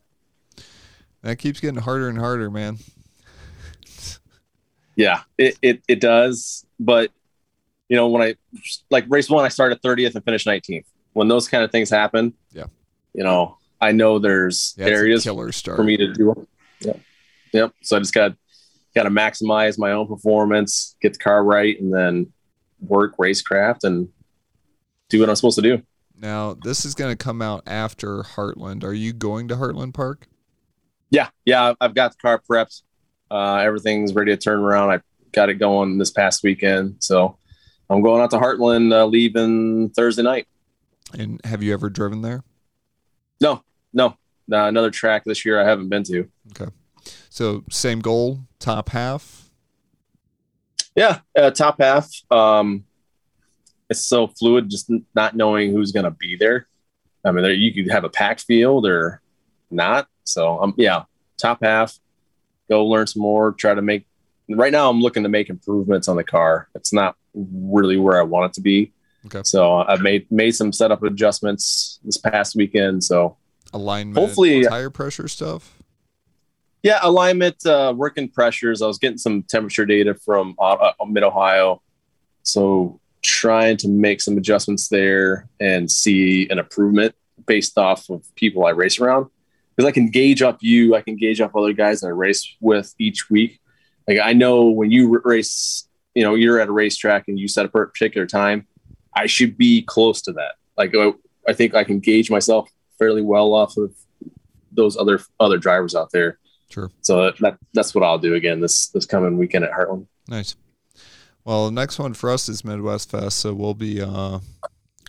That 1.22 1.36
keeps 1.36 1.60
getting 1.60 1.80
harder 1.80 2.08
and 2.08 2.18
harder, 2.18 2.50
man. 2.50 2.78
Yeah, 4.96 5.20
it, 5.38 5.56
it, 5.62 5.82
it 5.88 6.00
does. 6.00 6.66
But 6.78 7.10
you 7.88 7.96
know, 7.96 8.08
when 8.08 8.22
I 8.22 8.36
like 8.90 9.04
race 9.08 9.28
one, 9.28 9.44
I 9.44 9.48
started 9.48 9.80
30th 9.82 10.14
and 10.14 10.24
finished 10.24 10.46
19th. 10.46 10.84
When 11.12 11.28
those 11.28 11.48
kind 11.48 11.64
of 11.64 11.72
things 11.72 11.90
happen, 11.90 12.34
Yeah. 12.52 12.66
you 13.14 13.24
know, 13.24 13.58
I 13.80 13.92
know 13.92 14.18
there's 14.18 14.74
a 14.78 14.84
areas 14.84 15.24
for 15.24 15.84
me 15.84 15.96
to 15.96 16.12
do. 16.12 16.46
Yep. 16.80 17.00
Yep. 17.52 17.72
So 17.82 17.96
I 17.96 18.00
just 18.00 18.14
got 18.14 18.36
got 18.94 19.04
to 19.04 19.10
maximize 19.10 19.78
my 19.78 19.92
own 19.92 20.06
performance, 20.06 20.96
get 21.00 21.14
the 21.14 21.18
car 21.18 21.42
right, 21.44 21.80
and 21.80 21.92
then 21.92 22.32
work 22.80 23.16
racecraft 23.16 23.84
and 23.84 24.08
do 25.08 25.20
what 25.20 25.28
I'm 25.28 25.36
supposed 25.36 25.56
to 25.56 25.62
do. 25.62 25.82
Now, 26.16 26.54
this 26.54 26.84
is 26.84 26.94
going 26.94 27.16
to 27.16 27.16
come 27.16 27.40
out 27.40 27.62
after 27.66 28.22
Heartland. 28.22 28.84
Are 28.84 28.92
you 28.92 29.12
going 29.12 29.48
to 29.48 29.56
Heartland 29.56 29.94
Park? 29.94 30.26
Yeah, 31.10 31.28
yeah. 31.44 31.74
I've 31.80 31.94
got 31.94 32.12
the 32.12 32.18
car 32.18 32.42
prepped. 32.48 32.82
Uh, 33.30 33.56
everything's 33.56 34.12
ready 34.12 34.32
to 34.32 34.36
turn 34.36 34.60
around. 34.60 34.90
I 34.90 35.00
got 35.32 35.48
it 35.48 35.54
going 35.54 35.98
this 35.98 36.10
past 36.10 36.42
weekend, 36.42 36.96
so 36.98 37.38
I'm 37.88 38.02
going 38.02 38.20
out 38.20 38.30
to 38.30 38.38
Heartland, 38.38 38.92
uh, 38.92 39.06
leaving 39.06 39.90
Thursday 39.90 40.22
night. 40.22 40.46
And 41.18 41.40
have 41.44 41.62
you 41.62 41.72
ever 41.72 41.88
driven 41.88 42.22
there? 42.22 42.44
No, 43.40 43.62
no, 43.92 44.16
no, 44.48 44.66
another 44.66 44.90
track 44.90 45.24
this 45.24 45.44
year 45.44 45.60
I 45.60 45.64
haven't 45.64 45.88
been 45.88 46.04
to. 46.04 46.28
Okay. 46.52 46.70
So, 47.28 47.64
same 47.70 48.00
goal, 48.00 48.40
top 48.58 48.90
half. 48.90 49.50
Yeah, 50.96 51.20
uh, 51.38 51.50
top 51.50 51.80
half. 51.80 52.10
Um, 52.30 52.84
it's 53.88 54.04
so 54.06 54.28
fluid, 54.28 54.68
just 54.68 54.90
not 55.14 55.36
knowing 55.36 55.72
who's 55.72 55.92
going 55.92 56.04
to 56.04 56.10
be 56.10 56.36
there. 56.36 56.66
I 57.24 57.32
mean, 57.32 57.42
there, 57.42 57.52
you 57.52 57.72
could 57.72 57.92
have 57.92 58.04
a 58.04 58.08
packed 58.08 58.42
field 58.42 58.86
or 58.86 59.20
not. 59.70 60.08
So, 60.24 60.60
um, 60.62 60.74
yeah, 60.76 61.04
top 61.36 61.58
half. 61.62 61.98
Go 62.68 62.86
learn 62.86 63.06
some 63.06 63.22
more. 63.22 63.52
Try 63.52 63.74
to 63.74 63.82
make. 63.82 64.06
Right 64.48 64.72
now, 64.72 64.90
I'm 64.90 65.00
looking 65.00 65.22
to 65.22 65.28
make 65.28 65.48
improvements 65.48 66.08
on 66.08 66.16
the 66.16 66.24
car. 66.24 66.68
It's 66.74 66.92
not 66.92 67.16
really 67.34 67.96
where 67.96 68.18
I 68.18 68.22
want 68.22 68.50
it 68.50 68.54
to 68.54 68.60
be. 68.60 68.92
Okay. 69.26 69.42
So 69.44 69.74
I've 69.74 70.00
made 70.00 70.30
made 70.30 70.52
some 70.52 70.72
setup 70.72 71.02
adjustments 71.02 72.00
this 72.04 72.16
past 72.16 72.56
weekend. 72.56 73.04
So 73.04 73.36
Alignment, 73.72 74.18
Hopefully- 74.18 74.64
tire 74.64 74.90
pressure 74.90 75.28
stuff. 75.28 75.76
Yeah, 76.82 76.98
alignment, 77.02 77.64
uh, 77.66 77.92
working 77.94 78.28
pressures. 78.28 78.80
I 78.80 78.86
was 78.86 78.98
getting 78.98 79.18
some 79.18 79.42
temperature 79.42 79.84
data 79.84 80.14
from 80.14 80.54
uh, 80.58 80.92
uh, 80.98 81.04
Mid 81.06 81.22
Ohio, 81.22 81.82
so 82.42 82.98
trying 83.22 83.76
to 83.76 83.88
make 83.88 84.22
some 84.22 84.38
adjustments 84.38 84.88
there 84.88 85.46
and 85.60 85.90
see 85.90 86.48
an 86.48 86.58
improvement 86.58 87.14
based 87.46 87.76
off 87.76 88.08
of 88.08 88.24
people 88.34 88.64
I 88.64 88.70
race 88.70 88.98
around. 88.98 89.26
Because 89.76 89.86
I 89.86 89.92
can 89.92 90.10
gauge 90.10 90.40
up 90.40 90.58
you, 90.62 90.94
I 90.94 91.02
can 91.02 91.16
gauge 91.16 91.40
up 91.40 91.54
other 91.54 91.74
guys 91.74 92.00
that 92.00 92.08
I 92.08 92.10
race 92.10 92.56
with 92.60 92.94
each 92.98 93.28
week. 93.28 93.60
Like 94.08 94.18
I 94.22 94.32
know 94.32 94.70
when 94.70 94.90
you 94.90 95.20
race, 95.22 95.86
you 96.14 96.22
know, 96.22 96.34
you're 96.34 96.60
at 96.60 96.68
a 96.68 96.72
racetrack 96.72 97.28
and 97.28 97.38
you 97.38 97.46
set 97.46 97.66
up 97.66 97.74
a 97.74 97.86
particular 97.86 98.26
time, 98.26 98.66
I 99.14 99.26
should 99.26 99.58
be 99.58 99.82
close 99.82 100.22
to 100.22 100.32
that. 100.32 100.52
Like 100.78 100.94
I, 100.94 101.12
I 101.46 101.52
think 101.52 101.74
I 101.74 101.84
can 101.84 102.00
gauge 102.00 102.30
myself 102.30 102.70
fairly 103.00 103.22
well 103.22 103.52
off 103.54 103.76
of 103.76 103.92
those 104.70 104.96
other 104.96 105.18
other 105.40 105.58
drivers 105.58 105.96
out 105.96 106.12
there. 106.12 106.38
Sure. 106.70 106.90
So 107.00 107.32
that, 107.40 107.58
that's 107.74 107.94
what 107.96 108.04
I'll 108.04 108.18
do 108.18 108.34
again 108.34 108.60
this 108.60 108.88
this 108.90 109.06
coming 109.06 109.36
weekend 109.36 109.64
at 109.64 109.72
Heartland. 109.72 110.06
Nice. 110.28 110.54
Well, 111.44 111.66
the 111.66 111.72
next 111.72 111.98
one 111.98 112.14
for 112.14 112.30
us 112.30 112.48
is 112.48 112.64
Midwest 112.64 113.10
Fest, 113.10 113.38
so 113.38 113.52
we'll 113.52 113.74
be 113.74 114.00
uh 114.00 114.38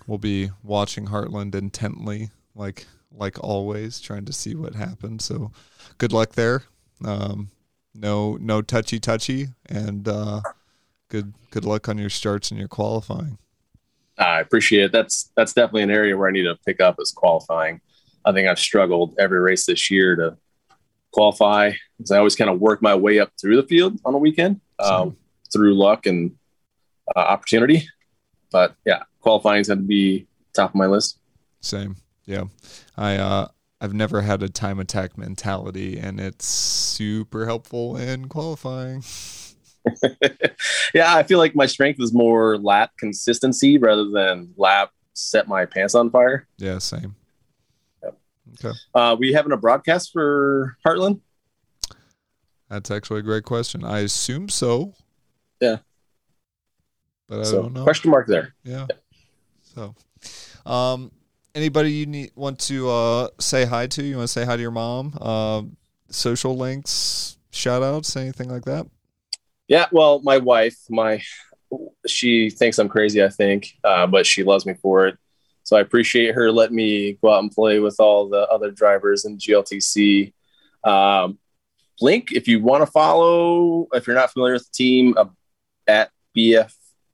we'll 0.08 0.18
be 0.18 0.50
watching 0.64 1.08
Heartland 1.08 1.54
intently, 1.54 2.32
like 2.56 2.88
like 3.12 3.38
always, 3.44 4.00
trying 4.00 4.26
to 4.26 4.34
see 4.34 4.56
what 4.56 4.74
happens. 4.74 5.26
So 5.26 5.52
good 6.00 6.14
luck 6.14 6.32
there. 6.32 6.64
Um 7.06 7.52
no 7.94 8.38
no 8.38 8.62
touchy 8.62 9.00
touchy 9.00 9.50
and 9.68 10.08
uh 10.08 10.42
good 11.10 11.34
good 11.52 11.66
luck 11.66 11.90
on 11.90 11.98
your 11.98 12.10
starts 12.10 12.50
and 12.50 12.60
your 12.60 12.70
qualifying. 12.70 13.38
I 14.22 14.40
appreciate 14.40 14.86
it. 14.86 14.92
That's 14.92 15.32
that's 15.36 15.54
definitely 15.54 15.84
an 15.84 15.92
area 15.92 16.16
where 16.16 16.30
I 16.30 16.32
need 16.32 16.44
to 16.44 16.56
pick 16.66 16.80
up 16.80 16.98
is 17.00 17.12
qualifying. 17.12 17.82
I 18.24 18.32
think 18.32 18.48
I've 18.48 18.60
struggled 18.60 19.16
every 19.20 19.40
race 19.40 19.66
this 19.66 19.90
year 19.90 20.16
to 20.16 20.38
qualify 21.12 21.72
because 21.98 22.12
I 22.12 22.18
always 22.18 22.36
kind 22.36 22.50
of 22.50 22.60
work 22.60 22.82
my 22.82 22.96
way 22.96 23.20
up 23.20 23.32
through 23.40 23.56
the 23.56 23.68
field 23.68 24.00
on 24.06 24.14
a 24.14 24.18
weekend 24.18 24.62
um, 24.80 25.18
through 25.52 25.76
luck 25.76 26.06
and 26.06 26.36
uh, 27.16 27.20
opportunity. 27.20 27.88
But 28.52 28.76
yeah, 28.86 29.04
qualifying 29.22 29.62
is 29.62 29.68
going 29.68 29.80
to 29.80 29.86
be 29.86 30.28
top 30.54 30.72
of 30.72 30.76
my 30.76 30.86
list. 30.86 31.18
Same. 31.62 31.96
Yeah. 32.26 32.46
I 32.98 33.18
uh 33.18 33.48
I've 33.80 33.94
never 33.94 34.22
had 34.22 34.44
a 34.44 34.50
time 34.50 34.80
attack 34.80 35.18
mentality 35.18 35.98
and 35.98 36.20
it's 36.20 36.46
super 36.46 37.46
helpful 37.46 37.98
in 37.98 38.28
qualifying. 38.28 39.04
yeah, 40.94 41.16
I 41.16 41.24
feel 41.24 41.40
like 41.40 41.56
my 41.56 41.66
strength 41.66 42.00
is 42.00 42.14
more 42.14 42.58
lap 42.58 42.92
consistency 42.98 43.78
rather 43.78 44.10
than 44.10 44.54
lap 44.58 44.92
set 45.14 45.48
my 45.48 45.66
pants 45.66 45.96
on 45.96 46.10
fire. 46.10 46.48
Yeah, 46.58 46.80
same. 46.80 47.16
Yep. 48.04 48.18
Okay. 48.54 48.78
Uh, 48.94 49.16
we 49.20 49.34
having 49.34 49.52
a 49.52 49.58
broadcast 49.58 50.12
for 50.12 50.78
Heartland? 50.86 51.22
That's 52.70 52.90
actually 52.90 53.20
a 53.20 53.24
great 53.24 53.44
question. 53.44 53.84
I 53.84 54.00
assume 54.00 54.50
so. 54.50 54.94
Yeah. 55.60 55.78
But 57.28 57.42
I 57.42 57.44
so 57.44 57.64
don't 57.64 57.74
know. 57.74 57.84
question 57.84 58.12
mark 58.12 58.28
there. 58.28 58.56
Yeah. 58.64 58.88
So, 59.76 59.96
um, 60.66 61.12
anybody 61.56 61.92
you 61.92 62.06
need 62.06 62.32
want 62.36 62.60
to 62.60 62.90
uh, 62.90 63.28
say 63.40 63.66
hi 63.66 63.88
to? 63.88 64.04
You 64.04 64.18
want 64.18 64.28
to 64.28 64.32
say 64.32 64.46
hi 64.46 64.56
to 64.56 64.62
your 64.62 64.72
mom? 64.72 65.18
Uh, 65.20 65.64
social 66.10 66.58
links, 66.58 67.38
shout 67.52 67.84
outs, 67.84 68.16
anything 68.16 68.50
like 68.50 68.66
that? 68.66 68.88
Yeah, 69.72 69.86
well, 69.94 70.20
my 70.22 70.38
wife, 70.38 70.78
my 70.90 71.22
she 72.06 72.50
thinks 72.50 72.78
I'm 72.78 72.90
crazy, 72.90 73.24
I 73.24 73.30
think, 73.30 73.74
uh, 73.86 74.06
but 74.06 74.26
she 74.26 74.44
loves 74.44 74.66
me 74.66 74.74
for 74.74 75.08
it. 75.08 75.18
So 75.64 75.78
I 75.78 75.80
appreciate 75.80 76.36
her 76.36 76.52
letting 76.52 76.76
me 76.76 77.14
go 77.22 77.34
out 77.34 77.42
and 77.42 77.50
play 77.50 77.80
with 77.80 77.96
all 77.98 78.28
the 78.28 78.42
other 78.50 78.70
drivers 78.70 79.24
in 79.24 79.38
GLTC. 79.38 80.34
Um, 80.84 81.40
link 82.02 82.34
if 82.34 82.50
you 82.50 82.62
want 82.62 82.82
to 82.82 82.92
follow, 82.92 83.88
if 83.94 84.08
you're 84.08 84.16
not 84.18 84.34
familiar 84.34 84.56
with 84.56 84.66
the 84.66 84.74
team, 84.74 85.14
uh, 85.16 85.28
at 85.88 86.12
BF 86.36 86.74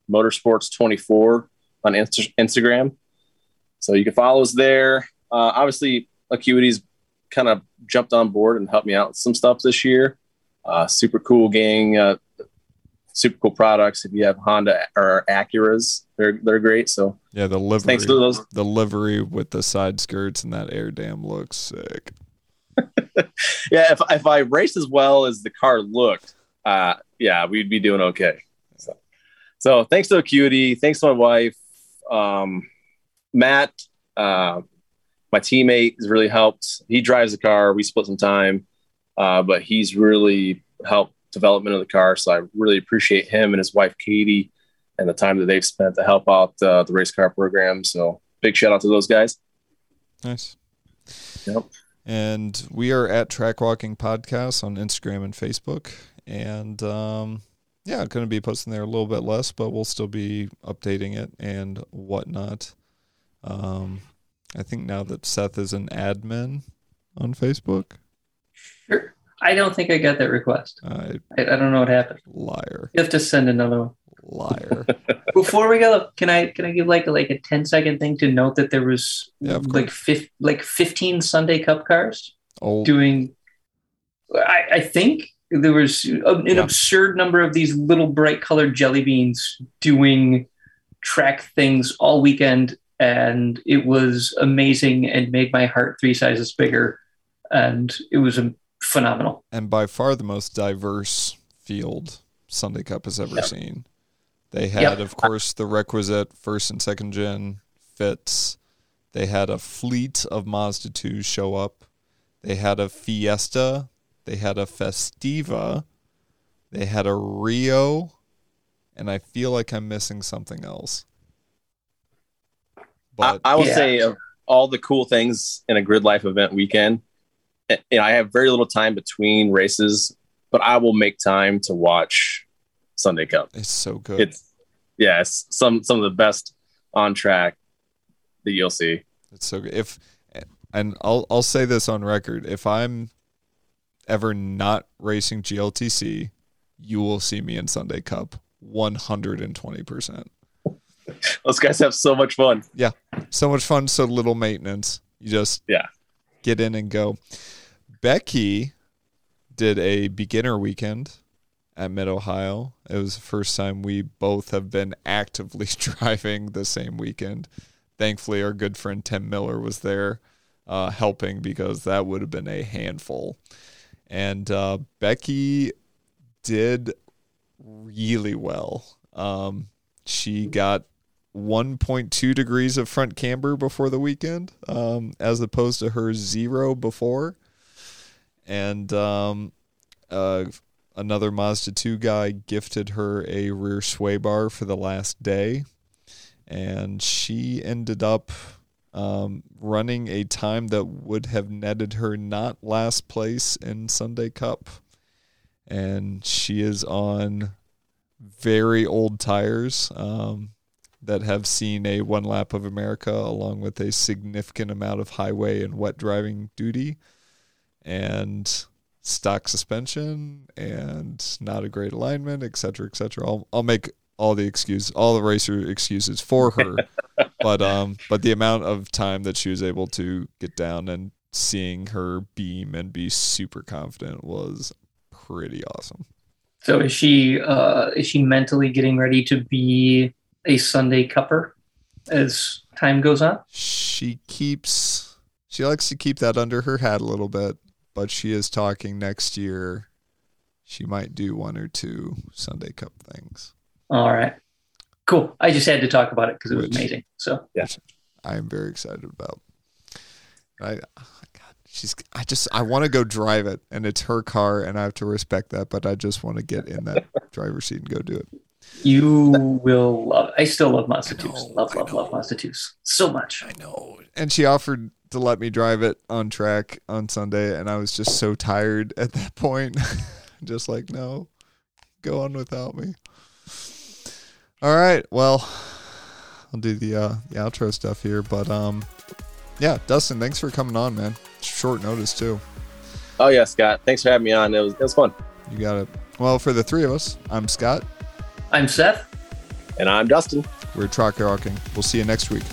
Motorsports 0.10 0.76
24 0.76 1.48
on 1.84 1.94
Insta- 1.94 2.34
Instagram. 2.40 2.96
So 3.78 3.94
you 3.94 4.04
can 4.04 4.14
follow 4.14 4.42
us 4.42 4.54
there. 4.54 5.08
Uh, 5.32 5.54
obviously, 5.54 6.10
Acuity's 6.34 6.82
kind 7.30 7.50
of 7.50 7.62
jumped 7.86 8.14
on 8.14 8.30
board 8.30 8.60
and 8.60 8.68
helped 8.68 8.88
me 8.88 8.96
out 8.96 9.10
with 9.10 9.18
some 9.18 9.36
stuff 9.36 9.60
this 9.60 9.86
year. 9.86 10.18
Uh, 10.66 10.88
super 10.88 11.20
cool 11.20 11.50
gang. 11.50 11.98
Uh, 11.98 12.18
super 13.18 13.38
cool 13.40 13.52
products. 13.52 14.06
If 14.06 14.14
you 14.14 14.26
have 14.26 14.38
Honda 14.38 14.88
or 14.96 15.26
Acuras, 15.30 16.04
they're 16.18 16.40
they're 16.44 16.60
great. 16.60 16.88
So 16.90 17.18
Yeah, 17.34 17.48
the 17.48 17.60
livery. 17.60 17.86
thanks 17.86 18.06
to 18.06 18.14
those. 18.14 18.46
The 18.52 18.64
livery 18.64 19.22
with 19.22 19.50
the 19.50 19.64
side 19.64 20.00
skirts 20.00 20.44
and 20.44 20.54
that 20.54 20.72
air 20.72 20.92
dam 20.92 21.26
looks 21.26 21.58
sick. 21.58 22.12
Yeah, 23.72 23.92
if 23.92 24.02
if 24.10 24.26
I 24.28 24.40
race 24.40 24.78
as 24.78 24.88
well 24.88 25.26
as 25.26 25.42
the 25.42 25.50
car 25.50 25.80
looked, 25.82 26.34
uh, 26.66 26.96
yeah, 27.20 27.46
we'd 27.46 27.70
be 27.70 27.80
doing 27.80 28.02
okay. 28.02 28.40
So, 28.78 28.96
so 29.60 29.84
thanks 29.84 30.08
to 30.10 30.18
Acuity, 30.18 30.76
thanks 30.76 31.00
to 31.00 31.08
my 31.08 31.12
wife, 31.14 31.58
um, 32.10 32.68
Matt, 33.34 33.74
uh, 34.16 34.62
my 35.32 35.40
teammate 35.40 35.96
has 36.00 36.10
really 36.10 36.28
helped. 36.28 36.82
He 36.88 37.02
drives 37.02 37.32
the 37.32 37.38
car. 37.40 37.74
We 37.74 37.84
split 37.84 38.06
some 38.06 38.18
time, 38.18 38.68
uh, 39.18 39.42
but 39.44 39.62
he's 39.64 39.96
really 39.96 40.64
helped 40.86 41.14
development 41.38 41.76
of 41.76 41.80
the 41.80 41.86
car. 41.86 42.16
So 42.16 42.32
I 42.32 42.42
really 42.56 42.78
appreciate 42.78 43.28
him 43.28 43.54
and 43.54 43.60
his 43.60 43.74
wife 43.74 43.96
Katie 43.98 44.52
and 44.98 45.08
the 45.08 45.14
time 45.14 45.38
that 45.38 45.46
they've 45.46 45.64
spent 45.64 45.96
to 45.96 46.04
help 46.04 46.28
out 46.28 46.56
uh, 46.62 46.84
the 46.84 46.94
race 46.94 47.12
car 47.12 47.30
program. 47.30 47.84
So 47.84 48.22
big 48.42 48.56
shout 48.56 48.74
out 48.74 48.82
to 48.82 48.88
those 48.88 49.08
guys. 49.08 49.38
Nice. 50.24 50.58
Yep. 51.46 51.64
And 52.06 52.68
we 52.72 52.92
are 52.92 53.08
at 53.08 53.30
Track 53.30 53.62
Walking 53.62 53.96
Podcast 53.96 54.64
on 54.64 54.76
Instagram 54.76 55.24
and 55.24 55.34
Facebook. 55.34 55.94
And 56.26 56.82
um, 56.82 57.42
yeah, 57.86 58.06
going 58.06 58.26
to 58.26 58.30
be 58.30 58.42
posting 58.42 58.72
there 58.72 58.84
a 58.84 58.88
little 58.88 59.08
bit 59.08 59.24
less, 59.24 59.52
but 59.52 59.70
we'll 59.70 59.86
still 59.86 60.08
be 60.08 60.50
updating 60.66 61.16
it 61.16 61.32
and 61.40 61.78
whatnot. 61.92 62.74
Um, 63.44 64.02
I 64.56 64.64
think 64.64 64.86
now 64.86 65.04
that 65.04 65.26
Seth 65.26 65.58
is 65.58 65.74
an 65.74 65.90
admin 65.90 66.64
on 67.18 67.34
Facebook, 67.34 67.92
Sure. 68.88 69.14
I 69.42 69.54
don't 69.56 69.76
think 69.76 69.92
I 69.92 69.98
got 69.98 70.18
that 70.20 70.32
request. 70.32 70.80
uh, 70.84 71.14
I, 71.38 71.42
I 71.42 71.56
don't 71.56 71.72
know 71.72 71.80
what 71.80 71.90
happened. 71.90 72.20
liar, 72.28 72.90
You 72.94 73.02
have 73.02 73.12
to 73.12 73.20
send 73.20 73.50
another 73.50 73.80
one. 73.80 73.92
liar. 74.24 74.86
Before 75.34 75.68
we 75.70 75.78
go, 75.80 76.10
can 76.16 76.30
I 76.30 76.48
can 76.48 76.66
I 76.66 76.72
give 76.72 76.88
like 76.88 77.06
a, 77.08 77.12
like 77.12 77.30
a 77.30 77.40
10 77.40 77.66
second 77.66 78.00
thing 78.00 78.18
to 78.18 78.32
note 78.32 78.56
that 78.56 78.72
there 78.72 78.84
was 78.86 79.32
Yeah, 79.40 79.60
like 79.64 79.90
fif- 79.92 80.30
like 80.40 80.64
15 80.64 81.22
Sundae 81.22 81.60
Cup 81.64 81.86
cars 81.86 82.36
Old, 82.62 82.86
doing. 82.88 83.36
I, 84.36 84.64
I 84.74 84.80
think 84.82 85.30
there 85.52 85.74
was 85.74 86.04
a- 86.06 86.24
an 86.26 86.48
Yeah. 86.48 86.64
absurd 86.64 87.16
number 87.16 87.40
of 87.42 87.54
these 87.54 87.76
little 87.76 88.08
bright 88.08 88.42
colored 88.42 88.74
jelly 88.76 89.04
beans 89.04 89.58
doing 89.80 90.48
track 91.02 91.42
things 91.56 91.96
all 92.00 92.22
weekend, 92.22 92.76
and 93.00 93.62
it 93.66 93.86
was 93.86 94.36
amazing 94.42 95.06
and 95.10 95.32
made 95.32 95.54
my 95.54 95.68
heart 95.68 95.98
three 96.02 96.14
sizes 96.16 96.52
bigger, 96.54 97.00
and 97.52 97.96
it 98.12 98.18
was 98.18 98.38
um, 98.40 98.56
phenomenal. 98.88 99.44
and 99.52 99.70
by 99.70 99.86
far 99.86 100.16
the 100.16 100.24
most 100.24 100.56
diverse 100.56 101.38
field 101.60 102.22
Sundae 102.48 102.84
Cup 102.84 103.06
has 103.06 103.20
ever 103.20 103.36
Yeah. 103.36 103.42
seen. 103.42 103.86
They 104.52 104.70
had, 104.70 104.82
Yep. 104.84 105.00
of 105.00 105.16
course, 105.18 105.52
the 105.54 105.66
requisite 105.66 106.34
first 106.34 106.72
and 106.72 106.82
second 106.82 107.12
gen 107.12 107.60
fits. 107.96 108.58
They 109.12 109.26
had 109.26 109.50
a 109.50 109.58
fleet 109.58 110.26
of 110.32 110.46
Mazda 110.48 110.90
2s 110.90 111.26
show 111.26 111.56
up. 111.56 111.86
They 112.42 112.56
had 112.56 112.80
a 112.80 112.88
Fiesta. 112.88 113.90
They 114.26 114.38
had 114.38 114.58
a 114.58 114.66
Festiva. 114.66 115.84
They 116.72 116.86
had 116.86 117.06
a 117.08 117.16
Rio. 117.16 118.12
And 118.96 119.12
I 119.12 119.18
feel 119.20 119.52
like 119.52 119.74
I'm 119.74 119.88
missing 119.88 120.22
something 120.22 120.64
else. 120.64 121.06
But 123.16 123.42
I, 123.44 123.54
I 123.54 123.56
will 123.56 123.66
Yeah. 123.66 123.76
say 123.76 124.00
of 124.00 124.18
all 124.46 124.68
the 124.68 124.78
cool 124.80 125.06
things 125.06 125.64
in 125.68 125.76
a 125.78 125.82
grid 125.82 126.04
life 126.04 126.24
event 126.26 126.54
weekend, 126.54 127.02
you 127.70 127.78
know, 127.98 128.04
I 128.04 128.12
have 128.12 128.32
very 128.32 128.50
little 128.50 128.66
time 128.66 128.96
between 128.96 129.52
races, 129.52 130.16
but 130.52 130.62
I 130.62 130.78
will 130.78 130.94
make 130.94 131.18
time 131.18 131.60
to 131.64 131.74
watch 131.74 132.46
Sundae 132.96 133.26
Cup. 133.28 133.50
it's 133.54 133.70
so 133.70 134.00
good. 134.00 134.20
It's 134.22 134.44
yeah, 134.98 135.20
it's 135.22 135.46
some 135.52 135.84
some 135.84 135.98
of 135.98 136.04
the 136.04 136.16
best 136.16 136.54
on 136.94 137.14
track 137.14 137.58
that 138.46 138.52
you'll 138.52 138.70
see. 138.70 139.04
It's 139.32 139.46
so 139.46 139.60
good. 139.60 139.74
If 139.74 140.00
and 140.74 140.96
I'll 141.02 141.26
I'll 141.30 141.44
say 141.44 141.66
this 141.66 141.88
on 141.90 142.04
record. 142.04 142.46
If 142.46 142.66
I'm 142.66 143.10
ever 144.08 144.34
not 144.34 144.86
racing 145.00 145.44
GLTC, 145.44 146.32
you 146.80 147.00
will 147.02 147.20
see 147.20 147.42
me 147.42 147.58
in 147.58 147.68
Sundae 147.68 148.02
Cup 148.02 148.36
120%. 148.66 150.26
Those 151.46 151.60
guys 151.60 151.80
have 151.80 151.94
so 151.94 152.16
much 152.16 152.36
fun. 152.36 152.64
Yeah. 152.74 152.92
So 153.30 153.50
much 153.50 153.64
fun, 153.66 153.88
so 153.88 154.06
little 154.06 154.36
maintenance. 154.36 155.02
You 155.20 155.30
just 155.30 155.64
Yeah. 155.68 155.88
get 156.44 156.60
in 156.60 156.76
and 156.76 156.90
go. 156.90 157.18
Becky 158.02 158.74
did 159.54 159.80
a 159.80 160.08
beginner 160.08 160.58
weekend 160.58 161.18
at 161.76 161.92
Mid 161.92 162.08
Ohio. 162.08 162.74
It 162.90 162.98
was 162.98 163.16
the 163.16 163.22
first 163.22 163.56
time 163.56 163.82
we 163.82 164.02
both 164.02 164.52
have 164.52 164.70
been 164.70 164.96
actively 165.06 165.68
driving 165.78 166.48
the 166.48 166.66
same 166.66 166.98
weekend. 166.98 167.48
Thankfully, 167.98 168.44
our 168.44 168.54
good 168.54 168.78
friend 168.78 169.04
Tim 169.04 169.30
Miller 169.30 169.60
was 169.60 169.80
there 169.80 170.20
uh, 170.68 170.90
helping 170.92 171.40
because 171.40 171.84
that 171.84 172.06
would 172.06 172.22
have 172.22 172.30
been 172.30 172.48
a 172.48 172.64
handful. 172.64 173.38
And 174.08 174.50
uh, 174.52 174.80
Becky 175.00 175.72
did 176.44 176.94
really 177.60 178.36
well. 178.36 178.86
Um, 179.14 179.70
she 180.06 180.48
got 180.48 180.84
1.2 181.36 182.34
degrees 182.34 182.78
of 182.78 182.88
front 182.88 183.16
camber 183.16 183.56
before 183.56 183.90
the 183.90 184.00
weekend, 184.00 184.54
um, 184.68 185.14
as 185.20 185.40
opposed 185.42 185.80
to 185.80 185.90
her 185.92 186.14
zero 186.14 186.74
before. 186.74 187.36
And 188.48 188.92
um, 188.94 189.52
uh, 190.10 190.46
another 190.96 191.32
Mazda 191.32 191.74
2 191.74 191.98
guy 191.98 192.32
gifted 192.32 192.90
her 192.90 193.26
a 193.28 193.52
rear 193.52 193.82
sway 193.82 194.18
bar 194.18 194.50
for 194.50 194.66
the 194.66 194.78
last 194.78 195.22
day. 195.22 195.66
And 196.48 197.02
she 197.02 197.62
ended 197.64 198.02
up 198.02 198.32
um, 198.94 199.44
running 199.60 200.08
a 200.08 200.24
time 200.24 200.68
that 200.68 200.86
would 200.86 201.28
have 201.28 201.52
netted 201.52 201.94
her 201.94 202.16
not 202.16 202.58
last 202.64 203.10
place 203.10 203.58
in 203.58 203.90
Sundae 203.90 204.30
Cup. 204.30 204.70
And 205.68 206.26
she 206.26 206.62
is 206.62 206.86
on 206.86 207.52
very 208.20 208.86
old 208.86 209.20
tires 209.20 209.92
um, 209.94 210.52
that 211.02 211.22
have 211.22 211.46
seen 211.46 211.86
a 211.86 212.02
one 212.02 212.24
lap 212.24 212.54
of 212.54 212.66
America 212.66 213.12
along 213.12 213.60
with 213.60 213.78
a 213.82 213.92
significant 213.92 214.72
amount 214.72 215.02
of 215.02 215.12
highway 215.12 215.62
and 215.64 215.76
wet 215.76 215.98
driving 215.98 216.50
duty 216.56 216.96
and 217.88 218.66
stock 219.02 219.48
suspension 219.48 220.48
and 220.58 221.38
not 221.40 221.64
a 221.64 221.70
great 221.70 221.94
alignment, 221.94 222.44
et 222.44 222.58
cetera, 222.58 222.86
et 222.86 222.96
cetera. 222.96 223.26
I'll, 223.26 223.48
I'll 223.54 223.64
make 223.64 223.90
all 224.18 224.36
the 224.36 224.46
excuse, 224.46 224.92
all 224.92 225.16
the 225.16 225.24
racer 225.24 225.60
excuses 225.60 226.20
for 226.20 226.52
her, 226.52 226.76
but 227.40 227.62
um, 227.62 227.96
but 228.10 228.22
the 228.22 228.32
amount 228.32 228.64
of 228.64 228.92
time 228.92 229.24
that 229.24 229.38
she 229.38 229.50
was 229.50 229.64
able 229.64 229.88
to 229.88 230.28
get 230.40 230.56
down 230.56 230.90
and 230.90 231.12
seeing 231.32 231.88
her 231.88 232.22
beam 232.36 232.76
and 232.76 232.92
be 232.92 233.10
super 233.10 233.62
confident 233.62 234.24
was 234.24 234.74
pretty 235.12 235.64
awesome. 235.66 236.06
So 236.62 236.80
is 236.80 236.92
she 236.92 237.40
uh, 237.40 237.92
is 237.96 238.08
she 238.08 238.24
mentally 238.24 238.70
getting 238.70 238.98
ready 238.98 239.24
to 239.26 239.44
be 239.46 240.14
a 240.46 240.58
Sunday 240.58 241.08
cupper 241.08 241.52
as 242.10 242.64
time 242.76 243.02
goes 243.02 243.22
on? 243.22 243.40
She 243.48 244.20
keeps 244.28 245.18
she 245.48 245.64
likes 245.64 245.88
to 245.90 245.96
keep 245.96 246.20
that 246.20 246.38
under 246.38 246.64
her 246.64 246.80
hat 246.80 247.02
a 247.02 247.06
little 247.06 247.30
bit, 247.30 247.58
but 247.98 248.12
she 248.12 248.32
is 248.32 248.48
talking 248.48 249.00
next 249.00 249.38
year. 249.38 249.88
She 250.64 250.86
might 250.86 251.16
do 251.16 251.36
one 251.36 251.58
or 251.58 251.68
two 251.68 252.18
Sundae 252.32 252.74
Cup 252.74 252.94
things. 253.12 253.56
All 253.90 254.14
right, 254.14 254.34
cool. 255.08 255.36
I 255.40 255.50
just 255.50 255.66
had 255.66 255.82
to 255.82 255.88
talk 255.88 256.12
about 256.12 256.30
it 256.30 256.36
because 256.36 256.52
it 256.52 256.56
was 256.58 256.68
Which- 256.68 256.76
amazing. 256.76 257.04
So 257.18 257.48
yeah, 257.56 257.66
I 258.24 258.36
am 258.36 258.48
very 258.48 258.70
excited 258.70 259.04
about. 259.04 259.42
I 260.62 260.74
oh 261.00 261.22
God, 261.34 261.56
she's. 261.68 261.96
I 262.14 262.24
just 262.24 262.48
I 262.52 262.62
want 262.62 262.86
to 262.86 262.90
go 262.90 263.04
drive 263.04 263.48
it, 263.48 263.62
and 263.72 263.84
it's 263.84 264.02
her 264.02 264.22
car, 264.22 264.62
and 264.62 264.78
I 264.80 264.84
have 264.84 264.94
to 264.96 265.06
respect 265.08 265.50
that. 265.50 265.70
But 265.70 265.88
I 265.88 265.96
just 265.96 266.24
want 266.24 266.38
to 266.38 266.44
get 266.44 266.68
in 266.68 266.86
that 266.86 267.06
driver's 267.32 267.66
seat 267.66 267.80
and 267.80 267.90
go 267.90 268.00
do 268.00 268.14
it. 268.18 268.28
you 268.84 269.60
will 269.64 270.06
love. 270.08 270.32
I 270.38 270.44
still 270.44 270.70
love 270.70 270.88
Mazda 270.88 271.16
I 271.16 271.28
2s. 271.28 271.56
Love, 271.56 271.76
I 271.76 271.80
love, 271.80 271.94
love. 271.94 272.12
Mazda 272.12 272.36
2s 272.36 272.74
so 272.84 273.12
much. 273.12 273.44
I 273.44 273.54
know. 273.60 274.02
And 274.16 274.32
she 274.32 274.46
offered 274.46 274.92
to 275.12 275.20
let 275.20 275.40
me 275.40 275.50
drive 275.50 275.82
it 275.84 275.98
on 276.10 276.30
track 276.30 276.80
on 276.90 277.10
Sunday, 277.10 277.58
and 277.60 277.70
I 277.70 277.78
was 277.78 277.92
just 277.92 278.18
so 278.18 278.36
tired 278.36 278.94
at 278.98 279.14
that 279.14 279.36
point. 279.36 279.78
just 280.44 280.70
like, 280.70 280.92
no, 280.92 281.28
go 282.02 282.22
on 282.22 282.34
without 282.34 282.76
me. 282.76 282.96
All 284.62 284.76
right. 284.76 285.06
Well, 285.12 285.48
I'll 286.54 286.60
do 286.60 286.74
the 286.74 286.96
uh, 286.96 287.16
the 287.30 287.36
outro 287.36 287.74
stuff 287.74 288.02
here, 288.02 288.22
but 288.22 288.50
um, 288.50 288.84
yeah, 289.60 289.78
Dustin, 289.88 290.20
thanks 290.20 290.40
for 290.40 290.50
coming 290.50 290.76
on, 290.76 290.96
man. 290.96 291.16
Short 291.42 291.84
notice 291.84 292.14
too. 292.14 292.40
Oh 293.20 293.28
yeah, 293.28 293.44
Scott. 293.44 293.82
Thanks 293.86 294.04
for 294.04 294.10
having 294.10 294.26
me 294.26 294.32
on. 294.32 294.54
It 294.54 294.62
was 294.62 294.74
it 294.74 294.80
was 294.80 294.94
fun. 294.94 295.14
You 295.52 295.58
got 295.58 295.78
it. 295.78 295.88
Well, 296.20 296.40
for 296.40 296.54
the 296.54 296.64
three 296.64 296.84
of 296.84 296.92
us, 296.92 297.18
I'm 297.30 297.48
Scott. 297.48 297.84
I'm 298.52 298.68
Seth. 298.68 299.06
And 299.80 299.88
I'm 299.88 300.08
Dustin. 300.08 300.44
We're 300.76 300.88
Track 300.88 301.20
Walking. 301.20 301.56
We'll 301.76 301.84
see 301.84 302.00
you 302.00 302.06
next 302.06 302.32
week. 302.32 302.44